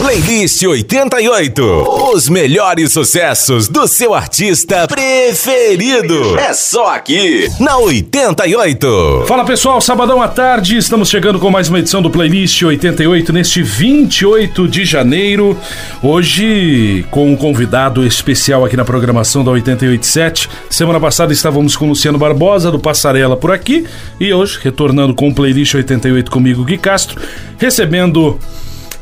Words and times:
Playlist 0.00 0.62
88. 0.62 1.62
Os 2.14 2.30
melhores 2.30 2.90
sucessos 2.90 3.68
do 3.68 3.86
seu 3.86 4.14
artista 4.14 4.88
preferido. 4.88 6.38
É 6.38 6.54
só 6.54 6.94
aqui, 6.94 7.46
na 7.60 7.76
88. 7.76 9.24
Fala 9.28 9.44
pessoal, 9.44 9.78
sabadão 9.78 10.22
à 10.22 10.26
tarde, 10.26 10.78
estamos 10.78 11.10
chegando 11.10 11.38
com 11.38 11.50
mais 11.50 11.68
uma 11.68 11.80
edição 11.80 12.00
do 12.00 12.08
Playlist 12.08 12.62
88 12.62 13.30
neste 13.30 13.62
28 13.62 14.66
de 14.66 14.86
janeiro. 14.86 15.54
Hoje 16.02 17.04
com 17.10 17.30
um 17.30 17.36
convidado 17.36 18.04
especial 18.06 18.64
aqui 18.64 18.78
na 18.78 18.86
programação 18.86 19.44
da 19.44 19.50
887. 19.50 20.48
Semana 20.70 20.98
passada 20.98 21.30
estávamos 21.30 21.76
com 21.76 21.84
o 21.84 21.88
Luciano 21.90 22.16
Barbosa 22.16 22.70
do 22.70 22.78
Passarela 22.78 23.36
por 23.36 23.52
aqui 23.52 23.86
e 24.18 24.32
hoje 24.32 24.58
retornando 24.62 25.14
com 25.14 25.28
o 25.28 25.34
Playlist 25.34 25.74
88 25.74 26.30
comigo, 26.30 26.64
Gui 26.64 26.78
Castro, 26.78 27.20
recebendo 27.58 28.40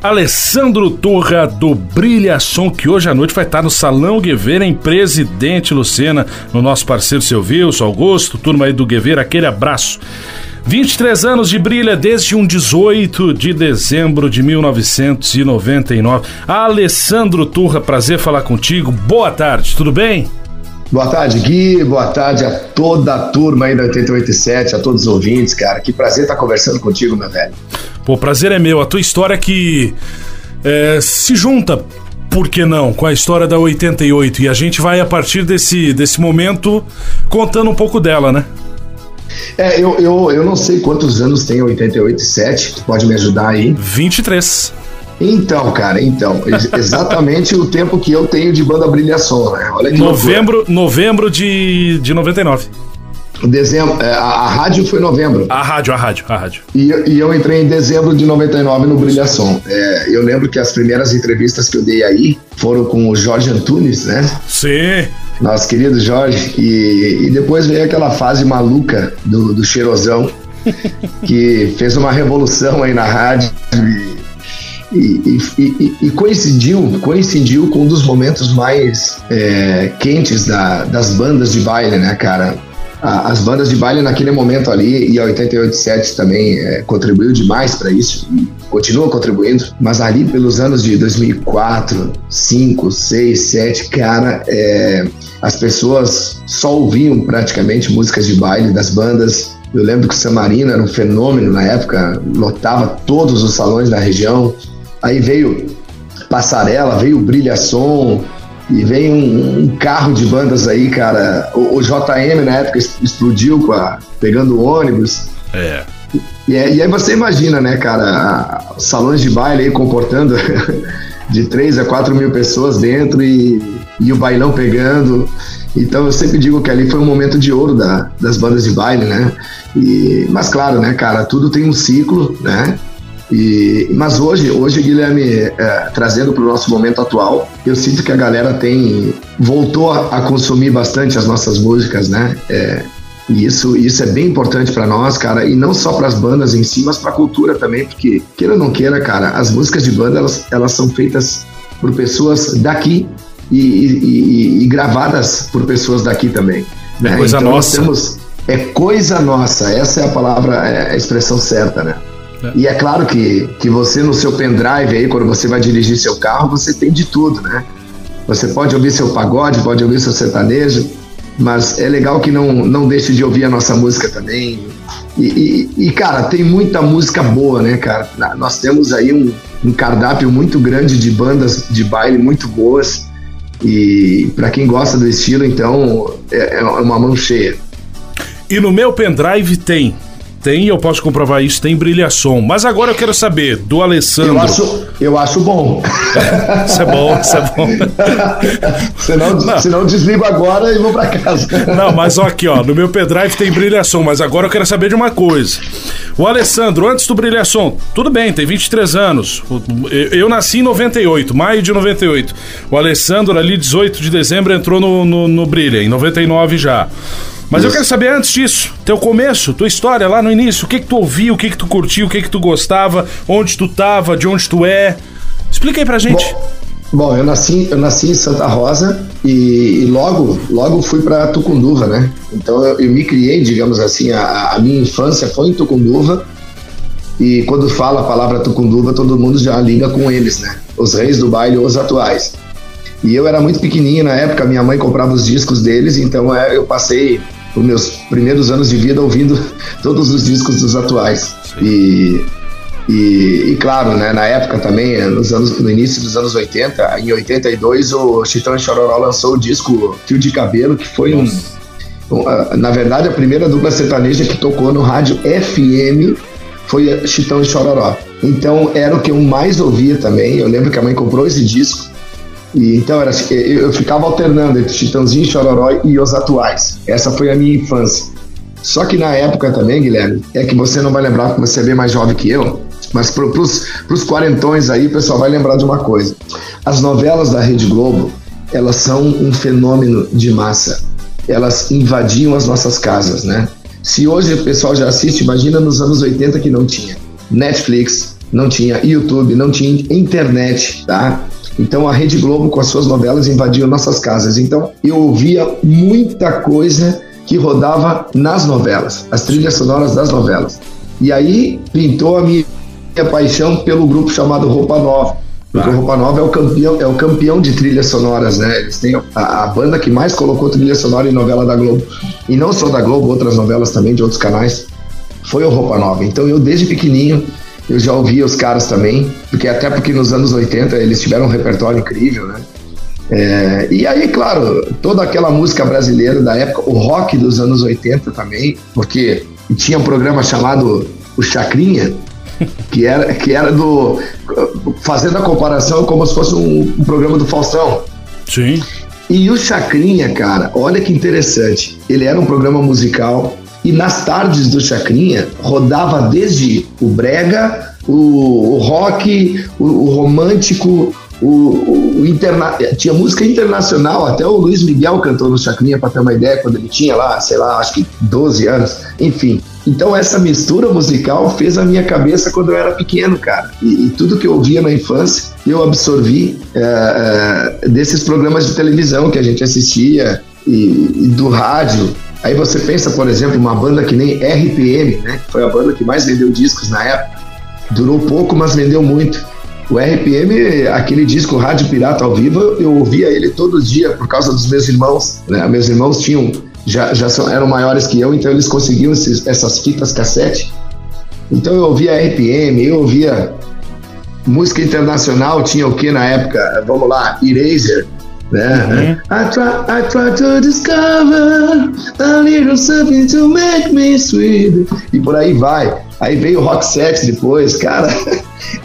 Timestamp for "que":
2.70-2.88, 25.80-25.93, 29.37-29.93, 32.49-32.65, 47.99-48.10, 49.91-49.99, 60.49-60.59, 61.69-61.77, 71.25-71.75, 100.09-100.15, 126.60-126.70, 138.03-138.11, 163.06-163.49, 163.59-163.69, 172.21-172.31, 220.69-220.81, 220.81-220.86, 221.36-221.48, 221.48-221.56, 222.10-222.20, 222.20-222.31, 260.77-260.89, 264.25-264.39, 269.01-269.11, 270.71-270.79, 278.85-278.97, 280.45-280.57, 282.17-282.29, 296.41-296.51, 307.27-307.37, 319.79-319.91, 342.70-342.87, 343.15-343.35, 350.81-350.93, 367.75-367.87, 374.17-374.27, 379.11-379.19, 383.85-383.94, 385.25-385.32, 385.73-385.85, 397.87-398.00, 405.75-405.91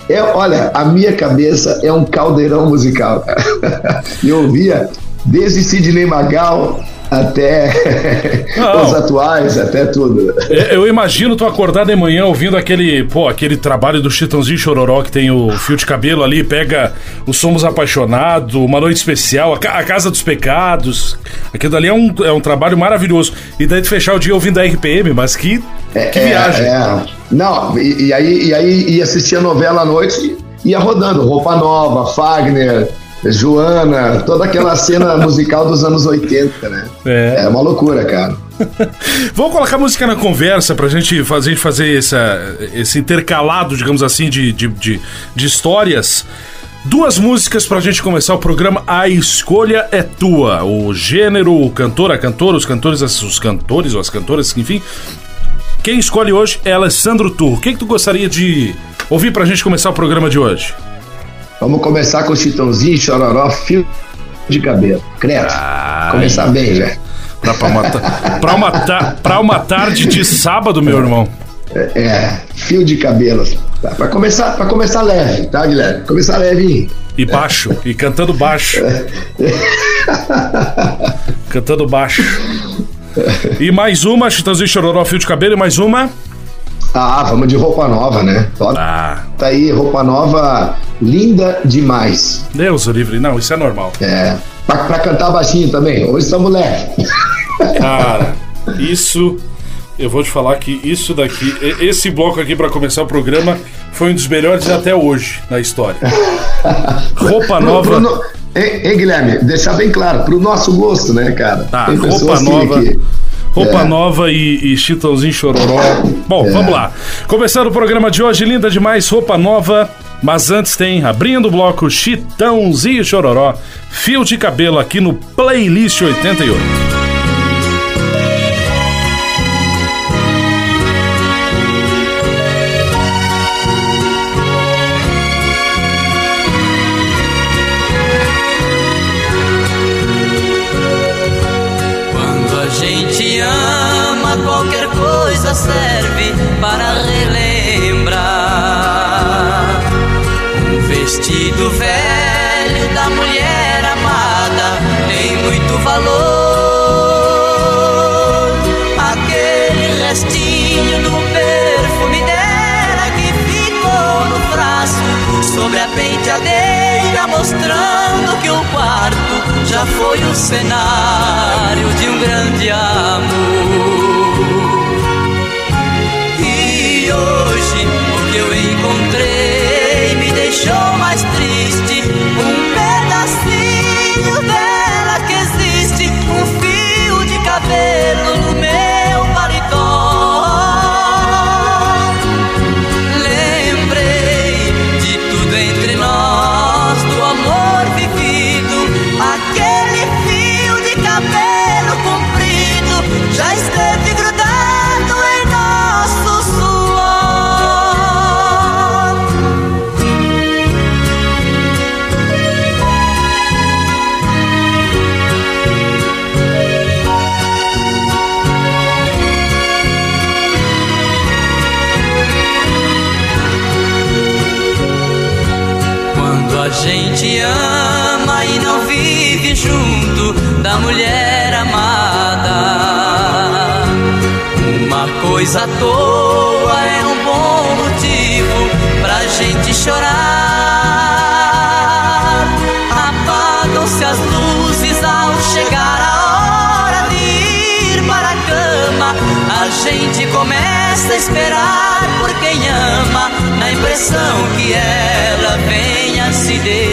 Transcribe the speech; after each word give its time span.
É, 0.10 0.22
olha, 0.22 0.72
a 0.74 0.86
minha 0.86 1.14
cabeça 1.14 1.80
é 1.84 1.92
um 1.92 2.06
caldeirão 2.06 2.70
musical, 2.70 3.22
cara. 3.22 4.04
Eu 4.24 4.44
ouvia 4.44 4.90
desde 5.26 5.64
Sidney 5.64 6.06
Magal 6.06 6.84
até 7.22 8.46
os 8.86 8.94
atuais, 8.94 9.58
até 9.58 9.86
tudo. 9.86 10.34
É, 10.50 10.76
eu 10.76 10.88
imagino 10.88 11.36
tu 11.36 11.46
acordar 11.46 11.86
de 11.86 11.96
manhã 11.96 12.26
ouvindo 12.26 12.58
aquele, 12.58 13.04
pô, 13.04 13.28
aquele 13.28 13.58
trabalho 13.58 14.02
do 14.02 14.10
Chitãozinho 14.10 14.58
Chororó 14.58 15.02
que 15.02 15.12
tem 15.12 15.30
o 15.30 15.52
fio 15.52 15.76
de 15.76 15.86
cabelo 15.86 16.24
ali, 16.24 16.44
pega 16.44 16.94
o 17.26 17.34
Somos 17.34 17.64
Apaixonados, 17.64 18.56
Uma 18.56 18.80
Noite 18.80 18.98
Especial, 18.98 19.54
a, 19.54 19.84
Casa 19.84 20.10
dos 20.10 20.22
Pecados. 20.22 21.18
Aquilo 21.54 21.76
ali 21.76 21.88
é 21.88 21.94
um, 21.94 22.14
é 22.24 22.32
um 22.32 22.42
trabalho 22.42 22.78
maravilhoso. 22.78 23.34
E 23.60 23.66
daí 23.66 23.82
tu 23.82 23.88
fechar 23.88 24.16
o 24.16 24.20
dia 24.20 24.34
ouvindo 24.34 24.60
a 24.60 24.64
RPM, 24.64 25.14
mas 25.14 25.36
que, 25.36 25.64
é, 25.94 26.08
que 26.08 26.20
é, 26.20 26.28
viagem. 26.28 26.66
É. 26.66 27.06
Não, 27.32 27.78
e, 27.78 28.08
e, 28.08 28.14
aí, 28.14 28.48
e 28.48 28.54
aí 28.54 28.96
ia 28.96 29.04
assistir 29.04 29.38
a 29.38 29.42
novela 29.42 29.82
à 29.82 29.86
noite 29.86 30.38
ia 30.66 30.80
rodando, 30.80 31.26
Roupa 31.26 31.56
Nova, 31.56 32.14
Fagner, 32.14 32.90
Joana, 33.26 34.22
toda 34.22 34.46
aquela 34.46 34.76
cena 34.76 35.16
musical 35.18 35.68
dos 35.68 35.84
anos 35.84 36.06
80, 36.06 36.70
né? 36.70 36.90
É, 37.06 37.44
é 37.44 37.48
uma 37.48 37.62
loucura, 37.62 38.04
cara. 38.06 38.36
Vamos 39.34 39.54
colocar 39.54 39.78
música 39.78 40.06
na 40.06 40.16
conversa 40.16 40.76
pra 40.76 40.88
gente 40.88 41.24
fazer, 41.24 41.56
fazer 41.56 41.98
essa, 41.98 42.58
esse 42.74 43.00
intercalado, 43.00 43.78
digamos 43.78 44.04
assim, 44.04 44.30
de, 44.30 44.52
de, 44.52 44.68
de, 44.68 45.02
de 45.36 45.46
histórias. 45.46 46.26
Duas 46.86 47.18
músicas 47.18 47.66
pra 47.66 47.80
gente 47.80 48.04
começar 48.04 48.34
o 48.34 48.40
programa. 48.40 48.84
A 48.86 49.08
escolha 49.08 49.88
é 49.92 50.04
tua. 50.04 50.64
O 50.66 50.94
gênero, 50.94 51.54
o 51.54 51.72
cantor, 51.72 52.12
a 52.12 52.18
cantora, 52.18 52.58
os 52.58 52.66
cantores, 52.66 53.02
os 53.02 53.40
cantores 53.40 53.94
ou 53.94 54.02
as 54.02 54.10
cantoras, 54.10 54.56
enfim. 54.58 54.82
Quem 55.82 55.98
escolhe 55.98 56.34
hoje 56.34 56.60
é 56.66 56.74
Alessandro 56.74 57.30
Turro. 57.30 57.56
O 57.56 57.62
que, 57.62 57.72
que 57.72 57.80
tu 57.80 57.86
gostaria 57.86 58.28
de 58.28 58.76
ouvir 59.10 59.32
pra 59.32 59.46
gente 59.46 59.64
começar 59.64 59.90
o 59.90 59.94
programa 59.94 60.30
de 60.30 60.38
hoje? 60.38 60.74
Vamos 61.64 61.82
começar 61.82 62.24
com 62.24 62.34
o 62.34 62.36
Chitãozinho, 62.36 62.98
Chororó, 62.98 63.50
fio 63.50 63.88
de 64.50 64.60
cabelo. 64.60 65.02
Credo. 65.18 65.48
Começar 66.12 66.48
bem 66.48 66.76
já. 66.76 66.92
Pra, 67.40 67.54
pra, 67.54 67.68
uma, 67.70 67.84
pra, 68.42 68.54
uma, 68.54 68.72
pra 69.24 69.40
uma 69.40 69.60
tarde 69.60 70.06
de 70.06 70.26
sábado, 70.26 70.82
meu 70.82 70.98
irmão. 70.98 71.26
É, 71.74 72.02
é 72.02 72.42
fio 72.54 72.84
de 72.84 72.98
cabelo. 72.98 73.46
Tá, 73.82 73.92
pra, 73.92 74.10
começar, 74.10 74.58
pra 74.58 74.66
começar 74.66 75.04
leve, 75.04 75.48
tá, 75.48 75.66
Guilherme? 75.66 76.06
Começar 76.06 76.38
leve. 76.38 76.92
E 77.18 77.26
baixo, 77.26 77.72
é. 77.72 77.90
e 77.90 77.94
cantando 77.94 78.34
baixo. 78.34 78.82
É. 78.84 79.06
cantando 81.48 81.88
baixo. 81.88 82.24
E 83.58 83.72
mais 83.72 84.04
uma, 84.04 84.30
Chitãozinho 84.30 84.68
Chororó, 84.68 85.06
fio 85.06 85.18
de 85.18 85.26
cabelo, 85.26 85.54
e 85.54 85.58
mais 85.58 85.78
uma. 85.78 86.10
Ah, 86.94 87.24
vamos 87.24 87.48
de 87.48 87.56
roupa 87.56 87.88
nova, 87.88 88.22
né? 88.22 88.48
Ah. 88.78 89.24
Tá 89.38 89.48
aí, 89.48 89.72
roupa 89.72 90.04
nova 90.04 90.76
linda 91.02 91.60
demais. 91.66 92.46
Deus 92.54 92.86
o 92.86 92.92
livre, 92.92 93.20
não, 93.20 93.40
isso 93.40 93.52
é 93.54 93.58
normal. 93.58 93.92
É. 94.00 94.36
Pra, 94.68 94.84
pra 94.86 95.00
cantar 95.00 95.32
baixinho 95.32 95.70
também, 95.70 96.06
hoje 96.06 96.26
estamos 96.26 96.52
leve. 96.52 96.88
Cara, 97.80 98.36
isso. 98.78 99.38
Eu 99.98 100.10
vou 100.10 100.24
te 100.24 100.30
falar 100.30 100.56
que 100.58 100.82
isso 100.84 101.14
daqui, 101.14 101.56
esse 101.80 102.10
bloco 102.10 102.40
aqui 102.40 102.56
para 102.56 102.68
começar 102.68 103.04
o 103.04 103.06
programa 103.06 103.58
foi 103.92 104.12
um 104.12 104.16
dos 104.16 104.28
melhores 104.28 104.68
até 104.68 104.94
hoje 104.94 105.40
na 105.52 105.60
história. 105.60 106.00
Roupa 107.16 107.60
nova. 107.60 108.00
No, 108.00 108.20
Hein, 108.56 108.82
hein, 108.84 108.98
Guilherme? 108.98 109.40
Deixar 109.40 109.74
bem 109.74 109.92
claro, 109.92 110.24
pro 110.26 110.40
nosso 110.40 110.74
gosto, 110.74 111.12
né, 111.12 111.32
cara? 111.32 111.64
Tá, 111.64 111.86
roupa 111.86 112.40
nova. 112.42 112.82
Que, 112.82 113.00
Roupa 113.54 113.82
é. 113.82 113.84
Nova 113.86 114.32
e, 114.32 114.74
e 114.74 114.78
Chitãozinho 114.78 115.34
Chororó. 115.34 115.82
Bom, 116.28 116.46
é. 116.46 116.52
vamos 116.52 116.72
lá. 116.72 116.92
Começando 117.28 117.68
o 117.68 117.72
programa 117.72 118.12
de 118.12 118.22
hoje, 118.22 118.44
linda 118.46 118.70
demais, 118.70 119.08
Roupa 119.08 119.38
Nova. 119.38 119.90
Mas 120.22 120.50
antes 120.50 120.76
tem, 120.76 121.04
abrindo 121.04 121.48
o 121.48 121.52
bloco, 121.52 121.90
Chitãozinho 121.90 123.04
Chororó, 123.04 123.56
Fio 123.90 124.24
de 124.24 124.38
Cabelo 124.38 124.80
aqui 124.80 125.02
no 125.02 125.14
Playlist 125.14 126.02
88. 126.02 126.93
Foi 169.86 170.24
o 170.24 170.36
cenário 170.36 171.90
de 171.96 172.10
um 172.10 172.20
grande 172.20 172.70
amor. 172.70 174.34
E 176.40 177.12
hoje 177.12 177.88
o 178.16 178.32
que 178.32 178.38
eu 178.38 178.54
encontrei 178.54 180.16
me 180.16 180.32
deixou 180.32 180.98
mais 180.98 181.22
triste. 181.24 182.04
Um 182.04 182.74
pedacinho 182.74 184.42
dela 184.42 184.73
coisa 235.44 235.66
à 235.66 235.68
toa 235.68 236.86
é 236.86 237.06
um 237.06 237.26
bom 237.26 237.76
motivo 237.84 238.70
pra 239.02 239.28
gente 239.28 239.74
chorar. 239.74 240.08
Apagam-se 242.90 244.06
as 244.06 244.20
luzes 244.20 245.04
ao 245.04 245.36
chegar 245.42 246.00
a 246.00 246.86
hora 246.86 247.10
de 247.10 247.18
ir 247.18 248.02
para 248.08 248.30
a 248.30 248.36
cama. 248.36 249.14
A 249.62 249.70
gente 249.70 250.26
começa 250.28 251.12
a 251.12 251.18
esperar 251.18 252.08
por 252.22 252.34
quem 252.40 252.70
ama, 252.70 253.30
na 253.60 253.70
impressão 253.70 254.48
que 254.56 254.72
ela 254.72 255.58
venha 255.68 256.32
se 256.32 256.58
deitar. 256.60 256.93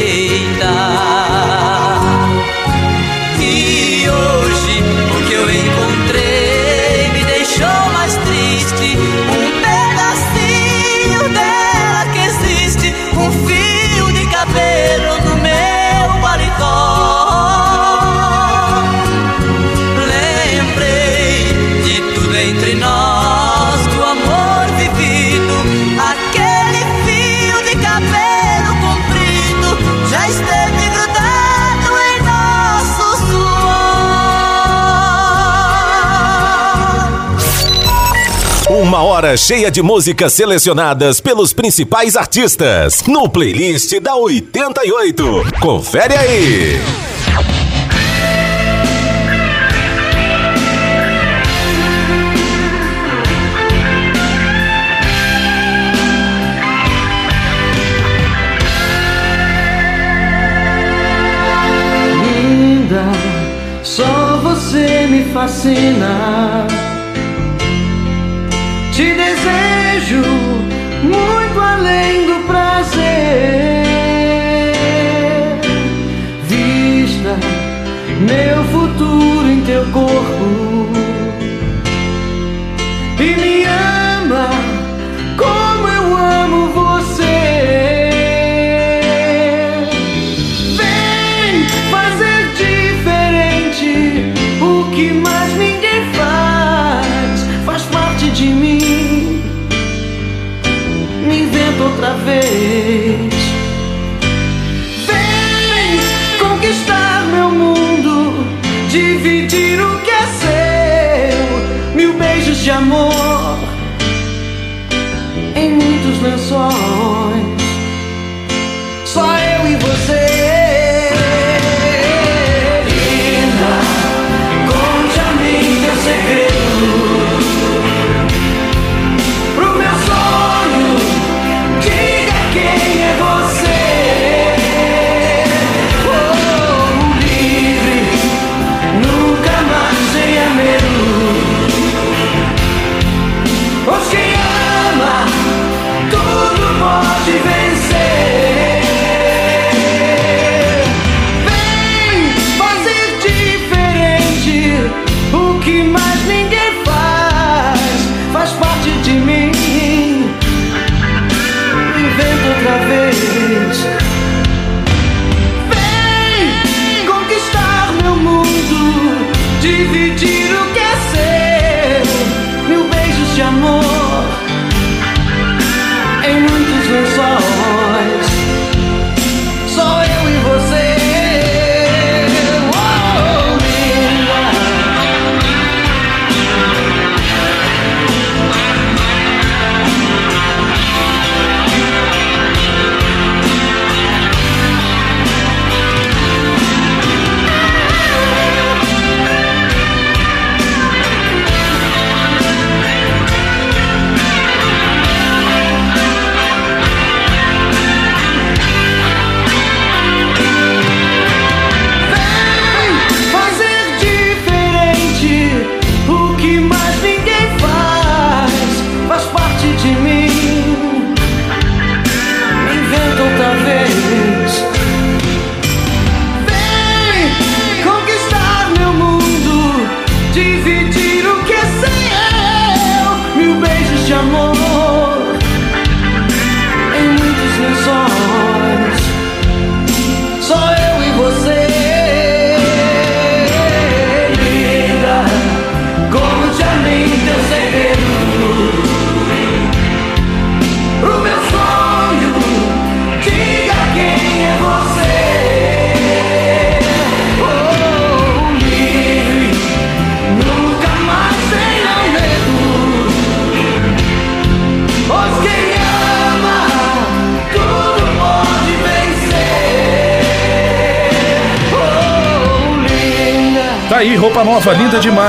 Hora 39.21 39.37
cheia 39.37 39.71
de 39.71 39.83
músicas 39.83 40.33
selecionadas 40.33 41.21
pelos 41.21 41.53
principais 41.53 42.17
artistas 42.17 43.03
no 43.07 43.29
playlist 43.29 44.01
da 44.01 44.17
88. 44.17 45.45
Confere 45.61 46.17
aí. 46.17 46.81
só 63.83 64.41
você 64.43 65.07
me 65.09 65.25
fascina. 65.25 66.67
Desejo 70.11 70.23
muito 71.05 71.61
além 71.61 72.27
do 72.27 72.47
prazer. 72.47 73.01
Vista 76.49 77.39
meu 78.21 78.65
futuro 78.65 79.49
em 79.49 79.61
teu 79.63 79.85
corpo 79.87 80.60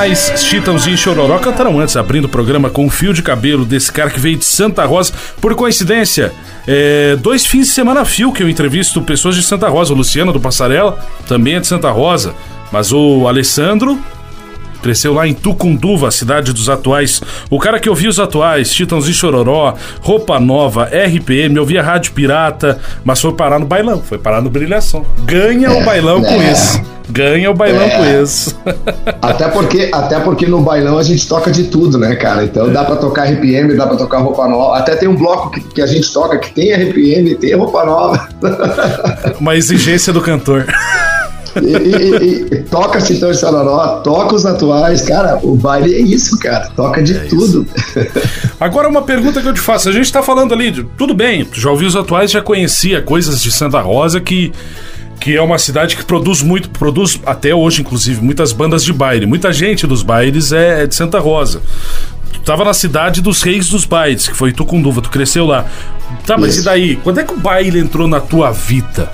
demais. 0.02 0.34
Chitãozinho 0.38 0.96
e 0.96 0.98
Chororó 0.98 1.38
cantaram 1.38 1.80
antes, 1.80 1.96
abrindo 1.96 2.26
o 2.26 2.30
programa 2.30 2.70
com 2.70 2.86
um 2.86 2.90
fio 2.90 3.14
de 3.14 3.22
cabelo 3.22 3.64
desse 3.64 3.92
cara 3.92 4.10
que 4.10 4.20
veio 4.20 4.38
de 4.38 4.46
Santa 4.46 4.84
Rosa. 4.86 5.14
Por 5.40 5.54
coincidência, 5.54 6.32
é, 6.68 7.16
dois 7.18 7.46
fins 7.46 7.68
de 7.68 7.74
semana 7.74 8.04
fio 8.04 8.32
que 8.32 8.42
eu 8.42 8.50
entrevisto 8.50 9.02
pessoas 9.02 9.36
de 9.36 9.44
Santa 9.44 9.70
Rosa. 9.70 9.94
O 9.94 9.98
Luciano 9.98 10.34
do 10.34 10.40
Passarela 10.40 11.00
também 11.28 11.56
é 11.56 11.60
de 11.60 11.68
Santa 11.68 11.92
Rosa. 11.92 12.34
Mas 12.72 12.92
o 12.92 13.28
Alessandro 13.28 14.00
Cresceu 14.82 15.14
lá 15.14 15.28
em 15.28 15.34
Tucunduva, 15.36 16.10
cidade 16.10 16.52
dos 16.52 16.68
atuais. 16.68 17.22
O 17.52 17.60
cara 17.60 17.80
que 17.80 17.88
ouvia 17.88 18.10
os 18.10 18.20
atuais, 18.20 18.74
Titãozinho 18.74 19.14
Chororó, 19.14 19.76
Roupa 20.02 20.40
Nova, 20.40 20.86
RPM, 20.86 21.60
ouvia 21.60 21.84
Rádio 21.84 22.14
Pirata, 22.14 22.80
mas 23.04 23.22
foi 23.22 23.32
parar 23.34 23.60
no 23.60 23.66
bailão, 23.68 24.02
foi 24.02 24.18
parar 24.18 24.42
no 24.42 24.50
Brilhação. 24.50 25.06
Ganha 25.24 25.68
é, 25.68 25.72
o 25.72 25.86
bailão 25.86 26.26
é. 26.26 26.28
com 26.28 26.42
isso. 26.42 26.82
Ganha 27.12 27.52
o 27.52 27.54
bailão 27.54 27.84
é. 27.84 27.90
com 27.90 28.24
isso. 28.24 28.56
Até 29.22 29.48
porque, 29.50 29.90
até 29.92 30.20
porque 30.20 30.48
no 30.48 30.62
bailão 30.62 30.98
a 30.98 31.04
gente 31.04 31.28
toca 31.28 31.52
de 31.52 31.66
tudo, 31.66 31.98
né, 31.98 32.16
cara? 32.16 32.44
Então 32.44 32.72
dá 32.72 32.84
pra 32.84 32.96
tocar 32.96 33.26
RPM, 33.26 33.76
dá 33.76 33.86
pra 33.86 33.96
tocar 33.96 34.20
roupa 34.20 34.48
nova. 34.48 34.78
Até 34.78 34.96
tem 34.96 35.08
um 35.08 35.16
bloco 35.16 35.52
que, 35.52 35.62
que 35.62 35.82
a 35.82 35.86
gente 35.86 36.12
toca 36.12 36.38
que 36.38 36.54
tem 36.54 36.74
RPM, 36.74 37.36
tem 37.36 37.56
roupa 37.56 37.86
nova. 37.86 38.30
Uma 39.40 39.56
exigência 39.56 40.12
do 40.12 40.22
cantor. 40.22 40.66
E, 41.60 41.66
e, 41.66 42.56
e, 42.56 42.64
toca 42.64 43.00
Chitão 43.02 43.30
e 43.30 43.36
Chororó, 43.36 44.00
toca 44.02 44.36
os 44.36 44.46
atuais, 44.46 45.02
cara, 45.02 45.38
o 45.44 45.56
baile 45.56 45.94
é 45.94 46.00
isso, 46.00 46.40
cara, 46.40 46.70
toca 46.76 47.04
de 47.04 47.18
é 47.18 47.20
tudo. 47.26 47.68
Agora 48.60 48.88
uma 48.88 49.02
pergunta 49.02 49.42
que 49.42 49.48
eu 49.48 49.54
te 49.54 49.60
faço, 49.60 49.90
a 49.90 49.92
gente 49.92 50.12
tá 50.12 50.24
falando 50.24 50.54
ali, 50.54 50.72
de, 50.72 50.84
tudo 50.98 51.14
bem, 51.14 51.46
já 51.52 51.70
ouvi 51.70 51.86
os 51.86 51.96
atuais, 51.96 52.32
já 52.32 52.42
conhecia 52.42 53.02
coisas 53.02 53.42
de 53.42 53.52
Santa 53.52 53.82
Rosa 53.82 54.22
que 54.22 54.54
que 55.22 55.38
é 55.38 55.42
uma 55.42 55.60
cidade 55.60 55.96
que 55.96 56.04
produz 56.04 56.42
muito, 56.42 56.68
produz 56.72 57.22
até 57.24 57.54
hoje, 57.54 57.82
inclusive, 57.82 58.20
muitas 58.22 58.52
bandas 58.52 58.84
de 58.84 58.92
baile. 58.92 59.28
Muita 59.28 59.54
gente 59.54 59.86
dos 59.86 60.02
bailes 60.02 60.52
é, 60.52 60.82
é 60.84 60.88
de 60.88 60.96
Santa 60.96 61.20
Rosa. 61.20 61.62
Tu 62.34 62.42
tava 62.42 62.66
na 62.66 62.74
cidade 62.74 63.22
dos 63.22 63.44
reis 63.44 63.70
dos 63.70 63.86
bailes, 63.86 64.28
que 64.28 64.36
foi 64.36 64.52
Tucunduva, 64.52 65.00
tu 65.00 65.12
cresceu 65.12 65.46
lá. 65.46 65.66
Tá, 66.26 66.40
mas 66.40 66.54
Isso. 66.56 66.62
e 66.62 66.66
daí? 66.66 66.96
Quando 66.96 67.20
é 67.20 67.24
que 67.24 67.34
o 67.34 67.38
baile 67.38 67.80
entrou 67.80 68.08
na 68.08 68.20
tua 68.20 68.50
vida? 68.52 69.12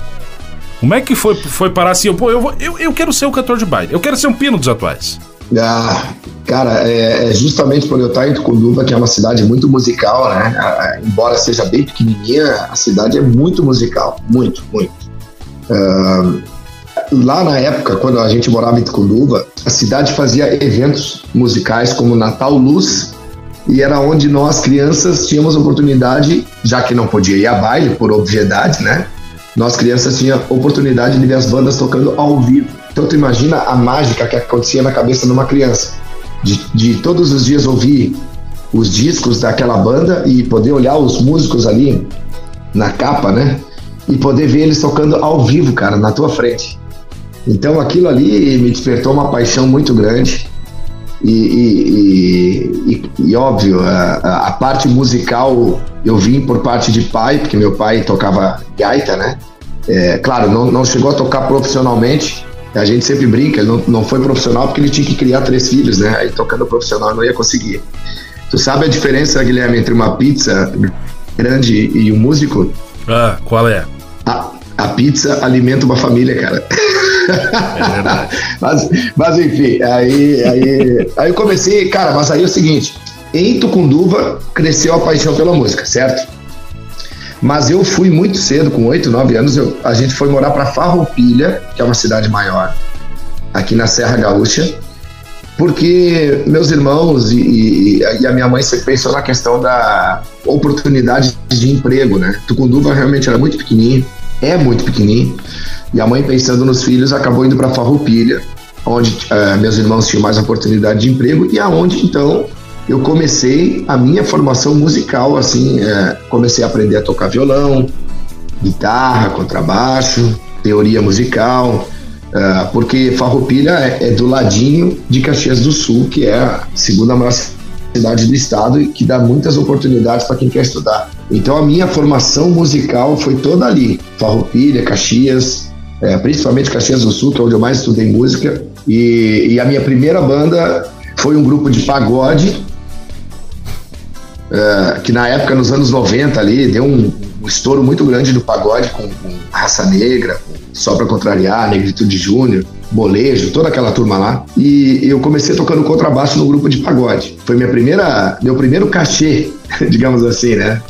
Como 0.80 0.94
é 0.94 1.02
que 1.02 1.14
foi, 1.14 1.34
foi 1.34 1.68
parar 1.68 1.90
assim? 1.90 2.12
Pô, 2.14 2.30
eu, 2.30 2.54
eu, 2.58 2.78
eu 2.78 2.92
quero 2.94 3.12
ser 3.12 3.26
o 3.26 3.30
cantor 3.30 3.58
de 3.58 3.66
baile, 3.66 3.92
eu 3.92 4.00
quero 4.00 4.16
ser 4.16 4.28
um 4.28 4.32
pino 4.32 4.56
dos 4.56 4.66
atuais. 4.66 5.20
Ah, 5.58 6.14
cara, 6.46 6.88
é, 6.88 7.28
é 7.28 7.34
justamente 7.34 7.86
por 7.86 8.00
eu 8.00 8.08
estar 8.08 8.26
em 8.26 8.32
Tucunduva, 8.32 8.82
que 8.82 8.94
é 8.94 8.96
uma 8.96 9.06
cidade 9.06 9.44
muito 9.44 9.68
musical, 9.68 10.30
né? 10.30 11.00
embora 11.04 11.36
seja 11.36 11.66
bem 11.66 11.84
pequenininha, 11.84 12.68
a 12.70 12.76
cidade 12.76 13.18
é 13.18 13.20
muito 13.20 13.62
musical, 13.62 14.18
muito, 14.30 14.62
muito. 14.72 15.07
Lá 17.10 17.44
na 17.44 17.58
época, 17.58 17.96
quando 17.96 18.18
a 18.18 18.28
gente 18.28 18.50
morava 18.50 18.78
em 18.78 18.82
Tucunduva, 18.82 19.46
a 19.64 19.70
cidade 19.70 20.12
fazia 20.12 20.62
eventos 20.62 21.24
musicais 21.34 21.92
como 21.92 22.14
Natal 22.16 22.56
Luz, 22.56 23.14
e 23.66 23.82
era 23.82 24.00
onde 24.00 24.28
nós, 24.28 24.60
crianças, 24.60 25.26
tínhamos 25.26 25.54
oportunidade, 25.54 26.46
já 26.64 26.82
que 26.82 26.94
não 26.94 27.06
podia 27.06 27.36
ir 27.36 27.46
a 27.46 27.54
baile, 27.54 27.96
por 27.96 28.10
obviedade, 28.12 28.82
né? 28.82 29.06
nós 29.58 29.76
crianças 29.76 30.18
tinha 30.18 30.36
oportunidade 30.48 31.18
de 31.18 31.26
ver 31.26 31.34
as 31.34 31.46
bandas 31.46 31.76
tocando 31.76 32.14
ao 32.16 32.40
vivo. 32.40 32.68
Então 32.92 33.06
tu 33.06 33.16
imagina 33.16 33.58
a 33.58 33.74
mágica 33.74 34.24
que 34.26 34.36
acontecia 34.36 34.82
na 34.82 34.92
cabeça 34.92 35.26
de 35.26 35.32
uma 35.32 35.46
criança, 35.46 35.94
de, 36.44 36.60
de 36.72 36.94
todos 37.02 37.32
os 37.32 37.44
dias 37.44 37.66
ouvir 37.66 38.16
os 38.72 38.94
discos 38.94 39.40
daquela 39.40 39.76
banda 39.78 40.22
e 40.26 40.44
poder 40.44 40.72
olhar 40.72 40.96
os 40.96 41.20
músicos 41.20 41.66
ali 41.66 42.06
na 42.72 42.90
capa, 42.90 43.32
né? 43.32 43.58
E 44.08 44.16
poder 44.16 44.46
ver 44.46 44.62
eles 44.62 44.80
tocando 44.80 45.16
ao 45.16 45.44
vivo, 45.44 45.72
cara, 45.72 45.96
na 45.96 46.12
tua 46.12 46.28
frente. 46.28 46.78
Então 47.46 47.80
aquilo 47.80 48.08
ali 48.08 48.58
me 48.58 48.70
despertou 48.70 49.12
uma 49.12 49.30
paixão 49.30 49.66
muito 49.66 49.94
grande. 49.94 50.48
E, 51.22 51.32
e, 51.32 52.92
e, 52.92 53.30
e 53.30 53.36
óbvio, 53.36 53.80
a, 53.80 54.46
a, 54.46 54.52
parte 54.52 54.86
musical 54.86 55.80
eu 56.04 56.16
vim 56.16 56.42
por 56.42 56.60
parte 56.60 56.92
de 56.92 57.02
pai, 57.02 57.38
porque 57.38 57.56
meu 57.56 57.72
pai 57.74 58.02
tocava 58.02 58.62
gaita, 58.78 59.16
né? 59.16 59.36
É, 59.88 60.18
claro, 60.18 60.50
não, 60.50 60.70
não 60.70 60.84
chegou 60.84 61.10
a 61.10 61.14
tocar 61.14 61.42
profissionalmente, 61.48 62.46
a 62.74 62.84
gente 62.84 63.04
sempre 63.04 63.26
brinca, 63.26 63.60
ele 63.60 63.68
não, 63.68 63.82
não 63.88 64.04
foi 64.04 64.20
profissional 64.20 64.68
porque 64.68 64.80
ele 64.80 64.90
tinha 64.90 65.06
que 65.06 65.14
criar 65.14 65.40
três 65.40 65.68
filhos, 65.68 65.98
né? 65.98 66.14
Aí 66.18 66.30
tocando 66.30 66.64
profissional 66.66 67.14
não 67.14 67.24
ia 67.24 67.32
conseguir. 67.32 67.82
Tu 68.50 68.58
sabe 68.58 68.84
a 68.84 68.88
diferença, 68.88 69.42
Guilherme, 69.42 69.78
entre 69.78 69.92
uma 69.92 70.16
pizza 70.16 70.72
grande 71.36 71.90
e 71.94 72.12
um 72.12 72.16
músico? 72.16 72.72
Ah, 73.08 73.38
qual 73.44 73.68
é? 73.68 73.84
A, 74.28 74.50
a 74.76 74.88
pizza 74.88 75.44
alimenta 75.44 75.84
uma 75.84 75.96
família, 75.96 76.40
cara. 76.40 76.64
É 76.70 77.94
verdade. 77.94 78.36
mas, 78.60 78.88
mas 79.16 79.38
enfim, 79.38 79.82
aí, 79.82 80.44
aí, 80.44 81.10
aí 81.16 81.30
eu 81.30 81.34
comecei, 81.34 81.88
cara, 81.88 82.12
mas 82.12 82.30
aí 82.30 82.42
é 82.42 82.44
o 82.44 82.48
seguinte, 82.48 82.94
em 83.34 83.58
Tucunduva 83.60 84.38
cresceu 84.54 84.94
a 84.94 85.00
paixão 85.00 85.34
pela 85.34 85.52
música, 85.52 85.84
certo? 85.84 86.26
Mas 87.40 87.70
eu 87.70 87.84
fui 87.84 88.10
muito 88.10 88.38
cedo, 88.38 88.70
com 88.70 88.86
8, 88.86 89.10
9 89.10 89.36
anos, 89.36 89.56
eu, 89.56 89.76
a 89.84 89.94
gente 89.94 90.12
foi 90.14 90.28
morar 90.28 90.50
para 90.50 90.66
Farroupilha, 90.66 91.62
que 91.74 91.80
é 91.80 91.84
uma 91.84 91.94
cidade 91.94 92.28
maior, 92.28 92.74
aqui 93.54 93.74
na 93.74 93.86
Serra 93.86 94.16
Gaúcha, 94.16 94.74
porque 95.56 96.42
meus 96.46 96.70
irmãos 96.70 97.30
e, 97.32 97.98
e, 97.98 98.26
a 98.26 98.32
minha 98.32 98.48
mãe 98.48 98.62
sempre 98.62 98.86
pensou 98.86 99.12
na 99.12 99.22
questão 99.22 99.60
da 99.60 100.22
oportunidade 100.46 101.36
de 101.48 101.70
emprego, 101.70 102.18
né? 102.18 102.40
Tucunduva 102.46 102.94
realmente 102.94 103.28
era 103.28 103.36
muito 103.36 103.58
pequenininho, 103.58 104.06
é 104.40 104.56
muito 104.56 104.84
pequenininho, 104.84 105.36
e 105.92 106.00
a 106.00 106.06
mãe 106.06 106.22
pensando 106.22 106.64
nos 106.64 106.84
filhos 106.84 107.12
acabou 107.12 107.44
indo 107.44 107.56
para 107.56 107.70
Farroupilha, 107.70 108.42
onde 108.84 109.10
uh, 109.26 109.58
meus 109.58 109.76
irmãos 109.78 110.06
tinham 110.06 110.22
mais 110.22 110.38
oportunidade 110.38 111.00
de 111.00 111.10
emprego 111.10 111.48
e 111.52 111.58
aonde 111.58 112.04
então 112.04 112.46
eu 112.88 113.00
comecei 113.00 113.84
a 113.86 113.96
minha 113.98 114.24
formação 114.24 114.74
musical, 114.74 115.36
assim, 115.36 115.78
é, 115.78 116.16
comecei 116.30 116.64
a 116.64 116.66
aprender 116.66 116.96
a 116.96 117.02
tocar 117.02 117.28
violão, 117.28 117.86
guitarra, 118.62 119.28
contrabaixo, 119.30 120.40
teoria 120.62 121.02
musical, 121.02 121.86
é, 122.32 122.64
porque 122.72 123.12
Farroupilha 123.12 123.72
é, 123.72 124.08
é, 124.08 124.10
do 124.12 124.26
ladinho 124.26 124.98
de 125.08 125.20
Caxias 125.20 125.60
do 125.60 125.70
Sul, 125.70 126.08
que 126.08 126.24
é 126.24 126.38
a 126.38 126.62
segunda 126.74 127.14
maior 127.14 127.32
cidade 127.92 128.26
do 128.26 128.34
estado 128.34 128.80
e 128.80 128.88
que 128.88 129.04
dá 129.04 129.18
muitas 129.18 129.58
oportunidades 129.58 130.26
para 130.26 130.36
quem 130.36 130.48
quer 130.48 130.62
estudar. 130.62 131.10
Então 131.30 131.56
a 131.56 131.62
minha 131.62 131.86
formação 131.86 132.50
musical 132.50 133.16
foi 133.16 133.36
toda 133.36 133.66
ali, 133.66 134.00
Farroupilha, 134.16 134.82
Caxias, 134.82 135.70
é, 136.00 136.16
principalmente 136.16 136.70
Caxias 136.70 137.02
do 137.02 137.10
Sul, 137.10 137.32
que 137.32 137.40
é 137.40 137.44
onde 137.44 137.54
eu 137.54 137.58
mais 137.58 137.78
estudei 137.78 138.10
música, 138.10 138.62
e, 138.86 139.48
e 139.50 139.60
a 139.60 139.64
minha 139.64 139.80
primeira 139.80 140.22
banda 140.22 140.88
foi 141.16 141.36
um 141.36 141.42
grupo 141.42 141.70
de 141.70 141.82
pagode 141.82 142.64
é, 144.50 145.00
que 145.00 145.12
na 145.12 145.28
época, 145.28 145.54
nos 145.54 145.70
anos 145.70 145.90
90 145.90 146.40
ali, 146.40 146.68
deu 146.68 146.84
um, 146.84 147.12
um 147.42 147.46
estouro 147.46 147.82
muito 147.82 148.04
grande 148.04 148.32
do 148.32 148.40
pagode 148.40 148.88
com, 148.90 149.02
com 149.02 149.28
Raça 149.50 149.84
Negra, 149.86 150.40
Só 150.72 150.96
Pra 150.96 151.06
Contrariar, 151.06 151.70
Negritude 151.70 152.16
Júnior, 152.16 152.64
Molejo, 152.90 153.50
toda 153.50 153.68
aquela 153.68 153.92
turma 153.92 154.16
lá. 154.16 154.44
E 154.56 155.00
eu 155.02 155.20
comecei 155.20 155.54
tocando 155.54 155.84
contrabaixo 155.84 156.38
no 156.38 156.46
grupo 156.46 156.68
de 156.68 156.78
pagode. 156.78 157.36
Foi 157.44 157.56
minha 157.56 157.68
primeira, 157.68 158.38
meu 158.42 158.56
primeiro 158.56 158.88
cachê, 158.88 159.50
digamos 159.88 160.24
assim, 160.24 160.56
né? 160.56 160.80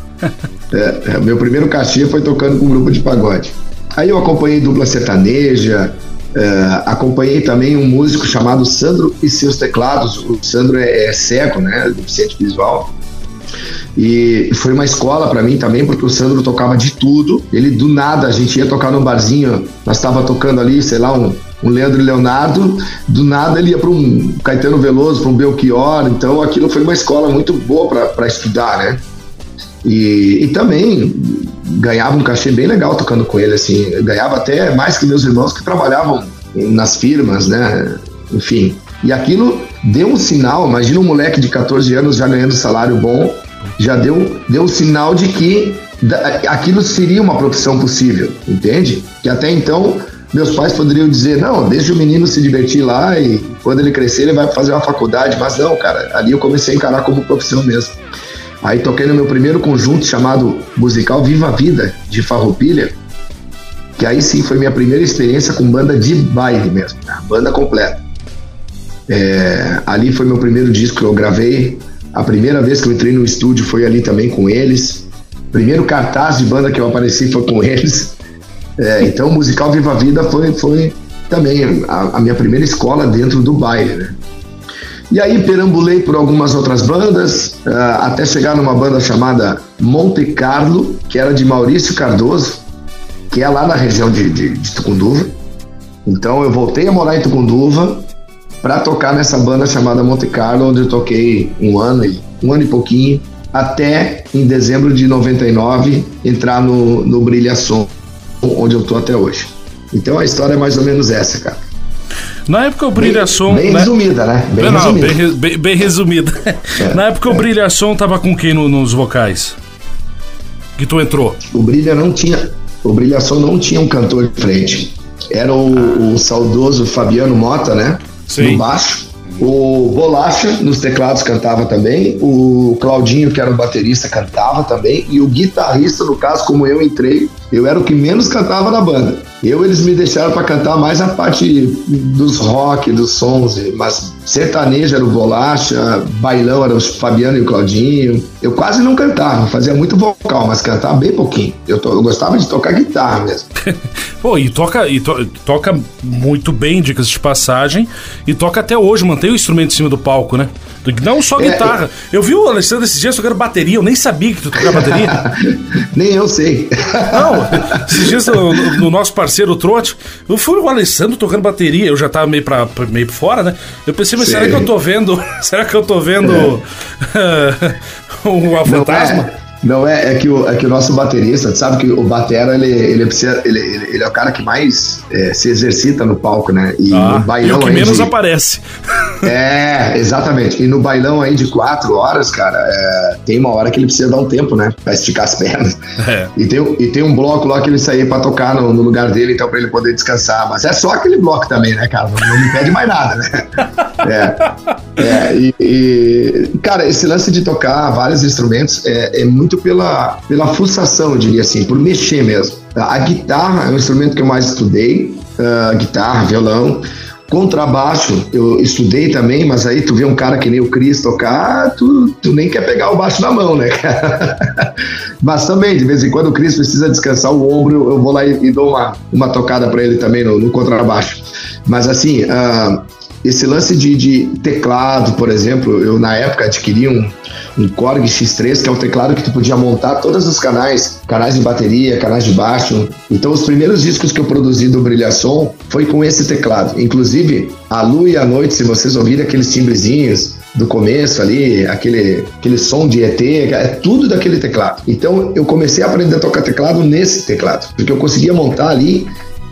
É, 0.70 1.14
é, 1.14 1.18
meu 1.18 1.38
primeiro 1.38 1.66
cachê 1.68 2.04
foi 2.06 2.20
tocando 2.20 2.58
com 2.58 2.66
um 2.66 2.68
grupo 2.68 2.90
de 2.90 3.00
pagode. 3.00 3.52
Aí 3.96 4.10
eu 4.10 4.18
acompanhei 4.18 4.60
dupla 4.60 4.84
sertaneja, 4.84 5.94
é, 6.34 6.82
acompanhei 6.84 7.40
também 7.40 7.76
um 7.76 7.86
músico 7.86 8.26
chamado 8.26 8.64
Sandro 8.66 9.14
e 9.22 9.30
seus 9.30 9.56
teclados. 9.56 10.18
O 10.18 10.38
Sandro 10.42 10.78
é, 10.78 11.06
é 11.06 11.12
cego, 11.12 11.60
né? 11.60 11.90
Deficiente 11.96 12.36
visual. 12.38 12.92
E 13.96 14.50
foi 14.54 14.72
uma 14.72 14.84
escola 14.84 15.28
para 15.28 15.42
mim 15.42 15.56
também, 15.56 15.84
porque 15.84 16.04
o 16.04 16.08
Sandro 16.08 16.42
tocava 16.42 16.76
de 16.76 16.92
tudo. 16.92 17.42
Ele 17.52 17.70
do 17.70 17.88
nada, 17.88 18.26
a 18.26 18.30
gente 18.30 18.58
ia 18.58 18.66
tocar 18.66 18.92
num 18.92 19.02
barzinho, 19.02 19.66
nós 19.84 19.96
estava 19.96 20.22
tocando 20.22 20.60
ali, 20.60 20.82
sei 20.82 20.98
lá, 20.98 21.12
um, 21.12 21.34
um 21.62 21.70
Leandro 21.70 22.00
e 22.00 22.04
Leonardo, 22.04 22.78
do 23.08 23.24
nada 23.24 23.58
ele 23.58 23.70
ia 23.70 23.78
para 23.78 23.90
um 23.90 24.34
Caetano 24.44 24.78
Veloso, 24.78 25.22
para 25.22 25.30
um 25.30 25.34
Belchior, 25.34 26.06
então 26.08 26.40
aquilo 26.40 26.68
foi 26.68 26.82
uma 26.82 26.92
escola 26.92 27.28
muito 27.28 27.52
boa 27.52 28.06
para 28.08 28.26
estudar, 28.26 28.78
né? 28.78 29.00
E, 29.84 30.44
e, 30.44 30.48
também 30.48 31.14
ganhava 31.78 32.16
um 32.16 32.22
cachê 32.22 32.50
bem 32.50 32.66
legal 32.66 32.94
tocando 32.96 33.24
com 33.24 33.38
ele, 33.38 33.54
assim, 33.54 33.90
ganhava 34.02 34.36
até 34.36 34.74
mais 34.74 34.98
que 34.98 35.06
meus 35.06 35.24
irmãos 35.24 35.52
que 35.52 35.64
trabalhavam 35.64 36.24
nas 36.54 36.96
firmas, 36.96 37.46
né? 37.46 37.96
Enfim, 38.32 38.76
e 39.04 39.12
aquilo 39.12 39.60
deu 39.84 40.08
um 40.08 40.16
sinal, 40.16 40.68
imagina 40.68 40.98
um 40.98 41.04
moleque 41.04 41.40
de 41.40 41.48
14 41.48 41.94
anos 41.94 42.16
já 42.16 42.26
ganhando 42.26 42.52
salário 42.52 42.96
bom, 42.96 43.32
já 43.78 43.96
deu, 43.96 44.40
deu 44.48 44.62
um 44.62 44.68
sinal 44.68 45.14
de 45.14 45.28
que 45.28 45.74
aquilo 46.48 46.82
seria 46.82 47.22
uma 47.22 47.36
profissão 47.36 47.78
possível, 47.78 48.32
entende? 48.46 49.04
Que 49.22 49.28
até 49.28 49.50
então 49.50 50.00
meus 50.32 50.54
pais 50.54 50.74
poderiam 50.74 51.08
dizer, 51.08 51.38
não, 51.38 51.68
deixa 51.68 51.92
o 51.92 51.96
menino 51.96 52.26
se 52.26 52.42
divertir 52.42 52.82
lá 52.82 53.18
e 53.18 53.38
quando 53.62 53.80
ele 53.80 53.90
crescer 53.90 54.22
ele 54.22 54.34
vai 54.34 54.46
fazer 54.48 54.72
uma 54.72 54.80
faculdade, 54.80 55.36
mas 55.38 55.56
não, 55.56 55.74
cara, 55.76 56.10
ali 56.14 56.32
eu 56.32 56.38
comecei 56.38 56.74
a 56.74 56.76
encarar 56.76 57.02
como 57.02 57.24
profissão 57.24 57.62
mesmo. 57.62 57.92
Aí 58.62 58.80
toquei 58.80 59.06
no 59.06 59.14
meu 59.14 59.26
primeiro 59.26 59.60
conjunto 59.60 60.04
chamado 60.04 60.58
Musical 60.76 61.22
Viva 61.22 61.48
a 61.48 61.50
Vida, 61.52 61.94
de 62.10 62.22
Farroupilha, 62.22 62.92
que 63.96 64.04
aí 64.04 64.20
sim 64.20 64.42
foi 64.42 64.58
minha 64.58 64.70
primeira 64.70 65.02
experiência 65.02 65.54
com 65.54 65.64
banda 65.70 65.98
de 65.98 66.14
baile 66.14 66.70
mesmo, 66.70 66.98
né? 67.06 67.18
banda 67.28 67.52
completa. 67.52 68.00
É, 69.08 69.80
ali 69.86 70.12
foi 70.12 70.26
meu 70.26 70.38
primeiro 70.38 70.70
disco 70.70 70.98
que 70.98 71.04
eu 71.04 71.14
gravei. 71.14 71.78
A 72.12 72.22
primeira 72.22 72.60
vez 72.60 72.80
que 72.80 72.88
eu 72.88 72.92
entrei 72.92 73.12
no 73.12 73.24
estúdio 73.24 73.64
foi 73.64 73.86
ali 73.86 74.02
também 74.02 74.28
com 74.28 74.50
eles. 74.50 75.06
Primeiro 75.50 75.84
cartaz 75.84 76.38
de 76.38 76.44
banda 76.44 76.70
que 76.70 76.80
eu 76.80 76.88
apareci 76.88 77.30
foi 77.30 77.44
com 77.44 77.62
eles. 77.64 78.16
É, 78.78 79.02
então 79.02 79.28
o 79.28 79.32
musical 79.32 79.72
Viva 79.72 79.92
a 79.92 79.94
Vida 79.94 80.22
foi, 80.24 80.52
foi 80.52 80.92
também 81.28 81.84
a, 81.88 82.16
a 82.18 82.20
minha 82.20 82.34
primeira 82.34 82.64
escola 82.64 83.06
dentro 83.06 83.40
do 83.40 83.52
baile, 83.52 83.94
né? 83.94 84.14
E 85.10 85.20
aí 85.20 85.42
perambulei 85.42 86.00
por 86.00 86.14
algumas 86.14 86.54
outras 86.54 86.82
bandas, 86.82 87.54
uh, 87.66 88.02
até 88.02 88.26
chegar 88.26 88.54
numa 88.54 88.74
banda 88.74 89.00
chamada 89.00 89.58
Monte 89.80 90.26
Carlo, 90.32 90.96
que 91.08 91.18
era 91.18 91.32
de 91.32 91.44
Maurício 91.44 91.94
Cardoso, 91.94 92.60
que 93.30 93.42
é 93.42 93.48
lá 93.48 93.66
na 93.66 93.74
região 93.74 94.10
de, 94.10 94.28
de, 94.28 94.50
de 94.50 94.74
Tucunduva. 94.74 95.24
Então 96.06 96.42
eu 96.42 96.50
voltei 96.50 96.88
a 96.88 96.92
morar 96.92 97.16
em 97.16 97.22
Tucunduva 97.22 98.00
para 98.60 98.80
tocar 98.80 99.14
nessa 99.14 99.38
banda 99.38 99.66
chamada 99.66 100.02
Monte 100.02 100.26
Carlo, 100.26 100.68
onde 100.68 100.80
eu 100.80 100.88
toquei 100.88 101.52
um 101.60 101.78
ano 101.78 102.04
e 102.04 102.20
um 102.42 102.52
ano 102.52 102.64
e 102.64 102.66
pouquinho, 102.66 103.20
até 103.52 104.24
em 104.34 104.46
dezembro 104.46 104.92
de 104.92 105.06
99 105.06 106.04
entrar 106.22 106.60
no, 106.60 107.04
no 107.04 107.20
Brilhação, 107.22 107.88
onde 108.42 108.74
eu 108.74 108.82
tô 108.82 108.96
até 108.96 109.16
hoje. 109.16 109.46
Então 109.92 110.18
a 110.18 110.24
história 110.24 110.52
é 110.52 110.56
mais 110.56 110.76
ou 110.76 110.84
menos 110.84 111.10
essa, 111.10 111.38
cara. 111.40 111.67
Na 112.48 112.64
época 112.64 112.86
o 112.86 112.90
Brilhação. 112.90 113.54
Bem, 113.54 113.64
bem 113.64 113.72
né? 113.74 113.78
resumida, 113.80 114.26
né? 114.26 114.48
Bem 114.52 114.64
não, 114.64 114.80
resumida. 114.80 115.36
Bem, 115.36 115.58
bem, 115.58 115.76
resumida. 115.76 116.32
É, 116.80 116.94
Na 116.94 117.08
época 117.08 117.28
é. 117.28 117.32
o 117.32 117.34
Brilhação 117.34 117.94
tava 117.94 118.18
com 118.18 118.34
quem 118.34 118.54
no, 118.54 118.68
nos 118.68 118.92
vocais? 118.92 119.54
Que 120.78 120.86
tu 120.86 121.00
entrou? 121.00 121.36
O 121.52 121.62
Brilha 121.62 121.94
não 121.94 122.12
tinha. 122.12 122.50
O 122.82 122.92
Brilhação 122.92 123.38
não 123.38 123.58
tinha 123.58 123.80
um 123.80 123.88
cantor 123.88 124.28
de 124.28 124.40
frente. 124.40 124.94
Era 125.30 125.52
o, 125.52 126.14
o 126.14 126.18
saudoso 126.18 126.86
Fabiano 126.86 127.36
Mota, 127.36 127.74
né? 127.74 127.98
Sim. 128.26 128.52
No 128.52 128.58
baixo. 128.58 129.08
O 129.40 129.92
Bolacha 129.94 130.50
nos 130.62 130.80
teclados 130.80 131.22
cantava 131.22 131.64
também, 131.66 132.18
o 132.20 132.76
Claudinho, 132.80 133.30
que 133.30 133.40
era 133.40 133.50
o 133.50 133.54
baterista, 133.54 134.08
cantava 134.08 134.64
também, 134.64 135.06
e 135.08 135.20
o 135.20 135.28
guitarrista, 135.28 136.02
no 136.04 136.16
caso, 136.16 136.44
como 136.44 136.66
eu 136.66 136.82
entrei, 136.82 137.28
eu 137.52 137.64
era 137.64 137.78
o 137.78 137.84
que 137.84 137.94
menos 137.94 138.26
cantava 138.26 138.68
na 138.72 138.80
banda. 138.80 139.22
Eu, 139.42 139.64
eles 139.64 139.80
me 139.80 139.94
deixaram 139.94 140.32
para 140.32 140.42
cantar 140.42 140.76
mais 140.76 141.00
a 141.00 141.08
parte 141.08 141.66
dos 141.86 142.38
rock, 142.38 142.90
dos 142.90 143.12
sons, 143.12 143.56
mas 143.76 144.12
sertanejo 144.26 144.96
era 144.96 145.04
o 145.04 145.08
Bolacha, 145.08 146.02
bailão 146.20 146.64
era 146.64 146.74
o 146.74 146.80
Fabiano 146.80 147.38
e 147.38 147.42
o 147.42 147.44
Claudinho. 147.44 148.22
Eu 148.42 148.52
quase 148.52 148.82
não 148.82 148.96
cantava, 148.96 149.46
fazia 149.46 149.74
muito 149.74 149.96
vocal, 149.96 150.46
mas 150.48 150.60
cantava 150.60 150.96
bem 150.96 151.12
pouquinho. 151.12 151.54
Eu, 151.68 151.78
to, 151.78 151.88
eu 151.88 152.02
gostava 152.02 152.36
de 152.36 152.48
tocar 152.48 152.72
guitarra 152.72 153.20
mesmo. 153.20 153.48
Pô, 154.20 154.36
e 154.36 154.50
toca, 154.50 154.88
e 154.88 154.98
to, 154.98 155.24
toca 155.46 155.78
muito 156.02 156.50
bem, 156.50 156.82
dicas 156.82 157.08
de 157.08 157.20
passagem, 157.20 157.88
e 158.26 158.34
toca 158.34 158.58
até 158.58 158.76
hoje, 158.76 159.04
mantém 159.04 159.30
o 159.30 159.34
instrumento 159.36 159.72
em 159.72 159.76
cima 159.76 159.88
do 159.88 159.96
palco, 159.96 160.36
né? 160.36 160.48
Não 161.02 161.20
só 161.20 161.38
é, 161.40 161.50
guitarra. 161.50 161.90
É... 162.12 162.16
Eu 162.16 162.22
vi 162.22 162.34
o 162.34 162.48
Alexandre 162.48 162.86
esses 162.86 163.00
dias 163.00 163.14
tocando 163.14 163.34
bateria, 163.34 163.76
eu 163.76 163.82
nem 163.82 163.94
sabia 163.94 164.34
que 164.34 164.42
tu 164.42 164.50
tocava 164.50 164.80
bateria. 164.80 165.32
nem 165.94 166.14
eu 166.14 166.26
sei. 166.26 166.68
Não, 167.12 167.46
esses 167.86 168.08
dias 168.08 168.26
no, 168.26 168.52
no 168.78 168.90
nosso 168.90 169.12
parceiro 169.12 169.27
Trote, 169.56 169.96
eu 170.28 170.36
fui 170.36 170.58
o 170.58 170.68
Alessandro 170.68 171.16
tocando 171.16 171.42
bateria, 171.42 171.86
eu 171.86 171.96
já 171.96 172.08
tava 172.08 172.26
meio 172.26 172.42
pra, 172.42 172.68
meio 172.88 173.10
fora, 173.10 173.42
né? 173.42 173.56
Eu 173.86 173.94
pensei, 173.94 174.18
mas 174.18 174.28
será 174.28 174.46
que 174.46 174.54
eu 174.54 174.64
tô 174.64 174.78
vendo. 174.78 175.22
Será 175.42 175.64
que 175.64 175.74
eu 175.74 175.82
tô 175.82 176.00
vendo 176.00 176.62
é. 177.14 177.74
um 178.28 178.64
fantasma? 178.64 179.30
É. 179.44 179.47
Não 179.62 179.86
é, 179.86 180.12
é 180.12 180.14
que 180.14 180.28
o, 180.28 180.48
é 180.48 180.54
que 180.56 180.66
o 180.66 180.68
nosso 180.68 180.92
baterista, 180.92 181.54
sabe 181.54 181.78
que 181.78 181.90
o 181.90 182.02
batera 182.04 182.54
ele, 182.54 182.70
ele 182.70 183.06
precisa, 183.06 183.42
ele, 183.44 183.58
ele, 183.58 184.02
é 184.02 184.06
o 184.06 184.10
cara 184.10 184.30
que 184.30 184.42
mais 184.42 185.00
é, 185.10 185.34
se 185.34 185.48
exercita 185.48 186.04
no 186.04 186.16
palco, 186.16 186.52
né? 186.52 186.74
E 186.78 186.94
ah, 186.94 187.22
bailão 187.26 187.58
e 187.58 187.62
o 187.62 187.66
que 187.66 187.70
menos 187.72 187.96
de, 187.96 188.02
aparece. 188.02 188.60
É, 189.20 189.98
exatamente. 189.98 190.62
E 190.62 190.68
no 190.68 190.80
bailão 190.80 191.20
aí 191.20 191.34
de 191.34 191.48
quatro 191.48 191.96
horas, 191.96 192.30
cara, 192.30 192.56
é, 192.56 193.16
tem 193.26 193.38
uma 193.38 193.48
hora 193.50 193.68
que 193.68 193.78
ele 193.78 193.86
precisa 193.86 194.08
dar 194.08 194.18
um 194.18 194.28
tempo, 194.28 194.54
né? 194.54 194.72
Pra 194.84 194.94
esticar 194.94 195.24
as 195.24 195.34
pernas. 195.34 195.76
É. 196.06 196.28
E, 196.36 196.46
tem, 196.46 196.76
e 196.78 196.86
tem 196.88 197.02
um 197.02 197.16
bloco 197.16 197.48
lá 197.48 197.60
que 197.60 197.68
ele 197.68 197.78
sair 197.78 198.08
pra 198.08 198.20
tocar 198.20 198.54
no, 198.54 198.72
no, 198.72 198.82
lugar 198.82 199.10
dele, 199.10 199.34
então 199.34 199.48
pra 199.48 199.58
ele 199.58 199.68
poder 199.68 199.92
descansar. 199.92 200.48
Mas 200.48 200.64
é 200.64 200.72
só 200.72 200.92
aquele 200.92 201.18
bloco 201.18 201.48
também, 201.48 201.74
né, 201.74 201.88
cara? 201.88 202.08
Não, 202.08 202.28
não 202.28 202.40
me 202.40 202.52
pede 202.52 202.70
mais 202.70 202.88
nada, 202.88 203.16
né? 203.16 203.46
É. 203.98 205.02
é 205.02 205.34
e, 205.34 205.54
e, 205.58 206.58
cara, 206.62 206.86
esse 206.86 207.04
lance 207.04 207.32
de 207.32 207.42
tocar 207.42 207.90
vários 207.90 208.22
instrumentos 208.22 208.86
é, 208.86 209.22
é 209.22 209.24
muito 209.24 209.57
pela, 209.62 210.18
pela 210.28 210.48
fuçação, 210.48 211.12
eu 211.12 211.18
diria 211.18 211.42
assim, 211.42 211.64
por 211.64 211.78
mexer 211.78 212.22
mesmo. 212.24 212.56
A 212.74 212.98
guitarra 212.98 213.70
é 213.70 213.72
o 213.72 213.76
instrumento 213.76 214.14
que 214.14 214.22
eu 214.22 214.26
mais 214.26 214.46
estudei, 214.46 215.16
uh, 215.38 215.76
guitarra, 215.76 216.24
violão. 216.24 216.82
Contrabaixo, 217.30 218.26
eu 218.32 218.58
estudei 218.58 219.10
também, 219.10 219.44
mas 219.44 219.66
aí 219.66 219.82
tu 219.82 219.94
vê 219.94 220.02
um 220.06 220.14
cara 220.14 220.38
que 220.38 220.48
nem 220.48 220.60
o 220.60 220.70
Cris 220.70 221.02
tocar, 221.02 221.74
tu, 221.74 222.08
tu 222.22 222.32
nem 222.32 222.48
quer 222.48 222.64
pegar 222.64 222.90
o 222.90 222.96
baixo 222.96 223.20
na 223.20 223.30
mão, 223.30 223.54
né, 223.54 223.68
mas 225.22 225.46
também, 225.46 225.76
de 225.76 225.84
vez 225.84 226.02
em 226.02 226.10
quando 226.10 226.28
o 226.28 226.32
Cris 226.32 226.54
precisa 226.54 226.88
descansar 226.88 227.30
o 227.30 227.52
ombro, 227.52 227.90
eu 227.90 228.00
vou 228.00 228.12
lá 228.12 228.24
e, 228.24 228.46
e 228.46 228.50
dou 228.50 228.70
uma, 228.70 228.94
uma 229.12 229.28
tocada 229.28 229.68
para 229.68 229.84
ele 229.84 229.98
também 229.98 230.24
no, 230.24 230.38
no, 230.38 230.50
contrabaixo. 230.50 231.22
Mas 231.66 231.86
assim, 231.86 232.24
uh, 232.24 232.80
esse 233.28 233.46
lance 233.46 233.76
de, 233.76 233.94
de, 233.94 234.26
teclado, 234.42 235.12
por 235.12 235.28
exemplo, 235.28 235.82
eu 235.82 235.98
na 235.98 236.16
época 236.16 236.46
adquiri 236.46 236.88
um, 236.88 237.10
um 237.58 237.68
Korg 237.68 238.02
X3, 238.02 238.62
que 238.62 238.68
é 238.68 238.72
um 238.72 238.76
teclado 238.76 239.14
que 239.14 239.22
tu 239.22 239.30
podia 239.32 239.56
montar 239.56 239.96
todos 239.96 240.26
os 240.26 240.38
canais, 240.40 241.00
canais 241.06 241.34
de 241.34 241.40
bateria, 241.40 241.98
canais 241.98 242.24
de 242.24 242.32
baixo. 242.32 242.88
Então 243.10 243.30
os 243.30 243.42
primeiros 243.44 243.82
discos 243.82 244.12
que 244.12 244.20
eu 244.20 244.24
produzi 244.24 244.68
do 244.68 244.80
Brilhação 244.80 245.52
foi 245.68 245.84
com 245.84 246.02
esse 246.02 246.24
teclado. 246.24 246.80
Inclusive, 246.80 247.50
a 247.68 247.82
lua 247.82 248.08
e 248.08 248.16
a 248.16 248.24
noite, 248.24 248.54
se 248.54 248.64
vocês 248.64 248.96
ouvirem 248.96 249.24
aqueles 249.24 249.52
timbrezinhos 249.52 250.36
do 250.54 250.66
começo 250.66 251.20
ali, 251.20 251.66
aquele, 251.66 252.24
aquele 252.38 252.56
som 252.56 252.88
de 252.88 253.04
ET, 253.04 253.20
é 253.20 253.66
tudo 253.82 254.08
daquele 254.08 254.38
teclado. 254.38 254.82
Então 254.88 255.32
eu 255.34 255.44
comecei 255.44 255.84
a 255.84 255.86
aprender 255.86 256.16
a 256.16 256.18
tocar 256.18 256.42
teclado 256.42 256.82
nesse 256.82 257.26
teclado, 257.26 257.74
porque 257.76 257.92
eu 257.92 257.98
conseguia 257.98 258.32
montar 258.32 258.70
ali 258.70 259.06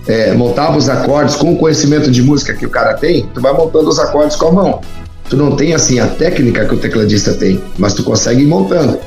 é, 0.06 0.32
montava 0.32 0.76
os 0.76 0.88
acordes 0.88 1.34
com 1.36 1.52
o 1.52 1.56
conhecimento 1.56 2.10
de 2.10 2.22
música 2.22 2.54
que 2.54 2.66
o 2.66 2.70
cara 2.70 2.94
tem, 2.94 3.28
tu 3.34 3.40
vai 3.40 3.52
montando 3.52 3.88
os 3.88 3.98
acordes 3.98 4.36
com 4.36 4.48
a 4.48 4.52
mão. 4.52 4.80
Tu 5.28 5.36
não 5.36 5.56
tem 5.56 5.74
assim 5.74 5.98
a 5.98 6.06
técnica 6.06 6.64
que 6.64 6.74
o 6.74 6.78
tecladista 6.78 7.32
tem, 7.34 7.60
mas 7.76 7.94
tu 7.94 8.04
consegue 8.04 8.42
ir 8.42 8.46
montando. 8.46 8.98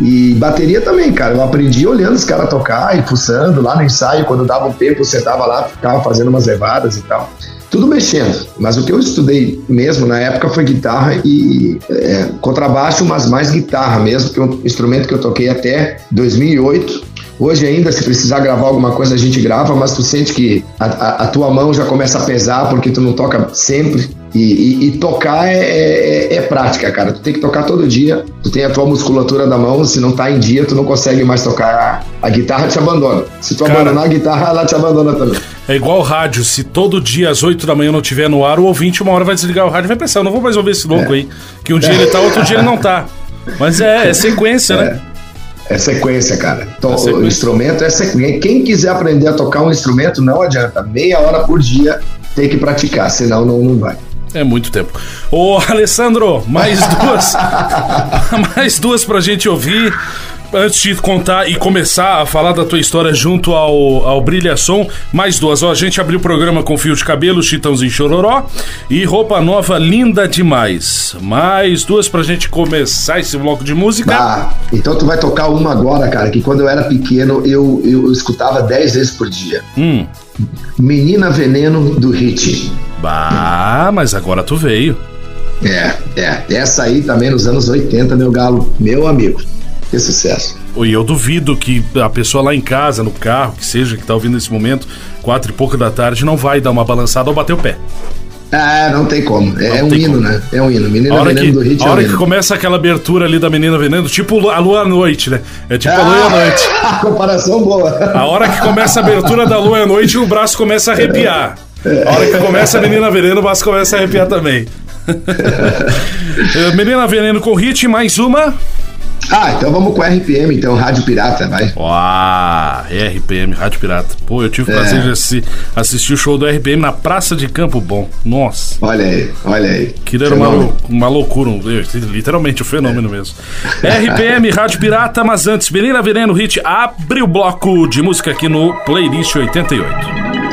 E 0.00 0.34
bateria 0.34 0.80
também, 0.80 1.12
cara. 1.12 1.34
Eu 1.34 1.42
aprendi 1.42 1.86
olhando 1.86 2.14
os 2.14 2.24
caras 2.24 2.50
tocar 2.50 2.98
e 2.98 3.02
fuçando 3.02 3.62
lá 3.62 3.76
no 3.76 3.82
ensaio. 3.82 4.24
Quando 4.24 4.44
dava 4.44 4.66
um 4.66 4.72
tempo, 4.72 5.00
eu 5.00 5.04
sentava 5.04 5.46
lá, 5.46 5.64
ficava 5.64 6.02
fazendo 6.02 6.28
umas 6.28 6.46
levadas 6.46 6.96
e 6.96 7.02
tal. 7.02 7.30
Tudo 7.70 7.86
mexendo. 7.86 8.46
Mas 8.58 8.76
o 8.76 8.84
que 8.84 8.92
eu 8.92 8.98
estudei 8.98 9.62
mesmo 9.68 10.06
na 10.06 10.18
época 10.18 10.48
foi 10.50 10.64
guitarra 10.64 11.14
e 11.24 11.78
é, 11.88 12.28
contrabaixo, 12.40 13.04
mas 13.04 13.26
mais 13.26 13.50
guitarra 13.50 14.00
mesmo, 14.00 14.30
que 14.30 14.40
é 14.40 14.42
um 14.42 14.60
instrumento 14.64 15.08
que 15.08 15.14
eu 15.14 15.20
toquei 15.20 15.48
até 15.48 15.98
2008 16.10 17.11
Hoje 17.38 17.66
ainda, 17.66 17.90
se 17.90 18.04
precisar 18.04 18.40
gravar 18.40 18.68
alguma 18.68 18.92
coisa, 18.92 19.14
a 19.14 19.18
gente 19.18 19.40
grava, 19.40 19.74
mas 19.74 19.92
tu 19.92 20.02
sente 20.02 20.32
que 20.32 20.64
a, 20.78 20.84
a, 20.84 21.08
a 21.24 21.26
tua 21.26 21.50
mão 21.50 21.72
já 21.72 21.84
começa 21.84 22.18
a 22.18 22.24
pesar 22.24 22.68
porque 22.68 22.90
tu 22.90 23.00
não 23.00 23.12
toca 23.12 23.48
sempre. 23.52 24.08
E, 24.34 24.40
e, 24.40 24.86
e 24.86 24.90
tocar 24.92 25.46
é, 25.46 25.58
é, 25.58 26.34
é, 26.36 26.40
prática, 26.42 26.90
cara. 26.90 27.12
Tu 27.12 27.20
tem 27.20 27.34
que 27.34 27.40
tocar 27.40 27.64
todo 27.64 27.86
dia. 27.86 28.24
Tu 28.42 28.50
tem 28.50 28.64
a 28.64 28.70
tua 28.70 28.86
musculatura 28.86 29.46
da 29.46 29.58
mão. 29.58 29.84
Se 29.84 30.00
não 30.00 30.12
tá 30.12 30.30
em 30.30 30.38
dia, 30.38 30.64
tu 30.64 30.74
não 30.74 30.84
consegue 30.84 31.22
mais 31.22 31.44
tocar. 31.44 32.02
A 32.22 32.30
guitarra 32.30 32.66
te 32.66 32.78
abandona. 32.78 33.24
Se 33.42 33.54
tu 33.54 33.64
cara, 33.64 33.80
abandonar 33.80 34.04
a 34.04 34.08
guitarra, 34.08 34.48
ela 34.48 34.64
te 34.64 34.74
abandona 34.74 35.12
também. 35.12 35.38
É 35.68 35.76
igual 35.76 35.98
o 35.98 36.02
rádio. 36.02 36.44
Se 36.44 36.64
todo 36.64 36.98
dia 36.98 37.28
às 37.28 37.42
8 37.42 37.66
da 37.66 37.74
manhã 37.74 37.92
não 37.92 38.00
tiver 38.00 38.28
no 38.28 38.42
ar, 38.42 38.58
o 38.58 38.64
ouvinte 38.64 39.02
uma 39.02 39.12
hora 39.12 39.24
vai 39.24 39.34
desligar 39.34 39.66
o 39.66 39.70
rádio 39.70 39.88
e 39.88 39.88
vai 39.88 39.98
pensar: 39.98 40.20
eu 40.20 40.24
não 40.24 40.32
vou 40.32 40.40
mais 40.40 40.56
ouvir 40.56 40.70
esse 40.70 40.86
louco 40.86 41.12
é. 41.12 41.16
aí. 41.16 41.28
Que 41.62 41.74
um 41.74 41.78
dia 41.78 41.92
ele 41.92 42.06
tá, 42.06 42.20
outro 42.20 42.42
dia 42.42 42.56
ele 42.56 42.64
não 42.64 42.78
tá. 42.78 43.04
Mas 43.60 43.82
é, 43.82 44.08
é 44.08 44.14
sequência, 44.14 44.76
né? 44.76 45.00
É. 45.68 45.78
Sequência, 45.78 46.36
cara. 46.36 46.68
Então, 46.76 46.94
é 46.94 46.98
sequência. 46.98 47.20
O 47.20 47.26
instrumento 47.26 47.84
é 47.84 47.90
sequência. 47.90 48.40
Quem 48.40 48.62
quiser 48.62 48.90
aprender 48.90 49.28
a 49.28 49.32
tocar 49.32 49.62
um 49.62 49.70
instrumento, 49.70 50.20
não 50.20 50.42
adianta. 50.42 50.82
Meia 50.82 51.20
hora 51.20 51.40
por 51.40 51.60
dia 51.60 52.00
tem 52.34 52.48
que 52.48 52.56
praticar, 52.56 53.10
senão 53.10 53.44
não, 53.44 53.58
não 53.58 53.78
vai. 53.78 53.96
É 54.34 54.42
muito 54.42 54.70
tempo. 54.72 54.98
Ô, 55.30 55.58
Alessandro, 55.58 56.42
mais 56.46 56.80
duas. 56.88 57.34
mais 58.56 58.78
duas 58.78 59.04
pra 59.04 59.20
gente 59.20 59.48
ouvir 59.48 59.92
antes 60.52 60.80
de 60.80 60.94
contar 60.96 61.48
e 61.48 61.56
começar 61.56 62.20
a 62.20 62.26
falar 62.26 62.52
da 62.52 62.64
tua 62.64 62.78
história 62.78 63.12
junto 63.14 63.52
ao, 63.52 64.06
ao 64.06 64.20
Brilhação, 64.20 64.86
mais 65.12 65.38
duas. 65.38 65.62
Ó, 65.62 65.70
a 65.70 65.74
gente 65.74 66.00
abriu 66.00 66.18
o 66.18 66.22
programa 66.22 66.62
com 66.62 66.76
fio 66.76 66.94
de 66.94 67.04
cabelo, 67.04 67.42
Chitãozinho 67.42 67.90
Chororó 67.90 68.46
e 68.90 69.04
roupa 69.04 69.40
nova 69.40 69.78
linda 69.78 70.28
demais. 70.28 71.16
Mais 71.20 71.84
duas 71.84 72.08
pra 72.08 72.22
gente 72.22 72.48
começar 72.48 73.18
esse 73.18 73.36
bloco 73.36 73.64
de 73.64 73.74
música. 73.74 74.14
Ah, 74.14 74.54
então 74.72 74.96
tu 74.96 75.06
vai 75.06 75.18
tocar 75.18 75.48
uma 75.48 75.72
agora, 75.72 76.08
cara, 76.08 76.30
que 76.30 76.40
quando 76.40 76.60
eu 76.60 76.68
era 76.68 76.84
pequeno 76.84 77.42
eu, 77.46 77.82
eu, 77.84 78.02
eu 78.04 78.12
escutava 78.12 78.62
dez 78.62 78.94
vezes 78.94 79.12
por 79.12 79.28
dia. 79.28 79.62
Hum. 79.76 80.06
Menina 80.78 81.30
Veneno 81.30 81.98
do 81.98 82.10
Hit. 82.10 82.72
Bah, 83.00 83.90
mas 83.92 84.14
agora 84.14 84.42
tu 84.42 84.56
veio. 84.56 84.96
É, 85.64 85.94
é. 86.20 86.44
Essa 86.50 86.84
aí 86.84 87.02
também 87.02 87.30
nos 87.30 87.46
anos 87.46 87.68
80, 87.68 88.16
meu 88.16 88.30
galo, 88.30 88.72
meu 88.80 89.06
amigo 89.06 89.40
ter 89.92 90.00
sucesso. 90.00 90.56
E 90.76 90.90
eu 90.90 91.04
duvido 91.04 91.54
que 91.54 91.84
a 92.02 92.08
pessoa 92.08 92.42
lá 92.42 92.54
em 92.54 92.60
casa, 92.60 93.02
no 93.02 93.10
carro, 93.10 93.54
que 93.58 93.64
seja, 93.64 93.96
que 93.96 94.02
tá 94.02 94.14
ouvindo 94.14 94.34
nesse 94.34 94.50
momento, 94.50 94.88
quatro 95.20 95.52
e 95.52 95.54
pouco 95.54 95.76
da 95.76 95.90
tarde, 95.90 96.24
não 96.24 96.36
vai 96.36 96.60
dar 96.60 96.70
uma 96.70 96.84
balançada 96.84 97.28
ou 97.28 97.36
bater 97.36 97.52
o 97.52 97.58
pé. 97.58 97.76
Ah, 98.50 98.90
não 98.92 99.06
tem 99.06 99.22
como. 99.24 99.58
É, 99.58 99.80
Não 99.80 99.88
um 99.88 99.94
hino, 99.94 100.14
como. 100.14 100.20
né? 100.20 100.42
É 100.52 100.60
um 100.60 100.70
hino. 100.70 100.90
Menina 100.90 101.14
hora, 101.14 101.32
Veneno 101.32 101.46
que, 101.46 101.52
do 101.52 101.60
Hit 101.60 101.82
a 101.82 101.86
é 101.86 101.88
um 101.88 101.92
hora 101.92 102.04
que 102.04 102.12
começa 102.14 102.54
aquela 102.54 102.76
abertura 102.76 103.24
ali 103.24 103.38
da 103.38 103.48
menina 103.48 103.78
veneno, 103.78 104.06
tipo 104.08 104.50
a 104.50 104.58
lua 104.58 104.80
à 104.82 104.84
noite, 104.84 105.30
né? 105.30 105.40
É 105.70 105.78
tipo 105.78 105.94
a 105.94 106.02
lua 106.02 106.26
à 106.26 106.30
noite. 106.30 106.62
Ah, 106.82 106.98
comparação 107.00 107.62
boa. 107.62 107.90
A 108.12 108.26
hora 108.26 108.48
que 108.48 108.60
começa 108.60 109.00
a 109.00 109.02
abertura 109.02 109.46
da 109.46 109.58
lua 109.58 109.78
à 109.78 109.86
noite, 109.86 110.18
o 110.18 110.26
braço 110.26 110.56
começa 110.58 110.90
a 110.90 110.94
arrepiar. 110.94 111.56
A 112.06 112.10
hora 112.10 112.26
que 112.26 112.38
começa 112.38 112.76
a 112.78 112.80
menina 112.82 113.10
veneno, 113.10 113.40
o 113.40 113.42
braço 113.42 113.64
começa 113.64 113.96
a 113.96 113.98
arrepiar 114.00 114.26
também. 114.26 114.66
Eh, 116.54 116.74
menina 116.74 117.06
veneno 117.06 117.40
com 117.40 117.54
hit, 117.54 117.86
mais 117.86 118.18
uma. 118.18 118.54
Ah, 119.34 119.54
então 119.56 119.72
vamos 119.72 119.94
com 119.94 120.02
RPM, 120.02 120.54
então, 120.54 120.74
Rádio 120.74 121.04
Pirata, 121.04 121.48
vai. 121.48 121.72
Uau, 121.74 122.84
RPM, 123.16 123.54
Rádio 123.54 123.80
Pirata. 123.80 124.14
Pô, 124.26 124.42
eu 124.42 124.50
tive 124.50 124.70
o 124.70 124.74
É. 124.74 124.76
prazer 124.76 125.00
de 125.02 125.10
assi- 125.10 125.42
assistir 125.74 126.12
o 126.12 126.16
show 126.16 126.36
do 126.36 126.46
RPM 126.46 126.82
na 126.82 126.92
Praça 126.92 127.34
de 127.34 127.48
Campo 127.48 127.80
Bom. 127.80 128.08
Nossa. 128.24 128.76
Olha 128.82 129.04
aí, 129.04 129.30
olha 129.44 129.70
aí. 129.70 129.94
Aquilo 130.06 130.26
era 130.26 130.34
uma, 130.34 130.72
uma 130.88 131.08
loucura, 131.08 131.48
um- 131.48 131.60
literalmente 132.10 132.62
um 132.62 132.66
fenômeno 132.66 133.08
mesmo. 133.08 133.34
RPM, 133.82 134.50
Rádio 134.52 134.78
Pirata, 134.78 135.24
mas 135.24 135.46
antes, 135.46 135.70
Menina 135.70 136.02
Veneno 136.02 136.32
Hit 136.34 136.60
abre 136.62 137.22
o 137.22 137.26
bloco 137.26 137.86
de 137.88 138.02
música 138.02 138.30
aqui 138.32 138.48
no 138.48 138.74
Playlist 138.84 139.34
88. 139.34 140.51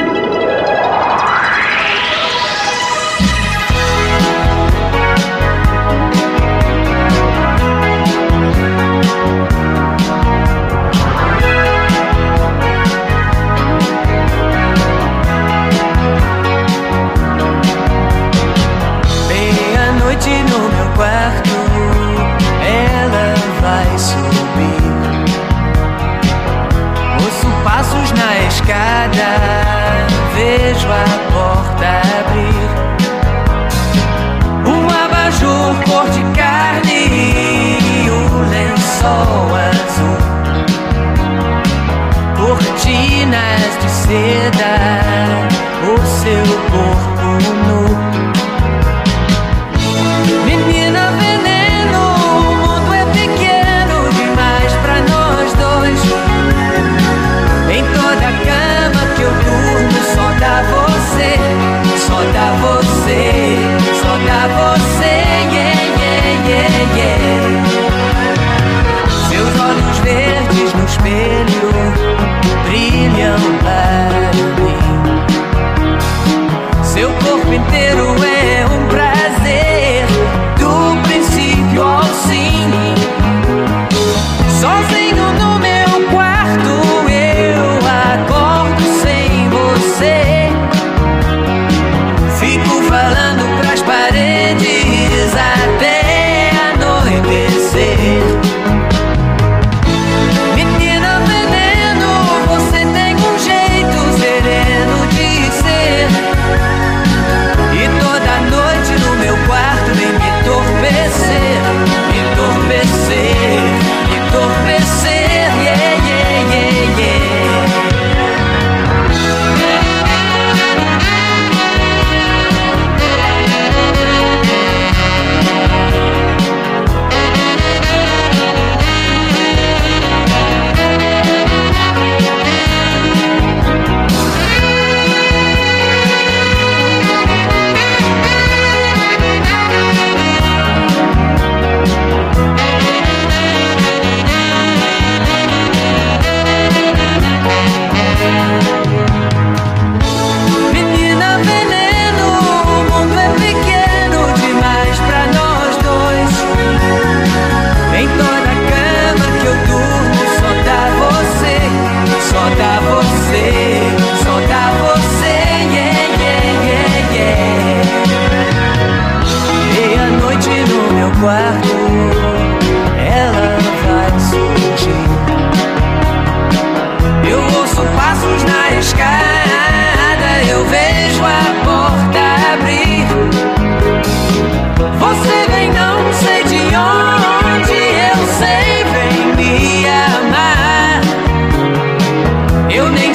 Dá 64.39 64.47
você, 64.47 64.98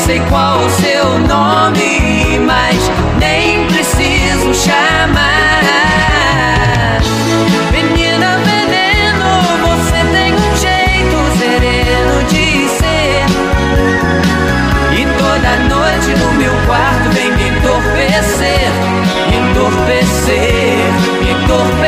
sei 0.05 0.21
qual 0.29 0.59
o 0.59 0.71
seu 0.71 1.19
nome, 1.21 2.39
mas 2.41 2.91
nem 3.19 3.67
preciso 3.67 4.53
chamar. 4.53 5.23
Menina 7.73 8.37
veneno, 8.45 9.41
você 9.63 10.05
tem 10.13 10.35
um 10.35 10.57
jeito 10.57 11.17
sereno 11.39 12.23
de 12.29 12.69
ser. 12.69 13.25
E 14.93 15.07
toda 15.17 15.57
noite 15.75 16.11
no 16.21 16.33
meu 16.35 16.53
quarto 16.67 17.09
vem 17.13 17.31
me 17.33 17.49
entorpecer, 17.49 18.71
me 19.31 19.37
entorpecer, 19.39 20.93
me 21.23 21.31
entorpecer, 21.31 21.84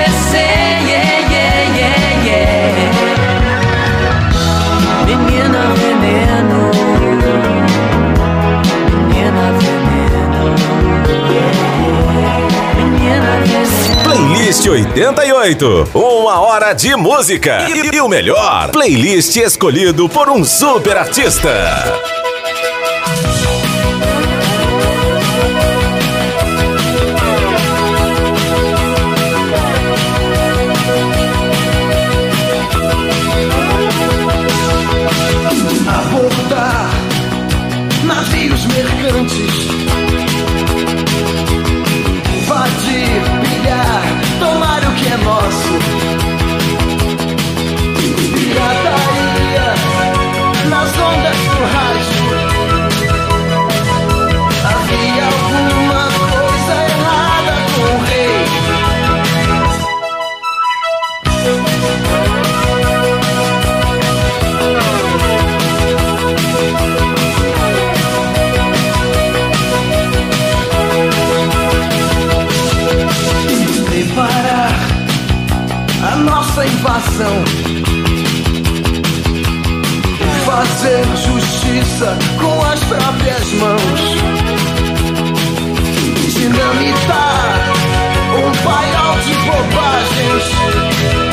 Playlist 14.56 14.68
88. 14.68 15.90
Uma 15.94 16.40
hora 16.40 16.72
de 16.72 16.96
música. 16.96 17.66
E, 17.68 17.94
e 17.94 18.00
o 18.00 18.08
melhor, 18.08 18.70
playlist 18.70 19.36
escolhido 19.36 20.08
por 20.08 20.30
um 20.30 20.44
super 20.44 20.96
artista. 20.96 22.15
Invasão. 76.66 77.44
Fazer 80.44 81.04
justiça 81.16 82.18
com 82.40 82.64
as 82.64 82.80
próprias 82.84 83.52
mãos. 83.54 84.00
Dinamitar 86.32 87.72
um 88.36 88.52
paiol 88.64 89.18
de 89.24 89.34
bobagens. 89.46 91.25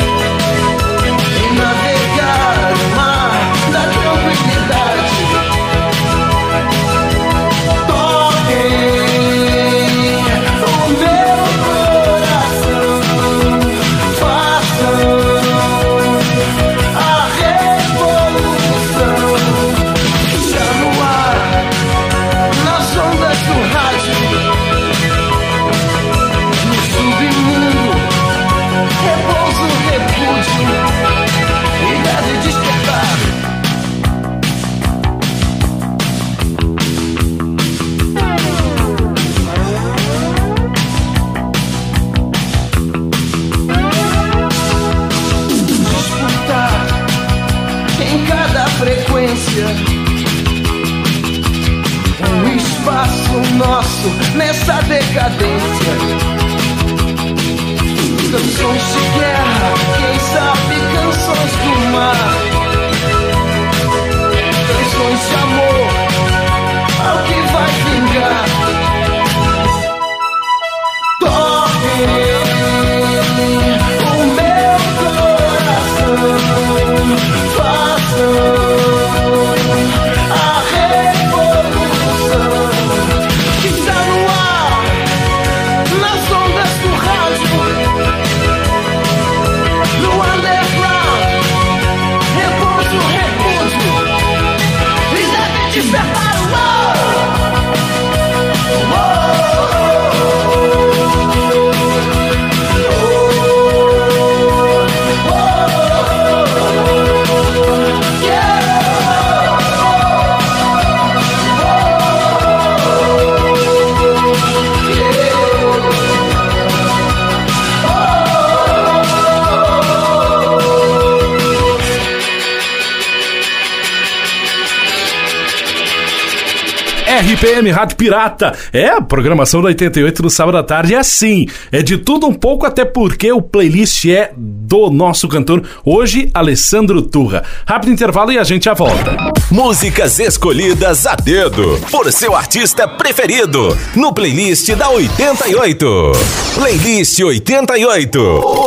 RPM 127.64 127.70
Rádio 127.70 127.96
Pirata. 127.96 128.52
É, 128.72 128.88
a 128.88 129.00
programação 129.00 129.62
da 129.62 129.68
88 129.68 130.22
no 130.22 130.30
sábado 130.30 130.58
à 130.58 130.62
tarde 130.62 130.94
é 130.94 130.98
assim. 130.98 131.46
É 131.72 131.82
de 131.82 131.96
tudo 131.96 132.26
um 132.26 132.34
pouco, 132.34 132.66
até 132.66 132.84
porque 132.84 133.32
o 133.32 133.40
playlist 133.40 134.04
é 134.06 134.32
do 134.36 134.90
nosso 134.90 135.28
cantor, 135.28 135.62
hoje, 135.84 136.30
Alessandro 136.34 137.00
Turra. 137.02 137.42
Rápido 137.66 137.92
intervalo 137.92 138.32
e 138.32 138.38
a 138.38 138.44
gente 138.44 138.64
já 138.64 138.74
volta. 138.74 139.33
Músicas 139.54 140.18
escolhidas 140.18 141.06
a 141.06 141.14
dedo 141.14 141.78
por 141.88 142.10
seu 142.12 142.34
artista 142.34 142.88
preferido 142.88 143.78
no 143.94 144.12
playlist 144.12 144.68
da 144.70 144.90
88. 144.90 146.12
Playlist 146.56 147.20
88. 147.20 148.18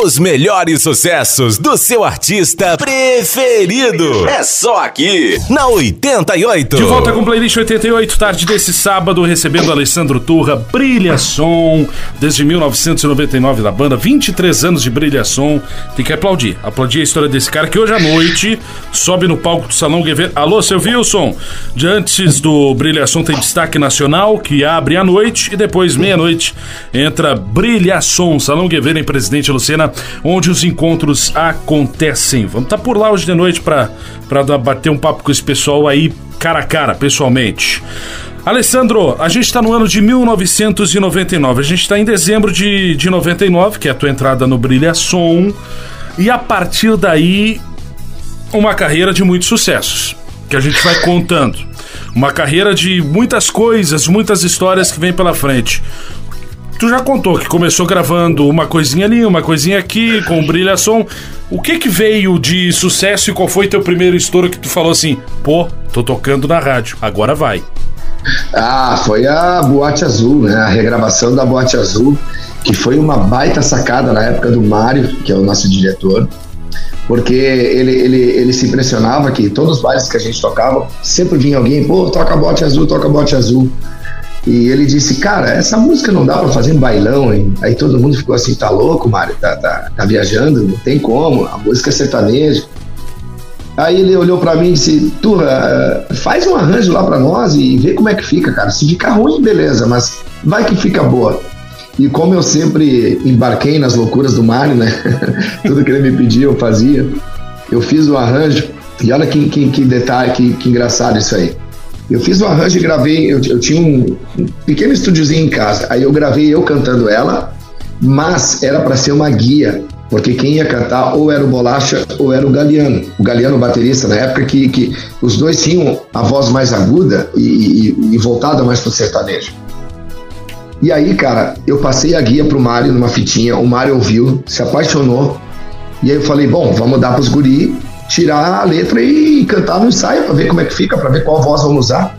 Os 0.02 0.18
melhores 0.18 0.82
sucessos 0.82 1.58
do 1.58 1.76
seu 1.76 2.06
artista 2.06 2.78
preferido. 2.78 4.30
É 4.30 4.42
só 4.44 4.78
aqui 4.86 5.38
na 5.50 5.68
88. 5.68 6.78
De 6.78 6.84
volta 6.84 7.12
com 7.12 7.26
Playlist 7.26 7.58
88, 7.58 8.18
tarde 8.18 8.46
desse 8.46 8.72
sábado, 8.72 9.24
recebendo 9.24 9.70
Alessandro 9.70 10.22
Turra, 10.22 10.56
Brilha 10.56 11.18
Som, 11.18 11.86
desde 12.18 12.46
1999 12.46 13.62
da 13.62 13.74
banda, 13.74 13.98
23 13.98 14.64
anos 14.64 14.84
de 14.84 14.90
Brilha 14.90 15.26
Som. 15.26 15.62
Tem 15.98 16.06
que 16.06 16.14
aplaudir, 16.14 16.58
aplaudir 16.64 17.02
a 17.02 17.04
história 17.04 17.28
desse 17.28 17.52
cara 17.52 17.68
que 17.68 17.78
hoje 17.78 17.92
à 17.92 18.00
noite 18.00 18.58
sobe 18.94 19.28
no 19.28 19.36
palco 19.36 19.68
do 19.68 19.74
Salão 19.74 20.02
Guevara. 20.02 20.32
Alô, 20.34 20.62
seu 20.62 20.77
Wilson? 20.86 21.36
De 21.76 21.88
antes 21.88 22.40
do 22.40 22.74
Brilha 22.76 23.08
Som 23.08 23.24
tem 23.24 23.38
destaque 23.38 23.80
nacional, 23.80 24.40
que 24.40 24.64
abre 24.64 24.98
à 24.98 25.04
noite, 25.04 25.54
e 25.54 25.58
depois, 25.58 25.96
meia-noite, 25.96 26.54
entra 26.94 27.36
Brilha 27.36 28.02
Som, 28.02 28.40
Salão 28.40 28.68
Guevara 28.68 29.00
em 29.00 29.04
Presidente 29.04 29.52
Lucena, 29.52 29.92
onde 30.24 30.50
os 30.50 30.64
encontros 30.64 31.36
acontecem. 31.36 32.46
Vamos 32.46 32.66
estar 32.66 32.78
por 32.78 32.98
lá 32.98 33.12
hoje 33.12 33.26
de 33.26 33.34
noite 33.34 33.62
para 33.62 33.90
bater 34.62 34.90
um 34.90 34.98
papo 34.98 35.24
com 35.24 35.32
esse 35.32 35.44
pessoal 35.44 35.88
aí 35.88 36.14
cara 36.40 36.60
a 36.60 36.64
cara, 36.64 36.96
pessoalmente. 36.96 37.84
Alessandro, 38.46 39.22
a 39.22 39.28
gente 39.28 39.44
está 39.44 39.62
no 39.62 39.74
ano 39.74 39.88
de 39.88 40.02
1999. 40.02 41.60
A 41.60 41.64
gente 41.64 41.82
está 41.82 42.00
em 42.00 42.06
dezembro 42.06 42.52
de, 42.52 42.96
de 42.96 43.10
99, 43.10 43.78
que 43.78 43.90
é 43.90 43.92
a 43.92 43.94
tua 43.94 44.10
entrada 44.10 44.48
no 44.48 44.58
Brilha 44.58 44.94
Som. 44.94 45.52
E 46.18 46.30
a 46.30 46.38
partir 46.38 46.96
daí, 46.96 47.60
uma 48.54 48.74
carreira 48.74 49.14
de 49.14 49.24
muitos 49.24 49.48
sucessos, 49.48 50.16
que 50.50 50.56
a 50.56 50.60
gente 50.60 50.82
vai 50.84 50.96
contando. 51.02 51.58
Uma 52.16 52.32
carreira 52.32 52.74
de 52.74 53.02
muitas 53.02 53.50
coisas, 53.50 54.08
muitas 54.08 54.44
histórias 54.44 54.92
que 54.92 55.00
vem 55.00 55.14
pela 55.14 55.34
frente. 55.34 55.84
Tu 56.80 56.90
já 56.90 57.00
contou 57.00 57.40
que 57.40 57.48
começou 57.48 57.88
gravando 57.88 58.48
uma 58.48 58.68
coisinha 58.68 59.06
ali, 59.06 59.26
uma 59.26 59.42
coisinha 59.42 59.80
aqui, 59.80 60.22
com 60.24 60.46
Brilha 60.46 60.78
Som. 60.78 61.06
O 61.50 61.60
que 61.60 61.80
que 61.80 61.90
veio 61.90 62.38
de 62.38 62.72
sucesso 62.72 63.32
e 63.32 63.34
qual 63.34 63.48
foi 63.48 63.68
teu 63.68 63.82
primeiro 63.82 64.16
estouro 64.16 64.50
que 64.50 64.60
tu 64.60 64.70
falou 64.70 64.92
assim, 64.92 65.18
pô, 65.44 65.68
tô 65.92 66.04
tocando 66.04 66.48
na 66.48 66.60
rádio, 66.60 66.98
agora 67.02 67.34
vai. 67.34 67.64
Ah, 68.54 69.02
foi 69.06 69.26
a 69.26 69.64
Boate 69.64 70.04
Azul, 70.04 70.44
né? 70.44 70.56
A 70.56 70.68
regravação 70.68 71.36
da 71.36 71.46
Boate 71.46 71.78
Azul, 71.78 72.18
que 72.64 72.74
foi 72.74 73.00
uma 73.00 73.18
baita 73.18 73.62
sacada 73.62 74.14
na 74.14 74.24
época 74.24 74.52
do 74.52 74.62
Mário, 74.62 75.08
que 75.24 75.32
é 75.32 75.36
o 75.36 75.42
nosso 75.42 75.70
diretor, 75.70 76.28
porque 77.08 77.34
ele, 77.34 77.92
ele, 77.92 78.18
ele 78.18 78.54
se 78.54 78.68
impressionava 78.68 79.32
que 79.32 79.50
todos 79.50 79.78
os 79.78 79.82
bailes 79.82 80.10
que 80.10 80.18
a 80.18 80.20
gente 80.20 80.42
tocava, 80.42 80.88
sempre 81.02 81.38
vinha 81.38 81.58
alguém, 81.58 81.86
pô, 81.86 82.10
toca 82.10 82.36
Boate 82.36 82.66
Azul, 82.66 82.86
toca 82.86 83.08
Boate 83.08 83.36
Azul. 83.36 83.72
E 84.46 84.70
ele 84.70 84.86
disse, 84.86 85.16
cara, 85.16 85.50
essa 85.50 85.78
música 85.78 86.12
não 86.12 86.26
dá 86.26 86.38
pra 86.38 86.48
fazer 86.50 86.74
em 86.74 86.78
bailão, 86.78 87.34
hein? 87.34 87.54
Aí 87.62 87.76
todo 87.76 88.00
mundo 88.00 88.16
ficou 88.16 88.34
assim, 88.34 88.56
tá 88.56 88.70
louco, 88.70 89.10
Mário? 89.10 89.36
Tá, 89.42 89.56
tá, 89.58 89.92
tá 89.96 90.06
viajando? 90.06 90.64
Não 90.64 90.78
tem 90.78 91.00
como, 91.00 91.46
a 91.46 91.58
música 91.58 91.90
é 91.90 91.94
sertaneja. 91.94 92.64
Aí 93.76 94.00
ele 94.02 94.16
olhou 94.16 94.38
pra 94.38 94.56
mim 94.56 94.70
e 94.70 94.74
disse, 94.74 95.14
Turra, 95.22 96.06
faz 96.16 96.48
um 96.48 96.56
arranjo 96.56 96.92
lá 96.92 97.04
pra 97.04 97.20
nós 97.20 97.56
e 97.56 97.78
vê 97.78 97.94
como 97.94 98.10
é 98.10 98.16
que 98.16 98.26
fica, 98.26 98.52
cara. 98.52 98.70
Se 98.70 98.88
ficar 98.88 99.12
ruim, 99.12 99.42
beleza, 99.42 99.86
mas 99.86 100.18
vai 100.44 100.66
que 100.66 100.76
fica 100.76 101.04
boa. 101.04 101.40
E 101.98 102.08
como 102.08 102.34
eu 102.34 102.44
sempre 102.44 103.20
embarquei 103.26 103.80
nas 103.80 103.96
loucuras 103.96 104.36
do 104.36 104.44
Mário, 104.44 104.76
né? 104.76 104.92
Tudo 105.66 105.84
que 105.84 105.92
ele 105.92 106.12
me 106.12 106.18
pedia 106.18 106.46
eu 106.46 106.56
fazia. 106.56 107.08
Eu 107.72 107.82
fiz 107.82 108.08
o 108.08 108.18
arranjo. 108.18 108.66
E 109.04 109.12
olha 109.12 109.26
que, 109.26 109.50
que, 109.50 109.70
que 109.70 109.84
detalhe, 109.84 110.32
que, 110.32 110.54
que 110.54 110.70
engraçado 110.70 111.18
isso 111.18 111.36
aí. 111.36 111.56
Eu 112.10 112.20
fiz 112.20 112.40
o 112.42 112.46
arranjo 112.46 112.78
e 112.78 112.82
gravei. 112.82 113.32
Eu, 113.32 113.42
eu 113.44 113.60
tinha 113.60 113.82
um, 113.82 114.16
pequeno 114.66 114.94
estúdiozinho 114.94 115.46
em 115.46 115.50
casa. 115.50 115.88
Aí 115.90 116.04
eu 116.04 116.12
gravei 116.12 116.54
eu 116.54 116.62
cantando 116.62 117.10
ela, 117.10 117.54
mas 118.00 118.62
era 118.64 118.82
para 118.82 118.96
ser 118.96 119.12
uma 119.12 119.30
guia 119.30 119.84
porque 120.10 120.34
quem 120.34 120.54
ia 120.54 120.66
cantar 120.66 121.16
ou 121.16 121.32
era 121.32 121.44
o 121.44 121.48
Bolacha 121.48 122.06
ou 122.18 122.32
era 122.32 122.46
o 122.48 122.50
Galeano. 122.50 123.06
O 123.20 123.24
Galeano, 123.24 123.58
baterista, 123.58 124.08
na 124.08 124.16
época 124.16 124.46
que, 124.46 124.70
que 124.70 124.96
os 125.22 125.38
dois 125.38 125.62
tinham 125.62 126.00
a 126.14 126.22
voz 126.22 126.50
mais 126.50 126.72
aguda 126.72 127.30
e, 127.36 127.42
e, 127.42 128.16
e 128.16 128.18
voltada 128.18 128.64
mais 128.64 128.80
pro 128.80 128.92
sertanejo. 128.92 129.52
E 130.82 130.92
aí, 130.92 131.16
cara, 131.16 131.56
eu 131.66 131.80
passei 131.80 132.14
a 132.14 132.22
guia 132.22 132.46
pro 132.46 132.60
Mário 132.60 132.94
numa 132.94 133.08
fitinha, 133.08 133.58
o 133.58 133.66
Mário 133.66 133.96
ouviu, 133.96 134.44
se 134.46 134.62
apaixonou. 134.62 135.38
E 136.04 136.12
aí 136.12 136.18
eu 136.18 136.22
falei, 136.22 136.48
bom, 136.48 136.74
vamos 136.74 137.02
dar 137.02 137.14
pros 137.14 137.28
guri, 137.28 137.76
tirar 138.08 138.62
a 138.62 138.64
letra 138.64 139.02
e 139.02 139.44
cantar 139.46 139.80
no 139.80 139.88
ensaio 139.88 140.24
para 140.24 140.34
ver 140.34 140.48
como 140.48 140.62
é 140.62 140.66
que 140.66 140.74
fica, 140.74 140.98
para 140.98 141.10
ver 141.10 141.24
qual 141.24 141.42
voz 141.42 141.64
vamos 141.64 141.86
usar. 141.86 142.16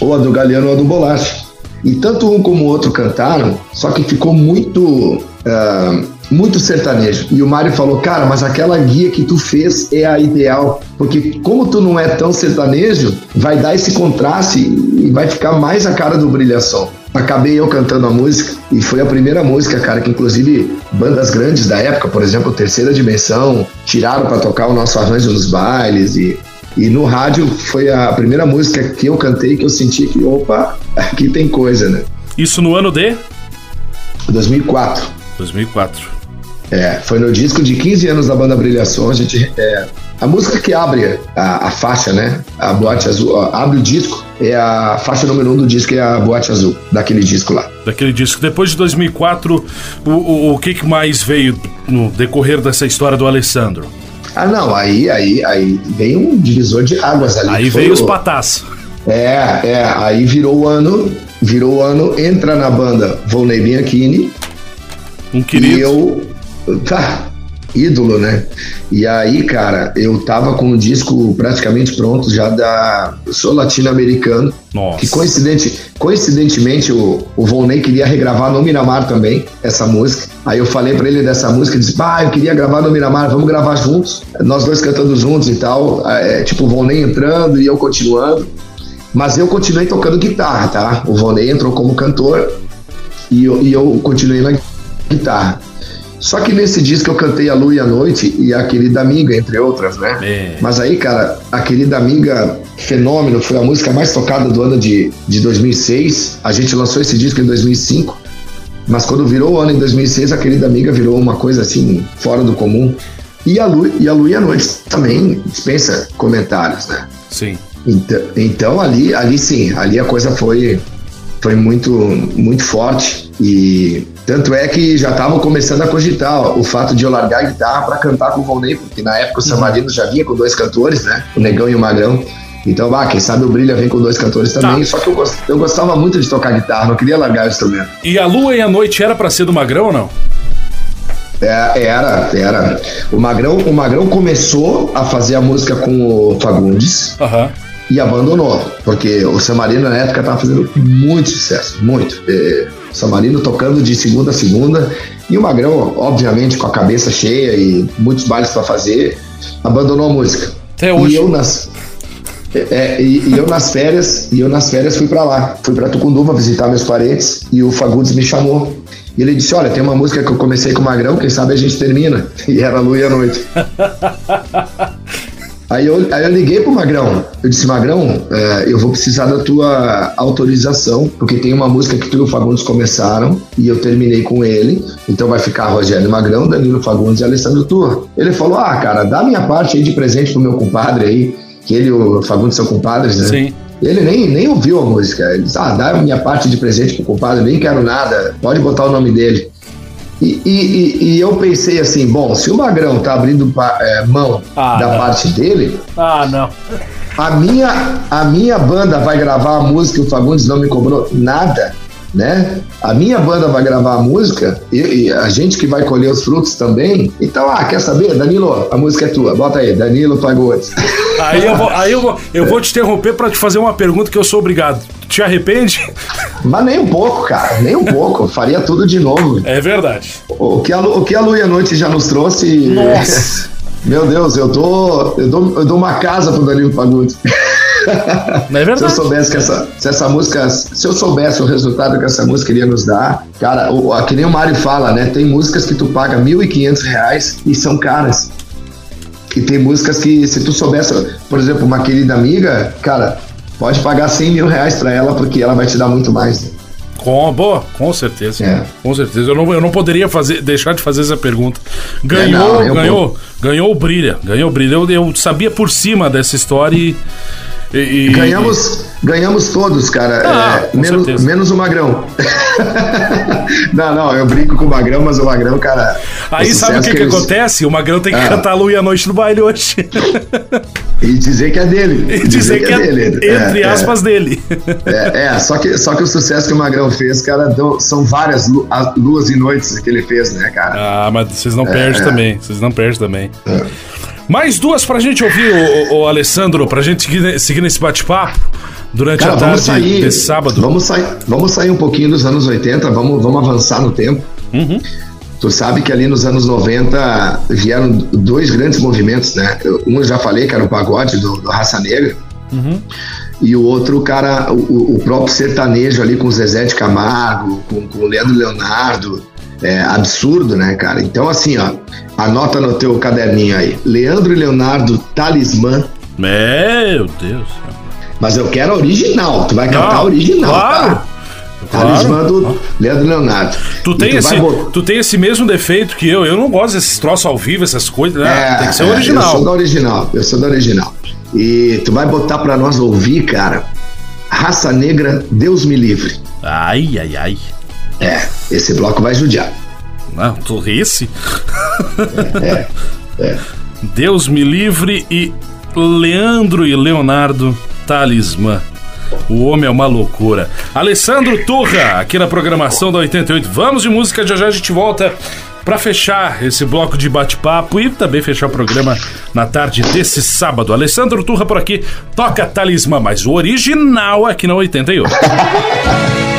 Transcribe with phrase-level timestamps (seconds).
[0.00, 1.44] Ou a do Galeano ou a do Bolacha.
[1.84, 5.22] E tanto um como o outro cantaram, só que ficou muito.
[5.46, 7.26] Uh, muito sertanejo.
[7.30, 11.38] E o Mário falou, cara, mas aquela guia que tu fez é a ideal, porque
[11.42, 15.92] como tu não é tão sertanejo, vai dar esse contraste e vai ficar mais a
[15.92, 16.88] cara do brilhação.
[17.14, 21.68] Acabei eu cantando a música e foi a primeira música, cara, que inclusive bandas grandes
[21.68, 26.36] da época, por exemplo, Terceira Dimensão, tiraram para tocar o nosso arranjo nos bailes e
[26.76, 30.76] e no rádio foi a primeira música que eu cantei que eu senti que, opa,
[30.96, 32.02] aqui tem coisa, né?
[32.36, 33.16] Isso no ano de?
[34.28, 35.06] 2004.
[35.38, 36.08] 2004.
[36.70, 39.52] É, foi no disco de 15 anos da banda Brilhação, a gente.
[39.56, 39.86] É,
[40.20, 42.40] a música que abre a, a, faixa, né?
[42.58, 45.94] A Boate Azul, ó, abre o disco, é a faixa número 1 um do disco,
[45.94, 47.68] é a Boate Azul, daquele disco lá.
[47.84, 48.40] Daquele disco.
[48.40, 49.64] Depois de 2004,
[50.06, 51.58] o, o, o que, que mais veio
[51.88, 53.86] no decorrer dessa história do Alessandro?
[54.34, 57.50] Ah, não, aí, aí, aí veio um divisor de águas ali.
[57.50, 57.92] Aí veio o...
[57.92, 58.64] os patás.
[59.06, 61.12] É, é, aí virou o ano,
[61.42, 64.32] virou o ano, entra na banda Volney Bianchini.
[65.32, 65.76] Um querido.
[65.76, 66.26] E eu,
[66.86, 67.28] tá,
[67.74, 68.44] ídolo, né?
[68.90, 73.14] E aí, cara, eu tava com o disco praticamente pronto já da.
[73.30, 74.52] Sou latino-americano.
[74.72, 74.98] Nossa.
[74.98, 80.28] Que coincidente, coincidentemente o, o Volney queria regravar no Miramar também, essa música.
[80.46, 83.46] Aí eu falei para ele dessa música, disse: Pá, eu queria gravar no Miramar, vamos
[83.46, 84.22] gravar juntos.
[84.40, 86.08] Nós dois cantando juntos e tal.
[86.08, 88.46] É, tipo, o Volney entrando e eu continuando.
[89.12, 91.02] Mas eu continuei tocando guitarra, tá?
[91.06, 92.50] O Volney entrou como cantor
[93.30, 94.58] e eu, e eu continuei na
[95.08, 95.60] guitarra.
[96.24, 99.36] Só que nesse disco eu cantei A Lua e a Noite e A Querida Amiga,
[99.36, 100.18] entre outras, né?
[100.22, 100.56] É.
[100.58, 105.12] Mas aí, cara, A Querida Amiga, fenômeno, foi a música mais tocada do ano de,
[105.28, 106.38] de 2006.
[106.42, 108.18] A gente lançou esse disco em 2005.
[108.88, 112.42] Mas quando virou o ano em 2006, A Querida Amiga virou uma coisa assim, fora
[112.42, 112.94] do comum.
[113.44, 117.06] E A Lua e a, Lua e a Noite também dispensa comentários, né?
[117.30, 117.58] Sim.
[117.86, 120.80] Então, então ali, ali sim, ali a coisa foi,
[121.42, 121.92] foi muito,
[122.34, 123.30] muito forte.
[123.38, 127.42] E tanto é que já estavam começando a cogitar o fato de eu largar a
[127.50, 130.54] guitarra para cantar com o Volney, porque na época o Samarino já vinha com dois
[130.54, 131.24] cantores, né?
[131.36, 132.24] O Negão e o Magrão.
[132.66, 134.80] Então, ah, quem sabe o Brilha vem com dois cantores também.
[134.80, 134.86] Tá.
[134.86, 137.88] Só que eu, gost, eu gostava muito de tocar guitarra, não queria largar o instrumento.
[138.02, 140.10] E a lua e a noite era para ser do Magrão ou não?
[141.42, 142.80] É, era, era.
[143.12, 147.50] O Magrão, o Magrão começou a fazer a música com o Fagundes Aham.
[147.90, 152.22] e abandonou, porque o Samarino na época estava fazendo muito sucesso, muito.
[152.26, 154.90] É, Samarino tocando de segunda a segunda
[155.28, 159.18] e o Magrão, obviamente, com a cabeça cheia e muitos bailes para fazer,
[159.62, 160.52] abandonou a música.
[160.76, 161.14] Até hoje.
[161.14, 161.68] E eu nas
[162.54, 165.88] é, e, e eu nas férias, e eu nas férias fui para lá, fui para
[165.88, 168.76] Tucunduva visitar meus parentes e o Fagundes me chamou.
[169.18, 171.52] E ele disse: Olha, tem uma música que eu comecei com o Magrão, quem sabe
[171.52, 172.26] a gente termina.
[172.46, 173.44] E era Lua e a Noite.
[175.74, 177.24] Aí eu, aí eu liguei pro Magrão.
[177.42, 182.08] Eu disse, Magrão, é, eu vou precisar da tua autorização, porque tem uma música que
[182.08, 184.84] tu e o Fagundes começaram e eu terminei com ele.
[185.08, 188.06] Então vai ficar Rogério Magrão, Danilo Fagundes e Alessandro Tua.
[188.16, 191.74] Ele falou: Ah, cara, dá minha parte aí de presente pro meu compadre aí, que
[191.74, 193.26] ele e o Fagundes são compadres, né?
[193.26, 193.52] Sim.
[193.82, 195.24] Ele nem, nem ouviu a música.
[195.34, 198.84] Ele disse: Ah, dá minha parte de presente pro compadre, nem quero nada, pode botar
[198.84, 199.50] o nome dele.
[200.22, 204.76] E, e- e- eu pensei assim: bom, se o Magrão tá abrindo é, mão Ah,
[204.76, 204.98] da não.
[204.98, 206.48] parte dele, Ah, não.
[207.18, 211.08] a minha, a minha banda vai gravar a música e o Fagundes não me cobrou
[211.12, 211.74] nada,
[212.14, 212.60] né?
[212.80, 216.22] A minha banda vai gravar a música e, e a gente que vai colher os
[216.24, 217.12] frutos também.
[217.20, 218.14] Então, ah, quer saber?
[218.14, 219.34] Danilo, a música é tua.
[219.34, 220.72] Bota aí, Danilo Fagundes.
[221.20, 224.10] Aí eu vou, aí eu vou, eu vou te interromper para te fazer uma pergunta
[224.10, 224.80] que eu sou obrigado.
[225.14, 225.80] Te arrepende?
[226.44, 228.26] Mas nem um pouco, cara, nem um pouco.
[228.26, 229.40] Faria tudo de novo.
[229.44, 230.12] É verdade.
[230.28, 232.66] O que a, Lu- o que a Lu e a Noite já nos trouxe.
[232.68, 233.48] Nossa.
[233.86, 237.16] Meu Deus, eu dou, eu dou, eu dou uma casa pro Danilo Fagundes.
[238.50, 238.92] Não é Se eu verdade?
[238.94, 242.66] soubesse que essa, se essa música, se eu soubesse o resultado que essa música iria
[242.66, 245.06] nos dar, cara, o, a- que nem o Mário fala, né?
[245.14, 248.30] Tem músicas que tu paga 1.500 reais e são caras.
[249.36, 250.92] E tem músicas que, se tu soubesse,
[251.30, 253.18] por exemplo, uma querida amiga, cara,
[253.58, 256.52] pode pagar 100 mil reais pra ela porque ela vai te dar muito mais.
[256.96, 258.44] Com, boa, com certeza.
[258.44, 258.64] É.
[258.82, 259.30] Com certeza.
[259.30, 261.60] Eu não, eu não poderia fazer, deixar de fazer essa pergunta.
[262.02, 264.18] Ganhou, não, eu ganhou, ganhou o brilha.
[264.24, 264.74] Ganhou o brilha.
[264.74, 266.96] Eu, eu sabia por cima dessa história e.
[267.78, 270.22] e- Ganhamos, ganhamos todos, cara.
[270.24, 271.26] Ah, É, menos, certeza.
[271.26, 272.04] menos o Magrão.
[273.72, 276.00] não, não, eu brinco com o Magrão, mas o Magrão, cara.
[276.30, 277.66] Aí o sabe o que, que eles- acontece?
[277.66, 278.28] O Magrão tem que Ah.
[278.28, 279.76] cantar a Lua e a Noite no baile hoje.
[281.02, 282.06] E dizer que é dele.
[282.14, 284.42] e dizer que é, entre É, aspas dele.
[284.86, 288.04] É, é, só, que, só que o sucesso que o Magrão fez, cara, deu- são
[288.04, 290.74] várias lu- a- luas e noites que ele fez, né, cara?
[291.06, 291.72] Ah, mas vocês não É.
[291.72, 292.38] perdem também.
[292.38, 293.30] Vocês não perdem também.
[294.28, 295.52] Mais duas pra gente ouvir,
[295.90, 298.38] o, o Alessandro, pra gente seguir, seguir nesse bate-papo
[298.92, 300.00] durante Cara, a tarde sair.
[300.00, 300.60] desse sábado.
[300.60, 304.22] Vamos sair, vamos sair um pouquinho dos anos 80, vamos, vamos avançar no tempo.
[304.52, 304.80] Uhum.
[305.40, 309.58] Tu sabe que ali nos anos 90 vieram dois grandes movimentos, né?
[309.86, 312.16] Um eu já falei que era o pagode do, do Raça Negra.
[312.50, 312.80] Uhum.
[313.42, 317.86] E o outro, cara, o, o próprio sertanejo ali com o Zezé de Camargo, com,
[317.86, 319.22] com o Leandro Leonardo.
[319.64, 321.02] É absurdo, né, cara?
[321.02, 321.72] Então, assim, ó,
[322.18, 323.78] anota no teu caderninho aí.
[323.82, 325.84] Leandro e Leonardo, Talismã.
[326.18, 327.48] Meu Deus.
[328.20, 329.46] Mas eu quero a original.
[329.46, 330.94] Tu vai cantar a original, claro.
[330.96, 331.04] tá?
[331.72, 333.56] Talismã do Leandro Leonardo.
[333.82, 336.26] Tu E tem, tu esse, vai tu tem esse mesmo defeito que eu.
[336.26, 338.56] Eu não gosto desses troços ao vivo, essas coisas, né?
[338.58, 339.24] tem que ser é, original.
[339.24, 340.94] Eu sou da original, eu sou da original.
[341.34, 343.64] E tu vai botar pra nós ouvir, cara,
[344.28, 346.16] Raça Negra, Deus me livre.
[346.42, 347.38] Ai, ai, ai.
[348.00, 349.52] É, esse bloco vai judiar.
[350.14, 351.08] Não, tu esse?
[352.42, 352.66] É,
[353.18, 353.38] é.
[353.94, 355.32] Deus me livre e
[355.76, 358.62] Leandro e Leonardo Talismã.
[359.28, 360.50] O homem é uma loucura.
[360.74, 363.48] Alessandro Turra, aqui na programação da 88.
[363.48, 365.12] Vamos de música, já já a gente volta
[365.64, 368.96] pra fechar esse bloco de bate-papo e também fechar o programa
[369.32, 370.72] na tarde desse sábado.
[370.72, 371.84] Alessandro Turra por aqui,
[372.14, 375.10] toca Talismã, mas o original aqui na 88.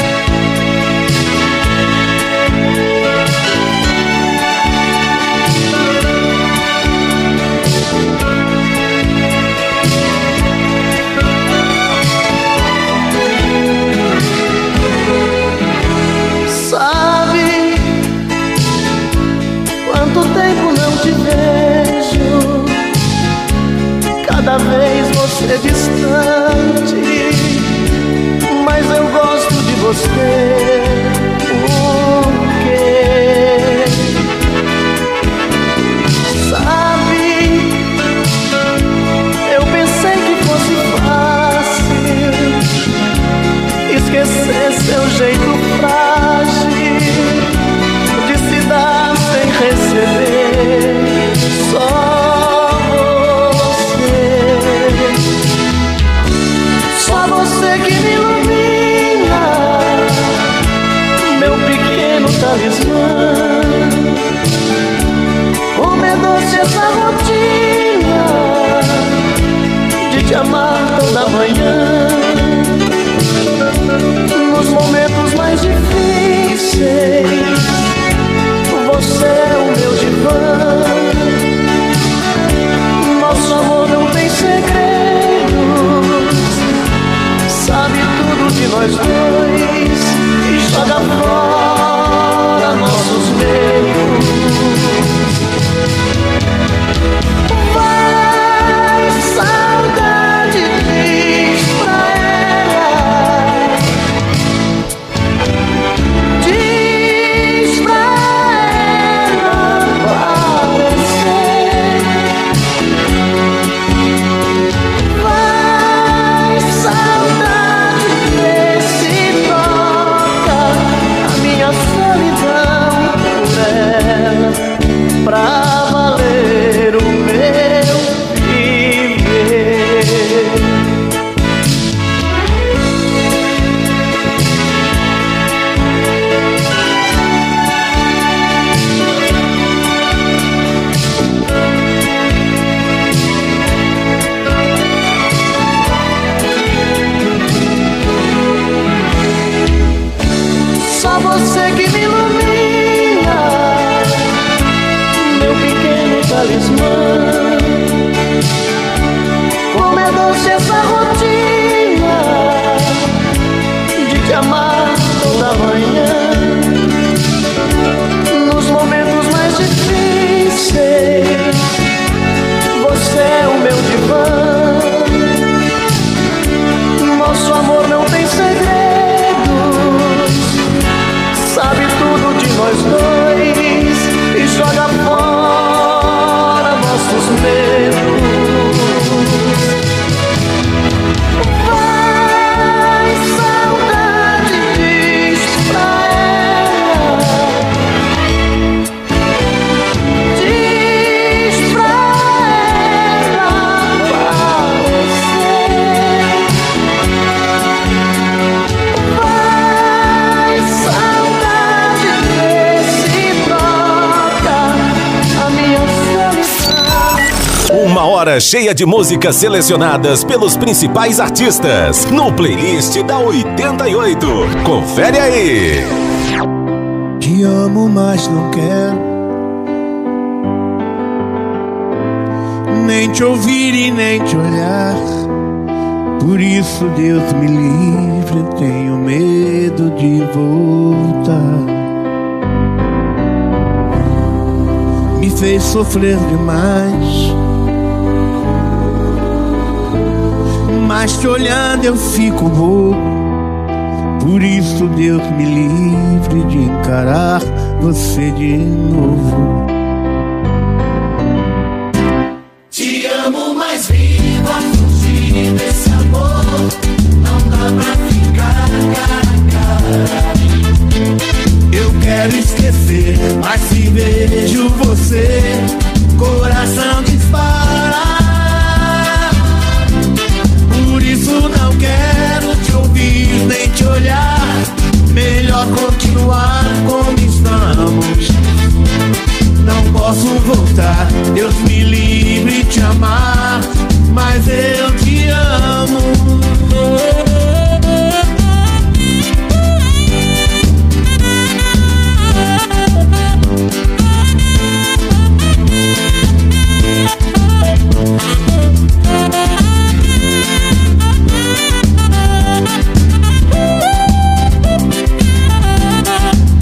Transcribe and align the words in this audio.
cheia 218.55 218.73
de 218.73 218.85
músicas 218.85 219.35
selecionadas 219.35 220.23
pelos 220.23 220.55
principais 220.55 221.19
artistas 221.19 222.05
no 222.05 222.31
playlist 222.31 222.97
da 223.03 223.19
88. 223.19 224.25
Confere 224.63 225.19
aí. 225.19 225.83
Te 227.19 227.43
amo, 227.43 227.89
mas 227.89 228.25
não 228.29 228.49
quero. 228.51 228.97
Nem 232.85 233.11
te 233.11 233.25
ouvir 233.25 233.75
e 233.75 233.91
nem 233.91 234.23
te 234.23 234.37
olhar. 234.37 234.95
Por 236.21 236.39
isso, 236.39 236.85
Deus 236.95 237.33
me 237.33 237.47
livre, 237.47 238.41
tenho 238.57 238.95
medo 238.95 239.89
de 239.97 240.23
voltar. 240.33 241.59
Me 245.19 245.29
fez 245.29 245.61
sofrer 245.61 246.15
demais. 246.29 247.44
Mas 250.97 251.17
te 251.17 251.27
olhando 251.27 251.83
eu 251.83 251.97
fico 251.97 252.47
bobo. 252.47 252.95
Por 254.21 254.41
isso, 254.41 254.87
Deus 254.95 255.21
me 255.31 255.43
livre 255.43 256.41
de 256.45 256.57
encarar 256.57 257.41
você 257.81 258.31
de 258.31 258.55
novo. 258.55 259.65
Te 262.71 263.05
amo, 263.07 263.55
mas 263.55 263.87
viva 263.87 264.53
fugir 264.73 265.51
desse 265.55 265.89
amor. 265.89 266.45
Não 267.17 267.39
dá 267.49 267.65
pra 267.75 267.93
ficar 268.07 268.69
cara 268.95 269.19
a 269.19 269.51
cara. 269.51 270.25
Eu 271.73 271.91
quero 271.99 272.37
esquecer, 272.37 273.17
mas 273.43 273.59
se 273.63 273.81
vejo 273.89 274.69
você, 274.69 275.54
voltar, 290.76 291.07
Deus 291.34 291.55
me 291.67 291.84
livre 291.84 292.63
de 292.63 292.65
te 292.65 292.82
amar, 292.82 293.61
mas 294.13 294.47
eu 294.47 294.91
te 294.97 295.28
amo. 295.30 296.15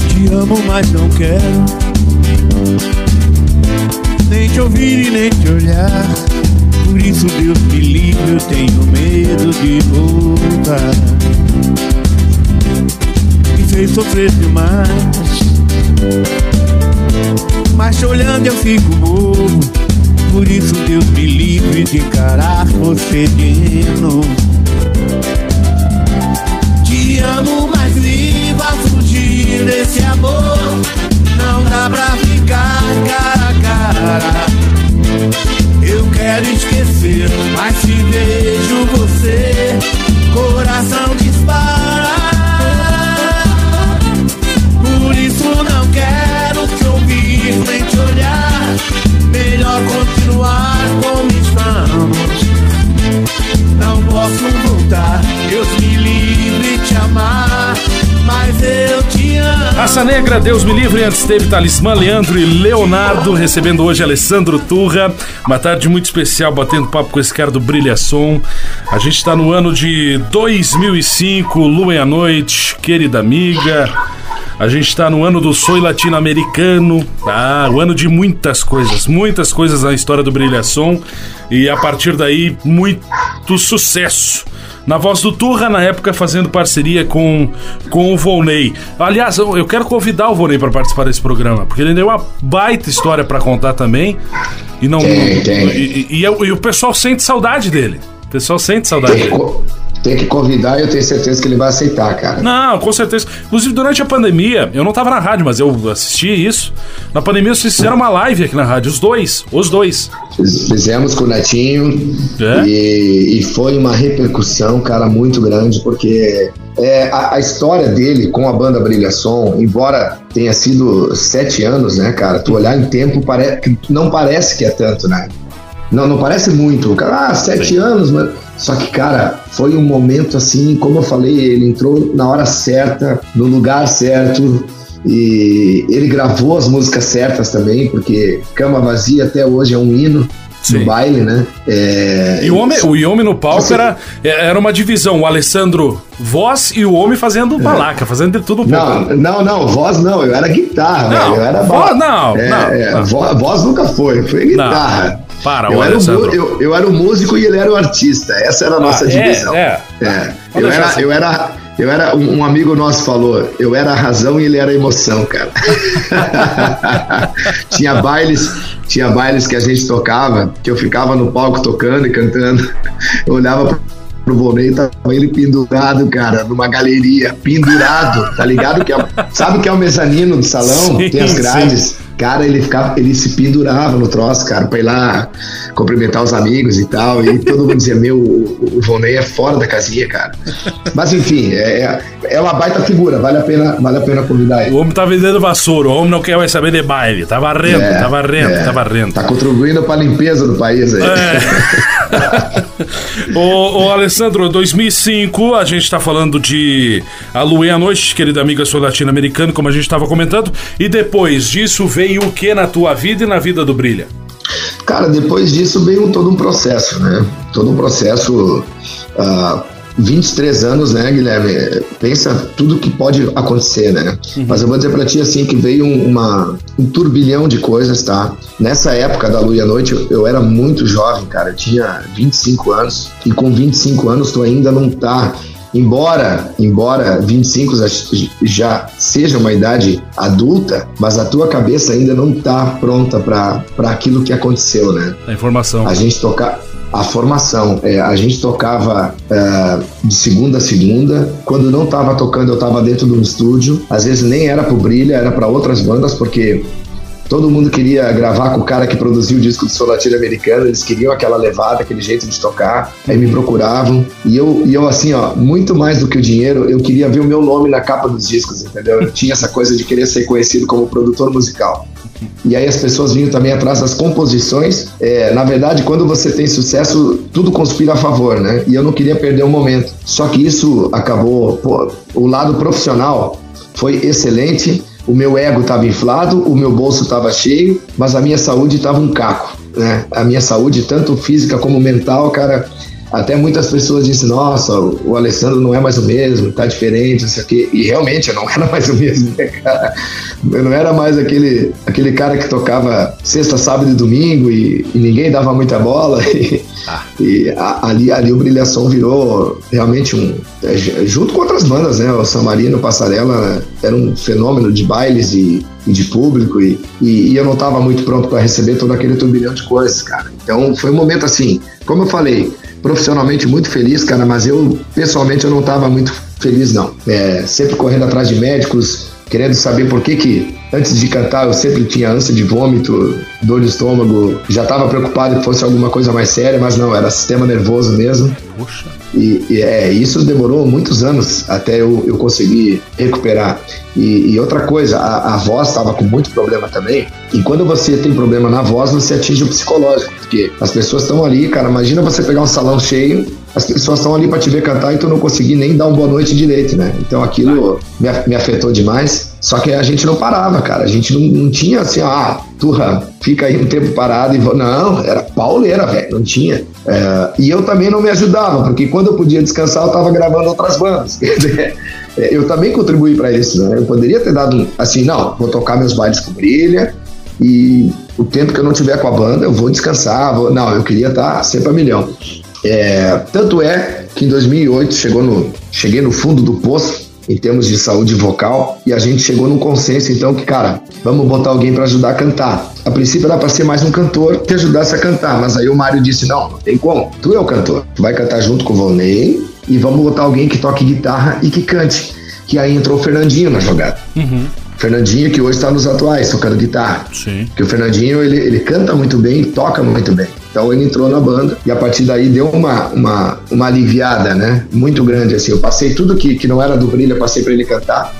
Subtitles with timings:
[0.09, 1.83] Te amo, mas não quero
[4.53, 6.07] te ouvir e nem te olhar.
[6.85, 10.93] Por isso, Deus me livre, eu tenho medo de voltar.
[13.57, 14.89] Me fez sofrer demais.
[17.75, 19.59] Mas te olhando eu fico bobo.
[20.31, 24.23] Por isso, Deus me livre de encarar você de novo.
[26.85, 30.59] Te amo, mas viva fugir desse amor.
[31.37, 34.45] Não dá pra ficar cara cara.
[35.81, 39.79] Eu quero esquecer, mas se vejo você,
[40.33, 42.13] coração dispara.
[44.81, 48.75] Por isso não quero te ouvir nem te olhar.
[49.31, 52.17] Melhor continuar como estamos.
[53.79, 57.73] Não posso voltar, Deus me livre te amar,
[58.25, 59.63] mas eu te amo.
[59.75, 65.13] Raça Negra, Deus me livre, antes teve Talismã, Leandro e Leonardo, recebendo hoje Alessandro Turra.
[65.45, 68.41] Uma tarde muito especial, batendo papo com esse cara do Brilhação.
[68.91, 73.91] A gente tá no ano de 2005, Lua e a Noite, querida amiga.
[74.59, 79.51] A gente tá no ano do sonho latino-americano, ah, o ano de muitas coisas, muitas
[79.51, 81.01] coisas na história do Brilhação.
[81.49, 84.45] E a partir daí, muito sucesso.
[84.85, 87.49] Na voz do Turra, na época, fazendo parceria com,
[87.89, 88.73] com o Volney.
[88.99, 92.89] Aliás, eu quero convidar o Volney para participar desse programa, porque ele tem uma baita
[92.89, 94.17] história para contar também.
[94.81, 94.99] E não.
[94.99, 95.67] Tem, tem.
[95.69, 97.99] E, e- e o- e o pessoal sente saudade dele.
[98.25, 99.43] O pessoal sente saudade Tem dele.
[100.03, 102.41] Tem que convidar e eu tenho certeza que ele vai aceitar, cara.
[102.43, 103.25] Não, com certeza.
[103.45, 106.73] Inclusive, durante a pandemia, eu não tava na rádio, mas eu assisti isso.
[107.13, 109.45] Na pandemia, vocês fizeram uma live aqui na rádio, os dois.
[109.51, 110.11] Os dois.
[110.35, 112.67] Fiz- Fizemos com o Netinho É?
[112.67, 118.47] e, e foi uma repercussão, cara, muito grande, porque é, a, a história dele com
[118.49, 122.39] a banda Brilha Som, embora tenha sido sete anos, né, cara?
[122.39, 125.29] Tu olhar em tempo, pare, não parece que é tanto, né?
[125.91, 126.93] Não, não parece muito.
[126.95, 128.29] Cara, ah, sete anos, mas.
[128.57, 133.19] Só que, cara, foi um momento assim, como eu falei, ele entrou na hora certa,
[133.35, 134.63] no lugar certo.
[135.05, 140.25] E ele gravou as músicas certas também, porque Cama Vazia até hoje é um hino
[140.61, 140.79] Sim.
[140.79, 141.45] no baile, né?
[141.67, 145.19] É, E o homem, o homem no palco Você- era, era uma divisão.
[145.19, 148.85] O Alessandro voz e o homem fazendo balaca, fazendo de tudo um pouco.
[149.13, 151.35] Não, não, não, voz não, eu era guitarra, Não, velho.
[151.35, 153.03] Eu era voz não, é, não, é, não.
[153.05, 155.19] vo- voz nunca foi, foi guitarra.
[155.43, 158.33] Para, eu, era eu, eu era o músico e ele era o artista.
[158.33, 159.55] Essa era a nossa Ah, é, divisão.
[159.55, 159.81] é.
[160.01, 161.01] É, Pode Eu era, assim.
[161.01, 164.71] eu era, eu era um, amigo nosso falou, eu era a razão e ele era
[164.71, 165.51] a emoção, cara.
[167.69, 168.49] tinha bailes,
[168.87, 172.71] tinha bailes que a gente tocava, que eu ficava no palco tocando e cantando.
[173.25, 173.81] Eu olhava pro,
[174.25, 178.83] pro Volney e tava ele pendurado, cara, numa galeria, pendurado, tá ligado?
[178.85, 178.97] Que é,
[179.33, 180.97] sabe o que é o mezanino do salão?
[180.97, 181.95] Sim, Tem as grades.
[182.17, 185.27] Cara, ele ficava, ele se pendurava no troço, cara, pra ir lá
[185.73, 187.23] cumprimentar os amigos e tal.
[187.23, 190.31] E todo mundo dizia: Meu, o, Vonei é fora da casinha, cara.
[190.93, 194.75] Mas enfim, é, é uma baita figura, vale a pena, vale a pena convidar ele.
[194.75, 197.25] O homem tá vendendo vassoura, o homem não quer mais saber de baile.
[197.25, 198.63] Tá varrendo, É, tá varrendo, é.
[198.63, 199.13] tá varrendo.
[199.13, 201.03] Tá contribuindo pra limpeza do país aí.
[203.35, 207.03] ô, ô, Alessandro, 2005, a gente tá falando de
[207.33, 210.51] A Lua a Noite, querida amiga sua latino-americana, como a gente tava comentando.
[210.79, 214.07] E depois disso veio o que na tua vida e na vida do Brilha?
[214.85, 217.25] Cara, depois disso veio todo um processo, né?
[217.53, 218.63] Todo um processo.
[219.17, 219.63] ah,
[219.97, 221.53] 23 anos, né, Guilherme?
[221.99, 224.17] Pensa tudo que pode acontecer, né?
[224.47, 228.01] Mas eu vou dizer pra ti assim que veio um- uma, um turbilhão de coisas,
[228.01, 228.33] tá?
[228.59, 231.51] Nessa época da Lua e a Noite, eu, eu era muito jovem, cara.
[231.51, 233.09] Eu tinha 25 anos.
[233.23, 235.35] E com 25 anos, tu ainda não tá.
[235.73, 237.75] Embora, embora 25
[238.43, 244.23] já, seja uma idade adulta, mas a tua cabeça ainda não tá pronta para aquilo
[244.23, 245.15] que aconteceu, né?
[245.27, 245.87] A informação.
[245.87, 246.59] A gente toca
[246.93, 251.33] a formação, é, a gente tocava é, de segunda a segunda.
[251.43, 253.81] Quando não estava tocando, eu estava dentro de um estúdio.
[253.89, 256.63] Às vezes nem era pro Brilha, era para outras bandas, porque
[257.29, 260.67] todo mundo queria gravar com o cara que produziu o disco do Soul Latino-Americano.
[260.67, 262.93] Eles queriam aquela levada, aquele jeito de tocar.
[263.07, 266.69] Aí me procuravam e eu, e eu assim, ó, muito mais do que o dinheiro,
[266.69, 269.01] eu queria ver o meu nome na capa dos discos, entendeu?
[269.01, 271.87] Eu tinha essa coisa de querer ser conhecido como produtor musical.
[272.45, 274.87] E aí as pessoas vinham também atrás das composições.
[274.99, 278.63] É, na verdade, quando você tem sucesso, tudo conspira a favor, né?
[278.67, 279.93] E eu não queria perder um momento.
[280.05, 281.57] Só que isso acabou.
[281.57, 283.39] Pô, o lado profissional
[283.73, 284.83] foi excelente.
[285.05, 288.99] O meu ego estava inflado, o meu bolso estava cheio, mas a minha saúde estava
[288.99, 290.05] um caco, né?
[290.11, 292.69] A minha saúde, tanto física como mental, cara.
[293.13, 297.29] Até muitas pessoas dizem, nossa, o Alessandro não é mais o mesmo, tá diferente, não
[297.29, 297.69] sei o quê.
[297.71, 299.93] E realmente eu não era mais o mesmo, né, cara?
[300.51, 304.97] Eu não era mais aquele, aquele cara que tocava sexta, sábado e domingo e, e
[304.97, 306.19] ninguém dava muita bola.
[306.33, 306.61] E,
[307.23, 310.35] e a- ali, ali o Brilhação virou realmente um.
[310.61, 312.11] é, junto com outras bandas, né?
[312.11, 316.59] O San Marino, Passarela era um fenômeno de bailes e, e de público.
[316.59, 320.01] E, e, e eu não estava muito pronto para receber todo aquele turbilhão de coisas,
[320.01, 320.25] cara.
[320.43, 322.51] Então foi um momento assim, como eu falei,
[322.83, 326.93] profissionalmente muito feliz, cara, mas eu pessoalmente eu não estava muito feliz, não.
[327.07, 331.53] É, sempre correndo atrás de médicos, querendo saber por que que antes de cantar eu
[331.53, 336.11] sempre tinha ânsia de vômito, dor de estômago, já estava preocupado que fosse alguma coisa
[336.11, 338.35] mais séria, mas não, era sistema nervoso mesmo.
[339.13, 343.59] E, e, é, isso demorou muitos anos até eu, eu conseguir recuperar.
[343.95, 347.07] E, e outra coisa, a, a voz estava com muito problema também.
[347.31, 351.23] E quando você tem problema na voz, você atinge o psicológico, porque as pessoas estão
[351.23, 351.69] ali, cara.
[351.69, 353.25] Imagina você pegar um salão cheio,
[353.55, 355.95] as pessoas estão ali para te ver cantar e tu não conseguir nem dar uma
[355.95, 356.93] boa noite direito, né?
[356.99, 359.33] Então aquilo me, afetou demais.
[359.39, 360.83] Só que a gente não parava, cara.
[360.83, 364.55] A gente não, não tinha assim, ah, turra, fica aí um tempo parado e vou.
[364.55, 366.15] Não, era pauleira, velho.
[366.15, 366.63] Não tinha.
[366.87, 370.49] É, e eu também não me ajudava, porque quando eu podia descansar, eu tava gravando
[370.49, 371.19] outras bandas.
[372.15, 373.75] É, eu também contribuí para isso, né?
[373.75, 376.93] Eu poderia ter dado um, assim, não, vou tocar meus bailes com brilha
[377.41, 380.35] e o tempo que eu não tiver com a banda, eu vou descansar.
[380.35, 380.53] Vou...
[380.53, 382.07] Não, eu queria estar sempre a milhão.
[382.63, 387.67] É, tanto é que em 2008 chegou no, cheguei no fundo do poço em termos
[387.67, 391.73] de saúde vocal e a gente chegou num consenso então que cara vamos botar alguém
[391.73, 392.73] para ajudar a cantar.
[392.85, 395.75] A princípio era para ser mais um cantor que ajudasse a cantar mas aí o
[395.75, 397.11] Mário disse não não tem como.
[397.21, 397.85] Tu é o cantor.
[397.95, 401.49] Tu vai cantar junto com o Volney e vamos botar alguém que toque guitarra e
[401.49, 402.13] que cante.
[402.47, 403.97] Que aí entrou o Fernandinho na jogada.
[404.77, 407.05] Fernandinho que hoje está nos atuais tocando guitarra.
[407.13, 407.45] Sim.
[407.47, 410.27] porque o Fernandinho, ele, ele canta muito bem e toca muito bem.
[410.53, 414.67] Então ele entrou na banda e a partir daí deu uma, uma, uma aliviada, né?
[414.71, 415.51] Muito grande, assim.
[415.51, 418.13] Eu passei tudo que, que não era do brilho, eu passei para ele cantar.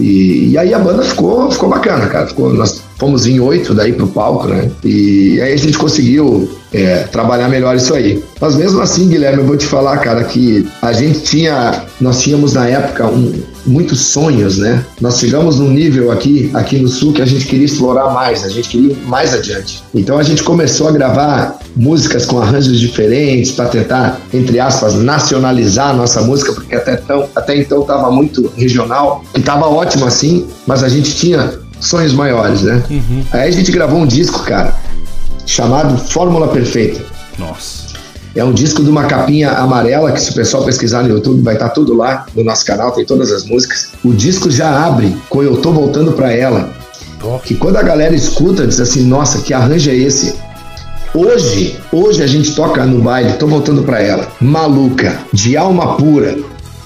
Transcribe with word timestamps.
E, 0.00 0.48
e 0.50 0.58
aí 0.58 0.74
a 0.74 0.78
banda 0.80 1.04
ficou, 1.04 1.48
ficou 1.52 1.68
bacana, 1.68 2.08
cara. 2.08 2.26
Ficou, 2.26 2.52
nós 2.52 2.82
fomos 2.98 3.26
em 3.28 3.38
oito 3.38 3.72
daí 3.72 3.92
pro 3.92 4.08
palco, 4.08 4.48
né? 4.48 4.68
E 4.82 5.40
aí 5.40 5.52
a 5.52 5.56
gente 5.56 5.78
conseguiu 5.78 6.50
é, 6.74 7.04
trabalhar 7.04 7.48
melhor 7.48 7.76
isso 7.76 7.94
aí. 7.94 8.22
Mas 8.40 8.56
mesmo 8.56 8.80
assim, 8.80 9.08
Guilherme, 9.08 9.38
eu 9.38 9.46
vou 9.46 9.56
te 9.56 9.64
falar, 9.64 9.96
cara, 9.98 10.24
que 10.24 10.68
a 10.82 10.92
gente 10.92 11.20
tinha, 11.20 11.84
nós 12.00 12.20
tínhamos 12.20 12.54
na 12.54 12.66
época 12.66 13.06
um, 13.06 13.32
muitos 13.64 14.00
sonhos, 14.00 14.58
né? 14.58 14.84
Nós 15.00 15.20
chegamos 15.20 15.60
num 15.60 15.70
nível 15.70 16.10
aqui, 16.10 16.50
aqui 16.52 16.78
no 16.78 16.88
sul 16.88 17.12
que 17.12 17.22
a 17.22 17.26
gente 17.26 17.46
queria 17.46 17.64
explorar 17.64 18.12
mais, 18.12 18.42
a 18.42 18.48
gente 18.48 18.68
queria 18.68 18.90
ir 18.90 18.96
mais 19.06 19.32
adiante. 19.32 19.84
Então 19.94 20.18
a 20.18 20.24
gente 20.24 20.42
começou 20.42 20.88
a 20.88 20.92
gravar 20.92 21.58
músicas 21.76 22.26
com 22.26 22.40
arranjos 22.40 22.80
diferentes 22.80 23.52
para 23.52 23.66
tentar, 23.66 24.20
entre 24.32 24.58
aspas, 24.58 24.94
nacionalizar 24.94 25.90
a 25.90 25.92
nossa 25.92 26.22
música, 26.22 26.52
porque 26.52 26.74
até, 26.74 26.96
tão, 26.96 27.28
até 27.36 27.56
então 27.56 27.82
estava 27.82 28.10
muito 28.10 28.52
regional, 28.56 29.24
e 29.36 29.38
estava 29.38 29.68
ótimo 29.68 30.06
assim, 30.06 30.44
mas 30.66 30.82
a 30.82 30.88
gente 30.88 31.14
tinha 31.14 31.52
sonhos 31.80 32.12
maiores, 32.12 32.62
né? 32.62 32.82
Aí 33.30 33.48
a 33.48 33.50
gente 33.52 33.70
gravou 33.70 34.00
um 34.00 34.06
disco, 34.06 34.42
cara, 34.44 34.74
chamado 35.46 35.96
Fórmula 35.98 36.48
Perfeita. 36.48 37.00
Nossa. 37.38 37.94
É 38.34 38.42
um 38.42 38.52
disco 38.52 38.82
de 38.82 38.90
uma 38.90 39.04
capinha 39.04 39.50
amarela 39.52 40.10
que 40.10 40.20
se 40.20 40.32
o 40.32 40.34
pessoal 40.34 40.64
pesquisar 40.64 41.02
no 41.02 41.08
YouTube 41.08 41.40
vai 41.42 41.54
estar 41.54 41.68
tudo 41.68 41.94
lá 41.94 42.26
no 42.34 42.42
nosso 42.42 42.64
canal, 42.66 42.90
tem 42.90 43.04
todas 43.04 43.30
as 43.30 43.44
músicas. 43.44 43.90
O 44.04 44.12
disco 44.12 44.50
já 44.50 44.84
abre 44.84 45.16
com 45.28 45.42
Eu 45.42 45.58
Tô 45.58 45.72
Voltando 45.72 46.12
Pra 46.12 46.32
Ela. 46.32 46.72
Que 47.44 47.54
quando 47.54 47.76
a 47.76 47.82
galera 47.82 48.14
escuta, 48.14 48.66
diz 48.66 48.80
assim, 48.80 49.02
nossa, 49.04 49.40
que 49.40 49.54
arranjo 49.54 49.88
é 49.88 49.94
esse? 49.94 50.34
Hoje, 51.14 51.78
hoje 51.92 52.24
a 52.24 52.26
gente 52.26 52.56
toca 52.56 52.84
no 52.84 53.00
baile, 53.00 53.34
Tô 53.34 53.46
Voltando 53.46 53.84
Pra 53.84 54.02
Ela, 54.02 54.26
Maluca, 54.40 55.16
De 55.32 55.56
Alma 55.56 55.96
Pura. 55.96 56.36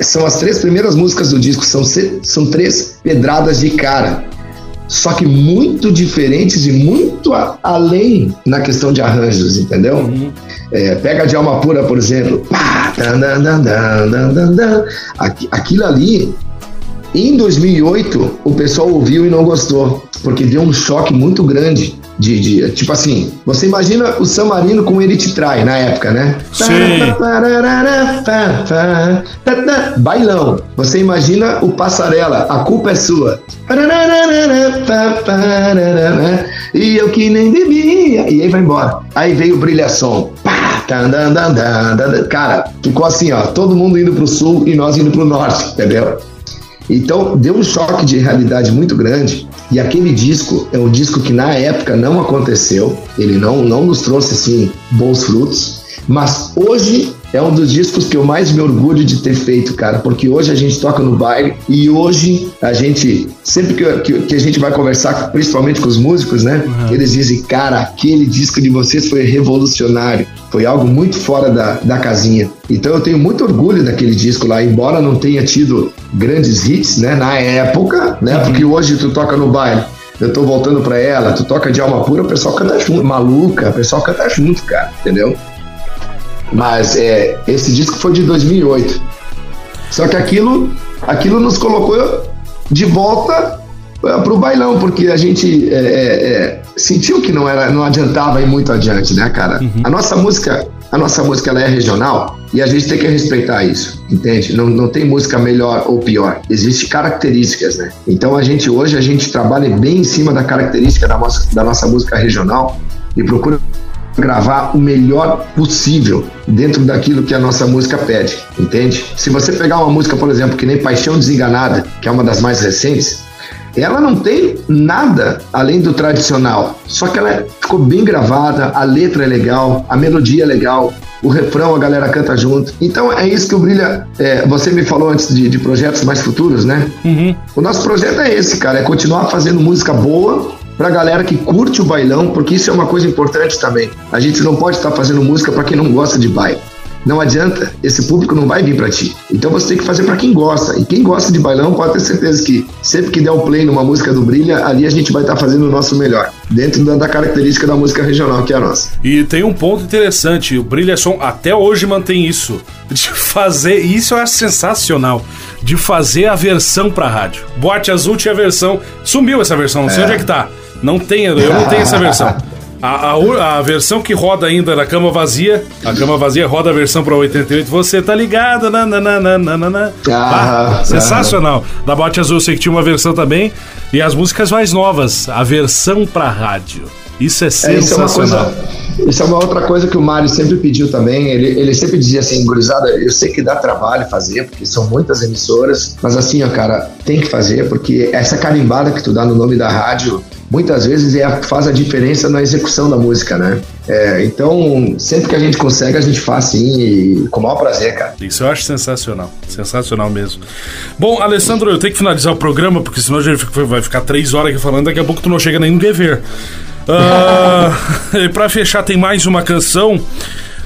São 0.00 0.26
as 0.26 0.38
três 0.38 0.59
primeiras 0.59 0.94
músicas 0.94 1.30
do 1.30 1.40
disco, 1.40 1.64
são, 1.64 1.82
são 2.22 2.46
três 2.50 2.98
pedradas 3.02 3.61
de 3.61 3.70
cara. 3.70 4.26
Só 4.89 5.12
que 5.12 5.26
muito 5.26 5.93
diferentes 5.93 6.66
e 6.66 6.72
muito 6.72 7.34
a- 7.34 7.59
além 7.62 8.34
na 8.47 8.61
questão 8.61 8.93
de 8.93 9.01
arranjos, 9.03 9.59
entendeu? 9.59 10.11
É, 10.72 10.95
pega 10.97 11.26
de 11.26 11.36
alma 11.36 11.61
pura, 11.61 11.84
por 11.84 11.99
exemplo. 11.99 12.43
Pá, 12.49 12.93
dan, 12.97 13.18
dan, 13.20 13.61
dan, 13.61 14.84
Aquilo 15.51 15.84
ali, 15.84 16.34
em 17.14 17.36
2008, 17.36 18.39
o 18.45 18.53
pessoal 18.55 18.89
ouviu 18.91 19.26
e 19.26 19.30
não 19.30 19.45
gostou, 19.45 20.05
porque 20.22 20.45
deu 20.45 20.62
um 20.62 20.72
choque 20.72 21.12
muito 21.12 21.43
grande. 21.45 21.97
De, 22.18 22.40
de- 22.40 22.70
tipo 22.72 22.92
assim, 22.92 23.32
você 23.46 23.66
imagina 23.66 24.14
o 24.18 24.24
San 24.26 24.46
Marino 24.46 24.82
com 24.82 25.00
Ele 25.00 25.16
Te 25.16 25.32
Trai 25.34 25.64
na 25.64 25.76
época, 25.76 26.10
né? 26.10 26.36
Sim. 26.52 26.64
Bailão. 29.98 30.58
Você 30.76 30.98
imagina 30.98 31.58
o 31.62 31.70
Passarela, 31.70 32.46
a 32.48 32.58
culpa 32.64 32.90
é 32.90 32.94
sua. 32.96 33.40
E 36.74 36.96
eu 36.96 37.08
que 37.10 37.30
nem 37.30 37.52
bebia. 37.52 38.28
E 38.30 38.42
aí 38.42 38.48
vai 38.48 38.60
embora. 38.60 38.98
Aí 39.14 39.34
veio 39.34 39.54
o 39.54 39.58
Brilhação. 39.58 40.30
Cara, 42.30 42.64
ficou 42.82 43.04
assim, 43.06 43.30
ó. 43.32 43.42
Todo 43.42 43.76
mundo 43.76 43.98
indo 43.98 44.12
pro 44.12 44.26
sul 44.26 44.66
e 44.66 44.74
nós 44.74 44.96
indo 44.96 45.10
pro 45.10 45.24
norte, 45.24 45.64
entendeu? 45.72 46.18
Então 46.89 47.36
deu 47.36 47.55
um 47.55 47.62
choque 47.62 48.05
de 48.05 48.18
realidade 48.18 48.72
muito 48.72 48.97
grande. 48.97 49.47
E 49.70 49.78
aquele 49.78 50.12
disco 50.12 50.68
é 50.72 50.78
um 50.78 50.91
disco 50.91 51.20
que 51.20 51.32
na 51.32 51.53
época 51.55 51.97
não 51.97 52.20
aconteceu. 52.20 52.97
Ele 53.18 53.39
não, 53.39 53.62
não 53.62 53.84
nos 53.86 54.03
trouxe 54.03 54.34
assim 54.34 54.72
bons 54.93 55.24
frutos. 55.24 55.82
Mas 56.07 56.53
hoje 56.57 57.12
é 57.33 57.43
um 57.43 57.55
dos 57.55 57.72
discos 57.72 58.07
que 58.07 58.16
eu 58.16 58.24
mais 58.24 58.51
me 58.53 58.61
orgulho 58.61 59.05
de 59.05 59.20
ter 59.22 59.35
feito, 59.35 59.74
cara. 59.74 59.99
Porque 59.99 60.29
hoje 60.29 60.51
a 60.51 60.55
gente 60.55 60.81
toca 60.81 61.03
no 61.03 61.16
baile 61.16 61.55
e 61.68 61.91
hoje 61.91 62.51
a 62.62 62.72
gente, 62.72 63.29
sempre 63.45 63.74
que, 63.74 63.85
que, 64.01 64.20
que 64.22 64.35
a 64.35 64.41
gente 64.41 64.59
vai 64.59 64.72
conversar, 64.72 65.31
principalmente 65.31 65.81
com 65.81 65.89
os 65.89 65.97
músicos, 65.97 66.45
né? 66.45 66.64
Eles 66.91 67.12
dizem, 67.12 67.43
cara, 67.43 67.81
aquele 67.81 68.26
disco 68.26 68.61
de 68.61 68.70
vocês 68.70 69.09
foi 69.09 69.24
revolucionário. 69.24 70.26
Foi 70.51 70.64
algo 70.64 70.87
muito 70.87 71.16
fora 71.16 71.51
da, 71.51 71.74
da 71.74 71.99
casinha. 71.99 72.51
Então 72.70 72.95
eu 72.95 73.01
tenho 73.01 73.18
muito 73.18 73.45
orgulho 73.45 73.85
daquele 73.85 74.14
disco 74.14 74.47
lá, 74.47 74.62
embora 74.62 75.01
não 75.01 75.16
tenha 75.16 75.45
tido 75.45 75.93
grandes 76.14 76.66
hits, 76.66 76.99
né? 76.99 77.14
Na 77.14 77.39
época, 77.39 78.18
né? 78.22 78.39
Porque 78.39 78.64
hoje 78.64 78.97
tu 78.97 79.11
toca 79.11 79.37
no 79.37 79.49
baile. 79.49 79.83
Eu 80.20 80.33
tô 80.33 80.43
voltando 80.43 80.81
pra 80.81 80.99
ela, 80.99 81.33
tu 81.33 81.45
toca 81.45 81.70
de 81.70 81.81
alma 81.81 82.03
pura, 82.03 82.22
o 82.22 82.26
pessoal 82.26 82.55
canta 82.55 82.81
junto. 82.81 83.05
Maluca, 83.05 83.68
o 83.68 83.72
pessoal 83.72 84.03
canta 84.03 84.29
junto, 84.29 84.62
cara, 84.64 84.91
entendeu? 85.01 85.37
Mas 86.53 86.96
é, 86.96 87.38
esse 87.46 87.72
disco 87.72 87.96
foi 87.96 88.12
de 88.12 88.22
2008. 88.22 89.01
Só 89.90 90.07
que 90.07 90.16
aquilo, 90.16 90.70
aquilo 91.03 91.40
nos 91.40 91.59
colocou 91.59 92.22
de 92.70 92.84
volta 92.84 93.61
eh, 94.05 94.18
pro 94.22 94.36
bailão, 94.36 94.78
porque 94.78 95.09
a 95.09 95.16
gente 95.16 95.72
é, 95.72 95.74
é, 95.74 95.80
é, 95.80 96.62
sentiu 96.76 97.20
que 97.20 97.32
não 97.32 97.49
era, 97.49 97.70
não 97.70 97.82
adiantava 97.82 98.40
ir 98.40 98.46
muito 98.46 98.72
adiante, 98.72 99.14
né, 99.14 99.28
cara? 99.30 99.61
A 99.82 99.90
nossa 99.90 100.14
música, 100.14 100.68
a 100.92 100.99
nossa 100.99 101.22
música 101.24 101.51
ela 101.51 101.62
é 101.62 101.66
regional 101.66 102.38
e 102.53 102.62
a 102.62 102.66
gente 102.66 102.88
tem 102.88 102.99
que 102.99 103.07
respeitar 103.07 103.64
isso, 103.64 104.05
entende? 104.11 104.57
Não, 104.57 104.66
não 104.66 104.88
tem 104.88 105.05
música 105.05 105.38
melhor 105.38 105.84
ou 105.88 105.99
pior. 105.99 106.40
Existem 106.49 106.88
características, 106.88 107.78
né? 107.78 107.90
Então 108.07 108.36
a 108.36 108.42
gente 108.42 108.70
hoje 108.70 108.96
a 108.96 109.01
gente 109.01 109.32
trabalha 109.32 109.68
bem 109.76 109.99
em 109.99 110.05
cima 110.05 110.32
da 110.32 110.44
característica 110.44 111.09
da 111.09 111.18
nossa, 111.18 111.53
da 111.55 111.64
nossa 111.64 111.86
música 111.88 112.16
regional 112.16 112.78
e 113.16 113.24
procura 113.24 113.59
gravar 114.18 114.76
o 114.76 114.78
melhor 114.78 115.46
possível 115.56 116.26
dentro 116.46 116.84
daquilo 116.84 117.22
que 117.22 117.34
a 117.34 117.38
nossa 117.38 117.66
música 117.66 117.96
pede, 117.98 118.38
entende? 118.58 119.04
Se 119.16 119.30
você 119.30 119.52
pegar 119.52 119.78
uma 119.78 119.92
música, 119.92 120.16
por 120.16 120.30
exemplo, 120.30 120.56
que 120.56 120.66
nem 120.66 120.78
Paixão 120.78 121.18
Desenganada, 121.18 121.84
que 122.00 122.08
é 122.08 122.10
uma 122.10 122.24
das 122.24 122.40
mais 122.40 122.60
recentes, 122.60 123.20
ela 123.76 124.00
não 124.00 124.16
tem 124.16 124.56
nada 124.68 125.40
além 125.52 125.80
do 125.80 125.92
tradicional, 125.92 126.78
só 126.86 127.06
que 127.06 127.18
ela 127.18 127.46
ficou 127.60 127.78
bem 127.78 128.04
gravada, 128.04 128.72
a 128.74 128.82
letra 128.82 129.24
é 129.24 129.26
legal, 129.26 129.86
a 129.88 129.96
melodia 129.96 130.42
é 130.42 130.46
legal, 130.46 130.92
o 131.22 131.28
refrão 131.28 131.74
a 131.74 131.78
galera 131.78 132.08
canta 132.08 132.36
junto. 132.36 132.72
Então 132.80 133.12
é 133.12 133.28
isso 133.28 133.48
que 133.48 133.54
o 133.54 133.58
Brilha. 133.58 134.06
é, 134.18 134.46
você 134.46 134.70
me 134.70 134.84
falou 134.84 135.10
antes 135.10 135.34
de, 135.34 135.48
de 135.48 135.58
projetos 135.58 136.04
mais 136.04 136.20
futuros, 136.20 136.64
né? 136.64 136.90
O 137.54 137.60
nosso 137.60 137.82
projeto 137.82 138.20
é 138.20 138.34
esse, 138.34 138.56
cara, 138.56 138.80
é 138.80 138.82
continuar 138.82 139.26
fazendo 139.26 139.60
música 139.60 139.92
boa 139.92 140.52
pra 140.79 140.89
galera 140.89 141.24
que 141.24 141.37
curte 141.37 141.83
o 141.83 141.85
bailão, 141.85 142.29
porque 142.29 142.55
isso 142.55 142.70
é 142.70 142.72
uma 142.72 142.87
coisa 142.87 143.07
importante 143.07 143.59
também. 143.59 143.91
A 144.12 144.20
gente 144.20 144.43
não 144.43 144.55
pode 144.55 144.76
estar 144.76 144.93
fazendo 144.93 145.22
música 145.22 145.51
pra 145.51 145.64
quem 145.64 145.76
não 145.76 145.93
gosta 145.93 146.16
de 146.16 146.29
baile. 146.29 146.61
Não 147.07 147.20
adianta, 147.20 147.72
esse 147.83 148.03
público 148.03 148.35
não 148.35 148.47
vai 148.47 148.62
vir 148.62 148.76
pra 148.76 148.91
ti. 148.91 149.16
Então 149.33 149.51
você 149.51 149.68
tem 149.68 149.79
que 149.79 149.85
fazer 149.85 150.03
pra 150.03 150.16
quem 150.16 150.33
gosta. 150.33 150.79
E 150.79 150.85
quem 150.85 151.03
gosta 151.03 151.33
de 151.33 151.39
bailão 151.39 151.72
pode 151.72 151.95
ter 151.95 152.01
certeza 152.01 152.45
que 152.45 152.66
sempre 152.83 153.11
que 153.11 153.20
der 153.20 153.31
o 153.31 153.41
play 153.41 153.64
numa 153.64 153.83
música 153.83 154.12
do 154.12 154.20
Brilha, 154.22 154.66
ali 154.66 154.87
a 154.87 154.91
gente 154.91 155.12
vai 155.12 155.22
estar 155.22 155.37
fazendo 155.37 155.66
o 155.66 155.70
nosso 155.70 155.97
melhor, 155.97 156.31
dentro 156.51 156.85
da, 156.85 156.97
da 156.97 157.09
característica 157.09 157.66
da 157.66 157.74
música 157.74 158.03
regional 158.03 158.43
que 158.43 158.53
é 158.53 158.57
a 158.57 158.61
nossa. 158.61 158.91
E 159.03 159.24
tem 159.24 159.43
um 159.43 159.55
ponto 159.55 159.85
interessante, 159.85 160.59
o 160.59 160.62
Brilha 160.62 160.97
Som 160.97 161.18
até 161.20 161.55
hoje 161.55 161.87
mantém 161.87 162.26
isso. 162.26 162.61
De 162.91 163.09
fazer, 163.09 163.79
isso 163.79 164.14
acho 164.14 164.35
sensacional. 164.35 165.24
De 165.62 165.76
fazer 165.76 166.26
a 166.26 166.35
versão 166.35 166.91
pra 166.91 167.09
rádio. 167.09 167.43
Boate 167.57 167.91
Azul 167.91 168.16
tinha 168.16 168.33
a 168.33 168.37
versão. 168.37 168.81
Sumiu 169.05 169.41
essa 169.41 169.57
versão, 169.57 169.83
não 169.83 169.89
sei 169.89 170.05
onde 170.05 170.12
é 170.12 170.18
que 170.18 170.24
tá. 170.24 170.49
Não 170.83 170.99
tem, 170.99 171.24
eu 171.24 171.37
não 171.55 171.66
tenho 171.66 171.83
essa 171.83 171.99
versão. 171.99 172.35
A, 172.81 173.11
a 173.12 173.59
a 173.59 173.62
versão 173.62 174.01
que 174.01 174.12
roda 174.14 174.47
ainda 174.47 174.76
na 174.76 174.87
cama 174.87 175.11
vazia, 175.11 175.64
a 175.85 175.93
cama 175.93 176.16
vazia 176.16 176.47
roda 176.47 176.70
a 176.70 176.72
versão 176.72 177.03
pra 177.03 177.16
88, 177.16 177.68
você 177.68 178.01
tá 178.01 178.14
ligado, 178.14 178.70
nananana. 178.70 179.93
Ah, 180.09 180.79
Ah, 180.81 180.85
sensacional. 180.85 181.64
Da 181.85 181.97
Boate 181.97 182.20
Azul, 182.20 182.37
eu 182.37 182.41
sei 182.41 182.55
que 182.55 182.61
tinha 182.61 182.70
uma 182.72 182.83
versão 182.83 183.12
também. 183.12 183.53
E 183.93 184.01
as 184.01 184.14
músicas 184.14 184.53
mais 184.53 184.72
novas, 184.72 185.29
a 185.29 185.43
versão 185.43 186.07
pra 186.07 186.29
rádio. 186.31 186.85
Isso 187.18 187.43
é 187.43 187.49
É, 187.49 187.51
isso 187.51 187.66
é 187.66 187.70
uma 187.97 188.09
sensacional. 188.09 188.45
coisa. 188.45 188.78
Isso 189.07 189.22
é 189.22 189.26
uma 189.26 189.36
outra 189.36 189.62
coisa 189.62 189.86
que 189.86 189.96
o 189.96 190.03
Mário 190.03 190.28
sempre 190.28 190.57
pediu 190.57 190.90
também. 190.90 191.28
Ele, 191.28 191.61
ele 191.61 191.74
sempre 191.74 191.99
dizia 191.99 192.20
assim, 192.20 192.44
gurizada, 192.44 192.88
eu 192.90 193.11
sei 193.11 193.30
que 193.30 193.42
dá 193.42 193.57
trabalho 193.57 194.09
fazer, 194.09 194.44
porque 194.44 194.66
são 194.66 194.88
muitas 194.88 195.22
emissoras, 195.22 195.96
mas 196.03 196.16
assim, 196.16 196.42
ó, 196.42 196.49
cara, 196.49 196.90
tem 197.05 197.20
que 197.20 197.28
fazer, 197.28 197.68
porque 197.68 198.11
essa 198.12 198.36
carimbada 198.36 198.90
que 198.90 199.03
tu 199.03 199.12
dá 199.12 199.24
no 199.24 199.34
nome 199.34 199.57
da 199.57 199.68
rádio, 199.68 200.22
muitas 200.51 200.86
vezes 200.86 201.14
é 201.14 201.24
a, 201.24 201.42
faz 201.42 201.66
a 201.66 201.72
diferença 201.72 202.28
na 202.28 202.42
execução 202.42 202.90
da 202.90 202.96
música, 202.96 203.38
né? 203.38 203.61
É, 203.86 204.24
então, 204.24 204.94
sempre 204.99 205.28
que 205.28 205.36
a 205.36 205.38
gente 205.38 205.57
consegue, 205.57 205.96
a 205.96 206.01
gente 206.01 206.20
faz 206.20 206.46
sim, 206.46 206.80
e 206.80 207.28
com 207.28 207.40
o 207.40 207.42
maior 207.42 207.57
prazer, 207.57 207.94
cara. 207.94 208.14
Isso 208.20 208.42
eu 208.42 208.49
acho 208.49 208.62
sensacional. 208.64 209.30
Sensacional 209.49 210.11
mesmo. 210.11 210.42
Bom, 210.99 211.20
Alessandro, 211.22 211.70
eu 211.70 211.78
tenho 211.78 211.92
que 211.92 211.99
finalizar 211.99 212.32
o 212.32 212.36
programa, 212.36 212.82
porque 212.82 213.01
senão 213.01 213.18
a 213.18 213.22
gente 213.22 213.44
vai 213.44 213.80
ficar 213.80 214.03
três 214.03 214.34
horas 214.34 214.53
aqui 214.53 214.61
falando, 214.61 214.86
daqui 214.86 215.01
a 215.01 215.05
pouco 215.05 215.22
tu 215.22 215.28
não 215.28 215.38
chega 215.38 215.59
nem 215.59 215.70
no 215.70 215.78
dever. 215.78 216.22
Ah, 216.89 217.76
e 218.18 218.28
pra 218.28 218.49
fechar, 218.49 218.82
tem 218.82 218.97
mais 218.97 219.26
uma 219.26 219.43
canção. 219.43 220.01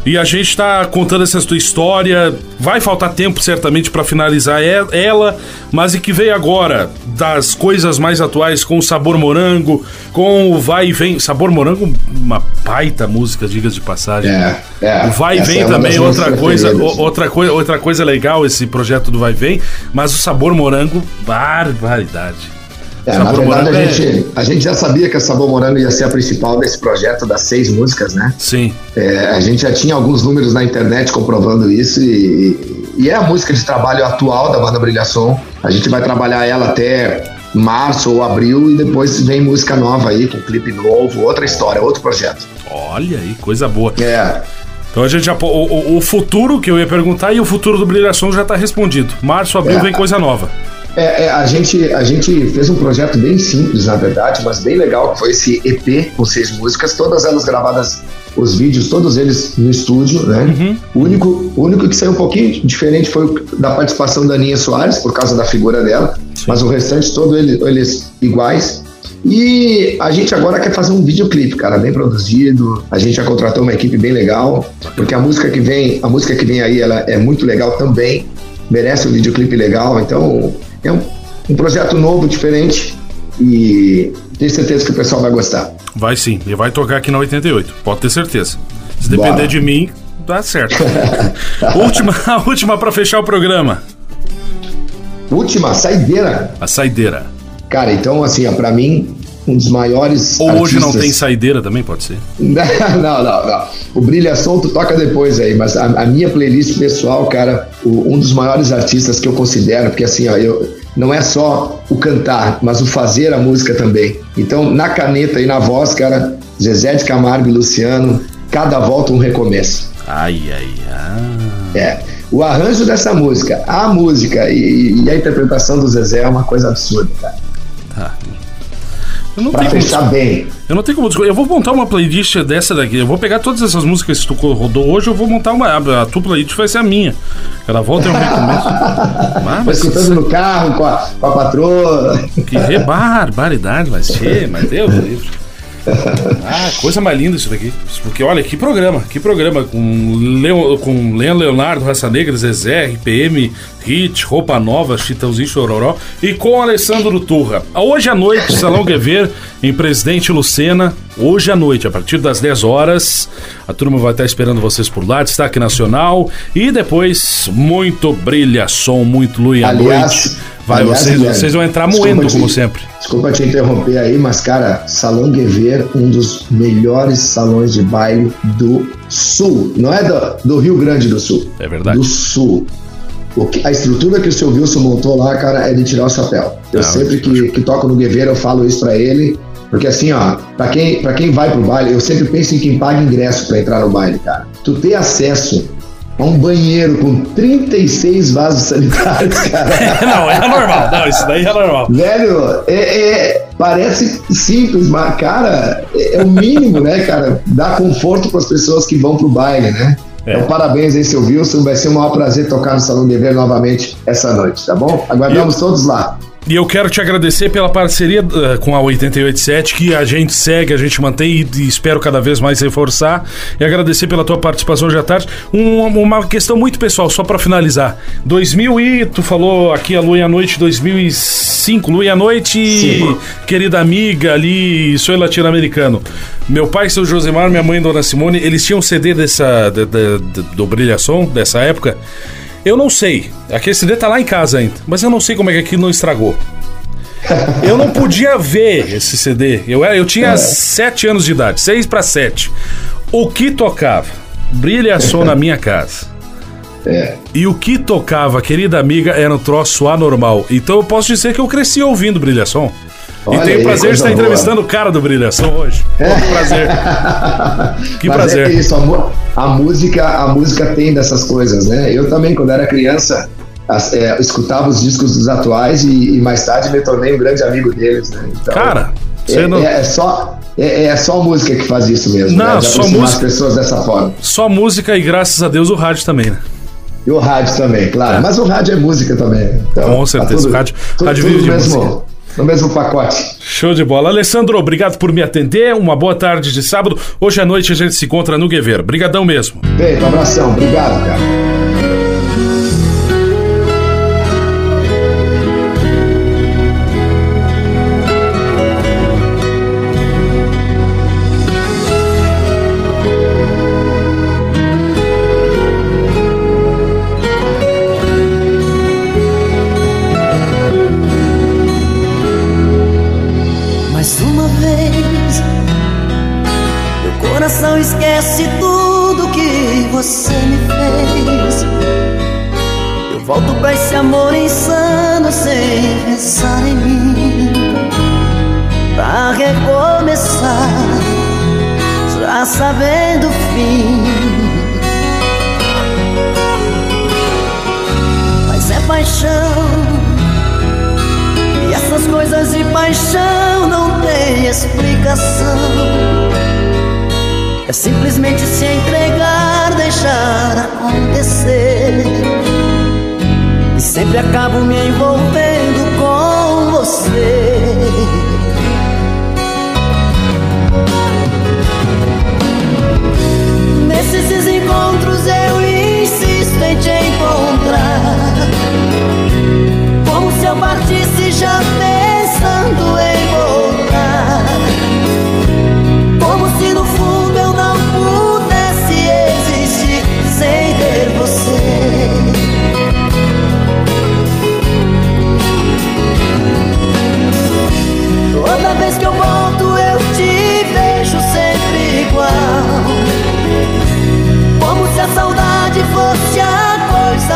E 0.05 0.19
a 0.19 0.25
gente 0.25 0.57
tá 0.57 0.85
contando 0.85 1.23
essa 1.23 1.41
tua 1.43 1.57
história. 1.57 2.35
Vai 2.59 2.81
faltar 2.81 3.13
tempo, 3.13 3.41
certamente, 3.41 3.89
pra 3.89 4.03
finalizar 4.03 4.61
ela, 4.61 5.37
mas 5.71 5.95
e 5.95 6.01
que 6.01 6.13
veio 6.13 6.35
agora 6.35 6.91
das 7.07 7.55
coisas 7.55 8.01
mais 8.01 8.21
atuais 8.21 8.65
com 8.65 8.79
o 8.79 8.83
Sabor 8.83 9.17
Morango, 9.17 9.85
com 10.13 10.51
o 10.51 10.61
Vai 10.61 10.89
e 10.89 10.93
Vem. 10.93 11.21
Sabor 11.21 11.53
Morango, 11.53 11.93
uma 12.13 12.43
baita 12.65 13.07
música, 13.07 13.47
digas 13.47 13.75
de 13.75 13.81
passagem. 13.81 14.31
É, 14.31 14.61
é. 14.81 15.07
O 15.07 15.13
Vai 15.13 15.39
e 15.39 15.43
Vem 15.43 15.63
é 15.63 15.67
também, 15.67 15.93
das 15.93 16.01
outra 16.01 16.33
coisa, 16.37 16.73
outra, 16.77 17.31
coi 17.31 17.49
outra 17.49 17.79
coisa 17.79 18.05
legal 18.05 18.45
esse 18.45 18.67
projeto 18.67 19.09
do 19.09 19.21
Vai 19.21 19.31
e 19.31 19.35
Vem, 19.35 19.63
mas 19.95 20.13
o 20.13 20.19
sabor 20.19 20.53
morango, 20.53 21.01
barbaridade. 21.25 22.62
É, 23.05 23.19
na 23.19 23.33
verdade, 23.33 23.69
a 23.69 23.85
gente, 23.85 24.27
a 24.37 24.45
gente 24.45 24.61
já 24.63 24.75
sabia 24.75 25.09
que 25.09 25.17
a 25.17 25.21
Sabor 25.21 25.49
Morango 25.49 25.79
ia 25.79 25.91
ser 25.91 26.05
a 26.05 26.09
principal 26.09 26.59
desse 26.61 26.79
projeto 26.79 27.27
das 27.27 27.41
seis 27.43 27.69
músicas, 27.71 28.15
né? 28.15 28.33
Sim, 28.39 28.73
É, 28.97 29.27
a 29.31 29.41
gente 29.41 29.63
já 29.63 29.73
tinha 29.73 29.95
alguns 29.95 30.23
números 30.23 30.55
na 30.55 30.63
internet 30.63 31.11
comprovando 31.11 31.71
isso 31.71 32.01
e, 32.01 32.93
e 32.97 33.11
é 33.11 33.15
a 33.15 33.23
música 33.23 33.53
de 33.53 33.65
trabalho 33.65 34.05
atual 34.05 34.53
da 34.53 34.61
banda 34.61 34.79
Brilhação. 34.79 35.41
A 35.63 35.71
gente 35.71 35.89
vai 35.89 36.01
trabalhar 36.03 36.47
ela 36.47 36.67
até 36.69 37.25
março 37.55 38.13
ou 38.15 38.23
abril 38.23 38.71
e 38.71 38.77
depois 38.77 39.21
vem 39.27 39.41
música 39.41 39.75
nova 39.77 40.09
aí, 40.11 40.27
com 40.29 40.39
clipe 40.41 40.73
novo, 40.73 41.23
outra 41.23 41.45
história, 41.45 41.83
outro 41.83 42.01
projeto. 42.01 42.47
olha 42.71 43.19
aí, 43.19 43.35
coisa 43.41 43.67
boa. 43.69 43.93
É, 44.01 44.43
Então 44.91 45.03
a 45.03 45.09
gente 45.09 45.25
já. 45.25 45.35
O, 45.35 45.47
o- 45.47 45.97
o 45.97 46.01
futuro 46.01 46.61
que 46.61 46.71
eu 46.71 46.79
ia 46.79 46.87
perguntar 46.87 47.33
e 47.33 47.41
o 47.41 47.45
futuro 47.45 47.79
do 47.79 47.87
Brilhação 47.87 48.31
já 48.33 48.45
tá 48.45 48.55
respondido. 48.55 49.13
Março, 49.23 49.59
abril 49.59 49.79
É. 49.79 49.83
vem 49.83 49.93
coisa 49.93 50.19
nova. 50.19 50.49
É, 50.95 51.25
é, 51.25 51.31
a, 51.31 51.47
gente, 51.47 51.93
a 51.93 52.05
gente 52.05 52.47
fez 52.51 52.69
um 52.69 52.75
projeto 52.75 53.17
bem 53.17 53.39
simples, 53.39 53.87
na 53.87 53.97
verdade, 53.97 54.43
mas 54.45 54.61
bem 54.61 54.77
legal, 54.77 55.13
que 55.13 55.21
foi 55.21 55.31
esse 55.31 55.63
EP 55.65 56.13
com 56.17 56.25
seis 56.25 56.51
músicas, 56.59 56.95
todas 56.95 57.25
elas 57.25 57.45
gravadas, 57.45 58.03
os 58.37 58.57
vídeos, 58.57 58.89
todos 58.89 59.17
eles 59.17 59.57
no 59.57 59.71
estúdio, 59.71 60.27
né? 60.27 60.77
O, 60.95 61.01
único, 61.01 61.53
o 61.57 61.63
único 61.63 61.89
que 61.89 61.97
saiu 61.97 62.13
um 62.13 62.17
pouquinho 62.17 62.65
diferente 62.67 63.11
foi 63.11 63.25
o 63.25 63.57
da 63.59 63.71
participação 63.71 64.27
da 64.27 64.35
Aninha 64.35 64.57
Soares, 64.57 64.99
por 64.99 65.15
causa 65.15 65.35
da 65.35 65.45
figura 65.45 65.83
dela, 65.83 66.15
mas 66.47 66.63
o 66.63 66.69
restante, 66.69 67.15
todos 67.15 67.39
ele, 67.39 67.63
eles 67.65 68.11
iguais. 68.21 68.83
E 69.25 69.97
a 70.01 70.11
gente 70.11 70.35
agora 70.35 70.59
quer 70.59 70.73
fazer 70.73 70.93
um 70.93 71.03
videoclipe, 71.03 71.57
cara, 71.57 71.79
bem 71.79 71.93
produzido. 71.93 72.85
A 72.91 72.99
gente 72.99 73.15
já 73.15 73.25
contratou 73.25 73.63
uma 73.63 73.73
equipe 73.73 73.97
bem 73.97 74.13
legal, 74.13 74.67
porque 74.97 75.15
a 75.15 75.19
música 75.19 75.49
que 75.49 75.61
vem, 75.61 76.01
a 76.03 76.09
música 76.09 76.35
que 76.35 76.45
vem 76.45 76.61
aí, 76.61 76.81
ela 76.81 77.01
é 77.01 77.17
muito 77.17 77.47
legal 77.47 77.73
também. 77.79 78.27
Merece 78.71 79.07
um 79.07 79.13
videoclipe 79.13 79.55
legal, 79.55 80.01
então 80.01 80.53
é 80.85 80.93
um, 80.93 81.01
um 81.51 81.55
projeto 81.55 81.97
novo, 81.97 82.29
diferente. 82.29 82.97
e 83.41 84.13
tenho 84.39 84.51
certeza 84.51 84.85
que 84.85 84.91
o 84.93 84.95
pessoal 84.95 85.23
vai 85.23 85.31
gostar. 85.31 85.71
Vai 85.95 86.17
sim, 86.17 86.41
e 86.47 86.55
vai 86.55 86.71
tocar 86.71 86.97
aqui 86.97 87.11
na 87.11 87.19
88, 87.19 87.75
pode 87.85 88.01
ter 88.01 88.11
certeza. 88.11 88.59
Se 89.01 89.09
depender 89.09 89.33
Bora. 89.33 89.49
de 89.49 89.61
mim, 89.61 89.91
dá 90.27 90.43
certo. 90.43 90.77
última, 91.77 92.15
a 92.27 92.37
última 92.49 92.79
pra 92.79 92.91
fechar 92.93 93.21
o 93.21 93.25
programa. 93.25 93.83
Última, 95.31 95.75
saideira. 95.75 96.55
A 96.61 96.67
saideira. 96.67 97.27
Cara, 97.69 97.93
então 97.93 98.23
assim, 98.23 98.47
ó, 98.47 98.53
pra 98.53 98.71
mim, 98.71 99.17
um 99.47 99.57
dos 99.57 99.69
maiores 99.69 100.39
Ou 100.41 100.51
hoje 100.61 100.77
não 100.77 100.89
artistas- 100.89 101.01
tem 101.03 101.13
saideira 101.13 101.61
também, 101.63 101.83
pode 101.83 102.05
ser. 102.05 102.17
Não, 102.39 102.63
não, 103.01 103.23
não, 103.25 103.47
não. 103.47 103.65
O 103.95 104.01
Brilha 104.01 104.37
Solto 104.37 104.69
toca 104.69 104.97
depois 104.97 105.41
aí, 105.41 105.55
mas 105.55 105.77
a, 105.77 105.85
a 106.03 106.07
minha 106.07 106.29
playlist 106.31 106.79
pessoal, 106.79 107.27
cara, 107.27 107.69
o- 107.85 108.13
um 108.15 108.19
dos 108.19 108.33
maiores 108.33 108.73
artistas 108.73 109.19
que 109.21 109.27
eu 109.29 109.33
considero, 109.33 109.91
porque 109.91 110.05
assim, 110.05 110.29
ó, 110.29 110.37
eu, 110.37 110.75
não 110.97 111.13
é 111.13 111.21
só 111.23 111.83
o 111.91 111.97
cantar, 111.97 112.59
mas 112.63 112.81
o 112.81 112.87
fazer 112.87 113.33
a 113.35 113.39
música 113.39 113.75
também. 113.75 114.19
Então, 114.37 114.71
na 114.71 114.89
caneta 114.91 115.41
e 115.41 115.47
na 115.47 115.59
voz, 115.59 115.95
cara, 115.95 116.37
Zezé 116.63 116.95
de 116.95 117.05
Camargo 117.05 117.49
e 117.49 117.53
Luciano, 117.53 118.21
cada 118.51 118.79
volta 118.79 119.13
um 119.13 119.19
recomeço. 119.19 119.91
Ai, 120.07 120.41
ai, 120.53 120.69
ai. 120.91 121.81
É. 121.81 122.01
O 122.31 122.43
arranjo 122.43 122.85
dessa 122.87 123.13
música, 123.13 123.63
a 123.67 123.89
música 123.89 124.49
e, 124.51 125.03
e 125.05 125.11
a 125.11 125.15
interpretação 125.17 125.79
do 125.79 125.87
Zezé 125.89 126.21
é 126.23 126.29
uma 126.29 126.45
coisa 126.45 126.69
absurda, 126.69 127.11
cara. 127.21 127.35
Tá. 127.95 128.15
Eu 129.37 129.43
não, 129.43 129.51
Pra 129.51 129.61
tenho 129.61 129.71
como, 129.71 129.83
fechar 129.83 130.03
bem. 130.11 130.47
eu 130.69 130.77
não 130.77 130.83
tenho 130.83 130.97
como. 130.97 131.25
Eu 131.25 131.35
vou 131.35 131.47
montar 131.47 131.73
uma 131.73 131.87
playlist 131.87 132.37
dessa 132.43 132.75
daqui. 132.75 132.99
Eu 132.99 133.07
vou 133.07 133.17
pegar 133.17 133.39
todas 133.39 133.63
essas 133.63 133.83
músicas 133.85 134.21
que 134.21 134.27
tu 134.27 134.35
rodou 134.35 134.87
hoje. 134.91 135.07
Eu 135.09 135.15
vou 135.15 135.27
montar 135.27 135.53
uma. 135.53 136.03
A 136.03 136.07
tua 136.07 136.21
playlist 136.21 136.55
vai 136.55 136.69
ser 136.69 136.79
a 136.79 136.83
minha. 136.83 137.15
Cada 137.67 137.81
volta 137.81 138.09
é 138.09 138.11
um 138.11 138.15
recomeço. 138.15 138.69
Ah, 139.35 139.41
Vai 139.45 139.65
mas 139.65 139.79
escutando 139.79 140.15
no 140.15 140.25
carro 140.27 140.75
com 140.75 140.85
a, 140.85 141.09
com 141.21 141.27
a 141.27 141.33
patroa. 141.33 142.29
que 142.47 142.79
barbaridade 142.79 143.91
vai 143.91 144.03
ser, 144.03 144.49
mas 144.49 144.69
Deus 144.69 144.93
livre. 144.95 145.29
Ah, 146.45 146.71
coisa 146.81 147.01
mais 147.01 147.19
linda 147.19 147.37
isso 147.37 147.51
daqui. 147.51 147.73
Porque 148.03 148.23
olha, 148.23 148.43
que 148.43 148.57
programa, 148.57 149.01
que 149.09 149.19
programa 149.19 149.65
com, 149.65 150.17
Leo, 150.41 150.79
com 150.79 151.17
Leon 151.17 151.37
Leonardo, 151.37 151.85
Raça 151.85 152.09
Negra, 152.09 152.37
Zezé, 152.37 152.87
RPM, 152.87 153.53
Hit, 153.85 154.25
Roupa 154.25 154.61
Nova, 154.61 154.97
Chitãozinho 154.97 155.49
Chororó 155.49 155.97
e 156.23 156.35
com 156.35 156.63
Alessandro 156.63 157.19
Turra. 157.21 157.63
Hoje 157.75 158.09
à 158.09 158.15
noite, 158.15 158.53
Salão 158.53 158.85
Guever, 158.85 159.31
em 159.63 159.73
Presidente 159.73 160.31
Lucena. 160.31 160.95
Hoje 161.17 161.51
à 161.51 161.57
noite, 161.57 161.87
a 161.87 161.91
partir 161.91 162.19
das 162.19 162.41
10 162.41 162.65
horas, 162.65 163.29
a 163.67 163.75
turma 163.75 163.99
vai 163.99 164.13
estar 164.13 164.25
esperando 164.25 164.61
vocês 164.61 164.89
por 164.89 165.07
lá, 165.07 165.23
destaque 165.23 165.59
nacional. 165.59 166.31
E 166.55 166.71
depois, 166.71 167.51
muito 167.53 168.13
brilha 168.13 168.69
som, 168.69 169.05
muito 169.05 169.43
lua 169.43 169.59
e 169.59 169.65
à 169.65 169.73
noite. 169.73 170.37
Vai, 170.67 170.83
aliás, 170.83 171.01
vocês, 171.01 171.19
vocês 171.21 171.53
vão 171.55 171.63
entrar 171.63 171.87
moendo, 171.89 172.25
te- 172.27 172.33
como 172.35 172.49
sempre. 172.49 172.83
Desculpa 172.99 173.33
te 173.33 173.43
interromper 173.43 173.99
aí, 173.99 174.17
mas 174.17 174.41
cara, 174.41 174.85
Salão 174.87 175.31
Guever, 175.33 175.87
um 175.95 176.09
dos 176.09 176.47
melhores 176.51 177.19
salões 177.19 177.73
de 177.73 177.83
baile 177.83 178.33
do 178.59 178.89
Sul. 179.09 179.73
Não 179.77 179.93
é 179.93 180.05
do, 180.05 180.37
do 180.49 180.59
Rio 180.61 180.77
Grande 180.79 181.09
do 181.09 181.19
Sul. 181.19 181.45
É 181.59 181.67
verdade. 181.69 181.99
Do 181.99 182.05
Sul. 182.05 182.67
Que- 183.51 183.67
a 183.67 183.71
estrutura 183.73 184.21
que 184.21 184.29
o 184.29 184.33
seu 184.33 184.51
Wilson 184.51 184.81
montou 184.81 185.17
lá, 185.17 185.37
cara, 185.37 185.69
é 185.69 185.75
de 185.75 185.83
tirar 185.85 186.05
o 186.05 186.11
chapéu. 186.11 186.53
Eu 186.73 186.81
Ah, 186.81 186.83
sempre 186.83 187.19
que, 187.19 187.49
que 187.49 187.61
toco 187.63 187.89
no 187.89 187.97
Guever, 187.97 188.29
eu 188.29 188.37
falo 188.37 188.65
isso 188.67 188.81
pra 188.81 188.97
ele. 188.97 189.39
Porque 189.71 189.87
assim, 189.87 190.13
ó, 190.13 190.37
pra 190.57 190.69
quem, 190.69 191.01
pra 191.01 191.15
quem 191.15 191.31
vai 191.31 191.51
pro 191.51 191.63
baile, 191.63 191.93
eu 191.95 192.01
sempre 192.01 192.27
penso 192.27 192.55
em 192.55 192.59
quem 192.59 192.79
paga 192.79 193.01
ingresso 193.01 193.49
pra 193.49 193.59
entrar 193.59 193.81
no 193.81 193.89
baile, 193.89 194.19
cara. 194.19 194.47
Tu 194.63 194.75
ter 194.75 194.95
acesso 194.95 195.67
a 196.23 196.25
um 196.25 196.39
banheiro 196.39 196.99
com 196.99 197.21
36 197.35 198.33
vasos 198.33 198.63
sanitários, 198.63 199.39
cara. 199.51 199.71
não, 200.03 200.31
é 200.31 200.39
normal. 200.49 200.91
Não, 200.93 201.09
isso 201.09 201.27
daí 201.27 201.45
é 201.45 201.53
normal. 201.53 201.87
Velho, 201.91 202.63
é, 202.67 202.75
é- 202.75 203.47
parece 203.59 204.21
simples, 204.31 204.89
mas, 204.89 205.17
cara, 205.17 205.85
é, 205.95 206.17
é 206.17 206.23
o 206.23 206.29
mínimo, 206.29 206.81
né, 206.81 207.01
cara? 207.05 207.43
Dar 207.47 207.77
conforto 207.77 208.29
para 208.29 208.39
as 208.39 208.47
pessoas 208.47 208.87
que 208.87 208.97
vão 208.97 209.17
pro 209.17 209.29
baile, 209.29 209.71
né? 209.73 209.97
É. 210.25 210.35
Então, 210.37 210.47
parabéns 210.47 210.95
aí, 210.95 211.05
seu 211.05 211.21
Wilson. 211.25 211.63
Vai 211.65 211.75
ser 211.75 211.89
um 211.89 211.95
maior 211.95 212.11
prazer 212.11 212.49
tocar 212.49 212.75
no 212.75 212.81
Salão 212.81 213.07
Dever 213.09 213.35
novamente 213.35 213.97
essa 214.07 214.33
noite, 214.33 214.65
tá 214.65 214.75
bom? 214.75 215.05
Aguardamos 215.09 215.57
todos 215.57 215.85
lá. 215.85 216.17
E 216.49 216.57
eu 216.57 216.67
quero 216.67 216.91
te 216.91 217.01
agradecer 217.01 217.51
pela 217.51 217.69
parceria 217.69 218.19
eh, 218.19 218.57
com 218.59 218.75
a 218.75 218.81
887, 218.81 219.75
que 219.75 219.95
a 219.95 220.05
gente 220.05 220.35
segue, 220.35 220.75
a 220.75 220.77
gente 220.77 221.01
mantém 221.01 221.31
e, 221.31 221.49
e 221.63 221.69
espero 221.69 222.01
cada 222.01 222.21
vez 222.21 222.41
mais 222.41 222.61
reforçar. 222.61 223.25
E 223.61 223.65
agradecer 223.65 224.09
pela 224.09 224.25
tua 224.25 224.37
participação 224.37 224.89
hoje 224.89 224.99
à 224.99 225.05
tarde. 225.05 225.29
Um- 225.55 225.87
uma 225.87 226.27
questão 226.27 226.57
muito 226.57 226.81
pessoal, 226.81 227.09
só 227.09 227.23
pra 227.23 227.39
finalizar. 227.39 227.97
2000 228.25 228.81
e 228.81 229.07
tu 229.07 229.23
falou 229.23 229.73
aqui 229.73 229.95
a 229.95 230.01
Lua 230.01 230.19
e 230.19 230.23
a 230.23 230.29
Noite 230.29 230.59
2005, 230.59 231.91
Lua 231.93 232.05
e 232.05 232.09
a 232.09 232.17
Noite, 232.17 232.59
Sim. 232.81 233.17
querida 233.47 233.79
amiga 233.81 234.35
ali, 234.35 234.99
sou 234.99 235.17
latino-americano. 235.17 236.03
Meu 236.49 236.67
pai, 236.67 236.91
seu 236.91 237.05
Josemar, 237.05 237.49
minha 237.51 237.63
mãe, 237.63 237.81
Dona 237.81 238.03
Simone, 238.03 238.39
eles 238.39 238.65
tinham 238.67 238.83
CD 238.83 239.15
dessa, 239.15 239.71
de- 239.71 239.87
de- 239.87 240.19
de- 240.43 240.57
do 240.57 240.67
Brilhação, 240.67 241.25
dessa 241.25 241.61
época. 241.61 241.97
Eu 242.65 242.77
não 242.77 242.89
sei. 242.89 243.31
Aquele 243.51 243.75
CD 243.75 243.97
tá 243.97 244.09
lá 244.09 244.21
em 244.21 244.25
casa 244.25 244.59
ainda. 244.59 244.75
Mas 244.87 245.03
eu 245.03 245.11
não 245.11 245.21
sei 245.21 245.37
como 245.37 245.51
é 245.51 245.55
que 245.55 245.59
aquilo 245.61 245.83
não 245.83 245.91
estragou. 245.91 246.37
Eu 247.63 247.79
não 247.79 247.91
podia 247.91 248.37
ver 248.37 248.93
esse 248.93 249.17
CD. 249.17 249.61
Eu, 249.69 249.85
eu 249.85 250.05
tinha 250.05 250.37
7 250.37 251.07
anos 251.07 251.25
de 251.25 251.31
idade, 251.31 251.61
6 251.61 251.87
para 251.87 252.03
7. 252.03 252.51
O 253.13 253.31
que 253.31 253.53
tocava? 253.53 254.09
Brilha 254.55 254.99
na 255.25 255.37
minha 255.37 255.57
casa. 255.57 256.07
É. 256.85 257.17
E 257.33 257.47
o 257.47 257.55
que 257.55 257.79
tocava, 257.79 258.43
querida 258.43 258.79
amiga, 258.79 259.13
era 259.13 259.33
um 259.33 259.39
troço 259.39 259.89
anormal. 259.89 260.45
Então 260.51 260.77
eu 260.77 260.85
posso 260.85 261.09
dizer 261.09 261.33
que 261.33 261.41
eu 261.41 261.47
cresci 261.47 261.81
ouvindo 261.81 262.19
Brilhação. 262.19 262.73
E 263.25 263.29
Olha 263.31 263.41
tenho 263.45 263.61
o 263.61 263.63
prazer 263.63 263.91
de 263.91 263.97
estar 263.97 264.09
boa. 264.09 264.21
entrevistando 264.21 264.61
o 264.61 264.65
cara 264.65 264.91
do 264.91 265.01
Brilhação 265.01 265.55
hoje. 265.57 265.85
Pô, 265.97 266.05
que 266.05 266.29
prazer. 266.33 266.69
Que 268.01 268.09
Mas 268.09 268.17
prazer. 268.17 268.47
é 268.47 268.53
isso, 268.53 268.75
a, 268.75 269.11
a 269.45 269.47
música, 269.49 270.05
a 270.09 270.29
música 270.29 270.67
tem 270.75 270.93
dessas 270.93 271.25
coisas, 271.25 271.67
né? 271.67 271.93
Eu 271.93 272.09
também, 272.09 272.35
quando 272.35 272.51
era 272.51 272.67
criança, 272.67 273.29
as- 273.69 273.93
é, 273.93 274.19
escutava 274.21 274.69
os 274.69 274.81
discos 274.81 275.17
dos 275.17 275.29
atuais 275.29 275.85
e, 275.85 276.17
e 276.17 276.21
mais 276.21 276.45
tarde 276.45 276.71
me 276.71 276.81
tornei 276.81 277.15
um 277.15 277.19
grande 277.19 277.43
amigo 277.45 277.73
deles, 277.73 278.11
né? 278.11 278.29
Então, 278.41 278.55
Cara, 278.55 278.91
é, 279.29 279.47
não. 279.47 279.59
é- 279.59 279.81
é 279.81 279.85
só 279.85 280.39
é, 280.59 280.85
é 280.87 280.97
só 280.97 281.23
música 281.23 281.55
que 281.55 281.67
faz 281.67 281.89
isso 281.89 282.13
mesmo, 282.13 282.37
Não, 282.37 282.55
né? 282.55 282.61
De 282.61 282.67
só 282.67 282.83
música. 282.83 283.05
as 283.05 283.15
pessoas 283.15 283.55
dessa 283.55 283.77
forma. 283.83 284.13
Só 284.21 284.49
música 284.49 284.97
e 284.97 285.01
graças 285.01 285.43
a 285.43 285.49
Deus 285.49 285.71
o 285.71 285.75
rádio 285.77 286.05
também, 286.05 286.27
né? 286.31 286.39
E 287.07 287.11
o 287.11 287.19
rádio 287.19 287.57
também, 287.57 287.89
claro. 287.91 288.21
Mas 288.23 288.39
o 288.39 288.45
rádio 288.45 288.75
é 288.75 288.77
música 288.77 289.17
também. 289.17 289.61
Então, 289.71 289.97
Com 289.97 290.07
certeza, 290.07 290.49
o 290.49 290.53
rádio- 290.53 290.75
rádio 291.05 291.25
vive 291.25 291.43
de 291.43 291.51
mesmo, 291.51 291.85
música. 291.85 292.03
No 292.37 292.45
mesmo 292.45 292.71
pacote. 292.71 293.37
Show 293.41 293.75
de 293.75 293.85
bola. 293.85 294.09
Alessandro, 294.09 294.59
obrigado 294.59 294.99
por 294.99 295.13
me 295.13 295.23
atender. 295.23 295.75
Uma 295.75 295.97
boa 295.97 296.15
tarde 296.15 296.53
de 296.53 296.63
sábado. 296.63 296.99
Hoje 297.21 297.41
à 297.41 297.45
noite 297.45 297.73
a 297.73 297.75
gente 297.75 297.95
se 297.95 298.05
encontra 298.05 298.39
no 298.39 298.49
Guever. 298.49 298.83
Brigadão 298.83 299.25
mesmo. 299.25 299.61
Feito, 299.77 300.03
um 300.05 300.09
abração. 300.09 300.51
Obrigado, 300.51 301.05
cara. 301.05 301.62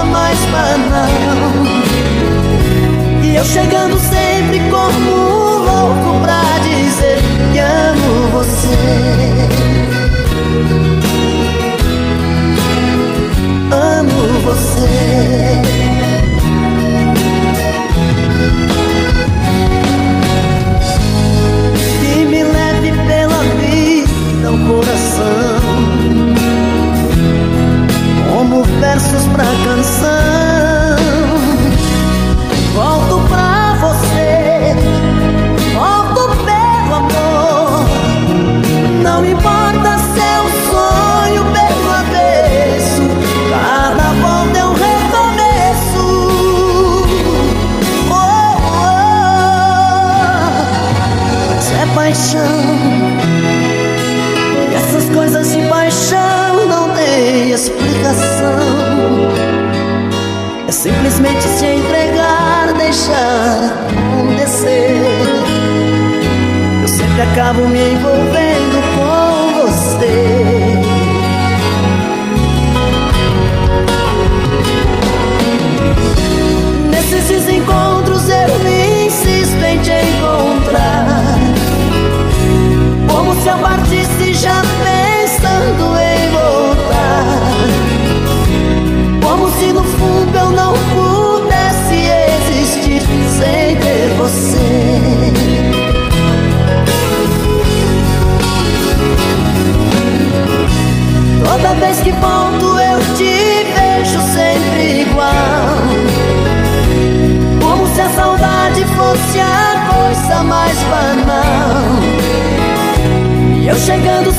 Mais 0.05 0.39
banal. 0.47 1.11
E 3.22 3.37
eu 3.37 3.45
chegando 3.45 3.99
sempre 3.99 4.59
como 4.70 5.11
um 5.11 5.59
louco 5.64 6.20
pra 6.20 6.43
dizer 6.61 7.18
que 7.53 7.59
amo 7.59 8.29
você. 8.33 8.68
Amo 13.70 14.41
você. 14.45 14.76
Simplesmente 60.87 61.43
se 61.43 61.66
entregar, 61.66 62.72
deixar 62.74 63.89
acontecer. 63.91 65.03
Eu 66.80 66.87
sempre 66.89 67.22
acabo 67.22 67.66
me 67.66 67.93
envolvendo 67.93 68.78
com 68.95 69.62
você. 69.62 70.78
Nesses 76.89 77.24
desencontros 77.26 78.28
eu 78.28 78.59
me 78.61 79.07
insisto 79.07 79.64
em 79.64 79.78
te 79.80 79.91
encontrar. 79.91 81.36
Como 83.10 83.35
se 83.43 83.48
eu 83.48 83.59
partisse 83.59 84.35
já 84.35 84.62
Toda 101.57 101.73
vez 101.77 101.99
que 102.01 102.12
volto 102.12 102.78
eu 102.78 102.99
te 103.16 103.65
vejo 103.73 104.20
sempre 104.35 105.01
igual 105.01 105.78
como 107.62 107.87
se 107.95 108.01
a 108.03 108.11
saudade 108.11 108.85
fosse 108.85 109.41
a 109.41 109.89
coisa 109.91 110.43
mais 110.45 110.77
banal. 110.83 111.83
E 113.59 113.69
eu 113.69 113.77
chegando 113.77 114.31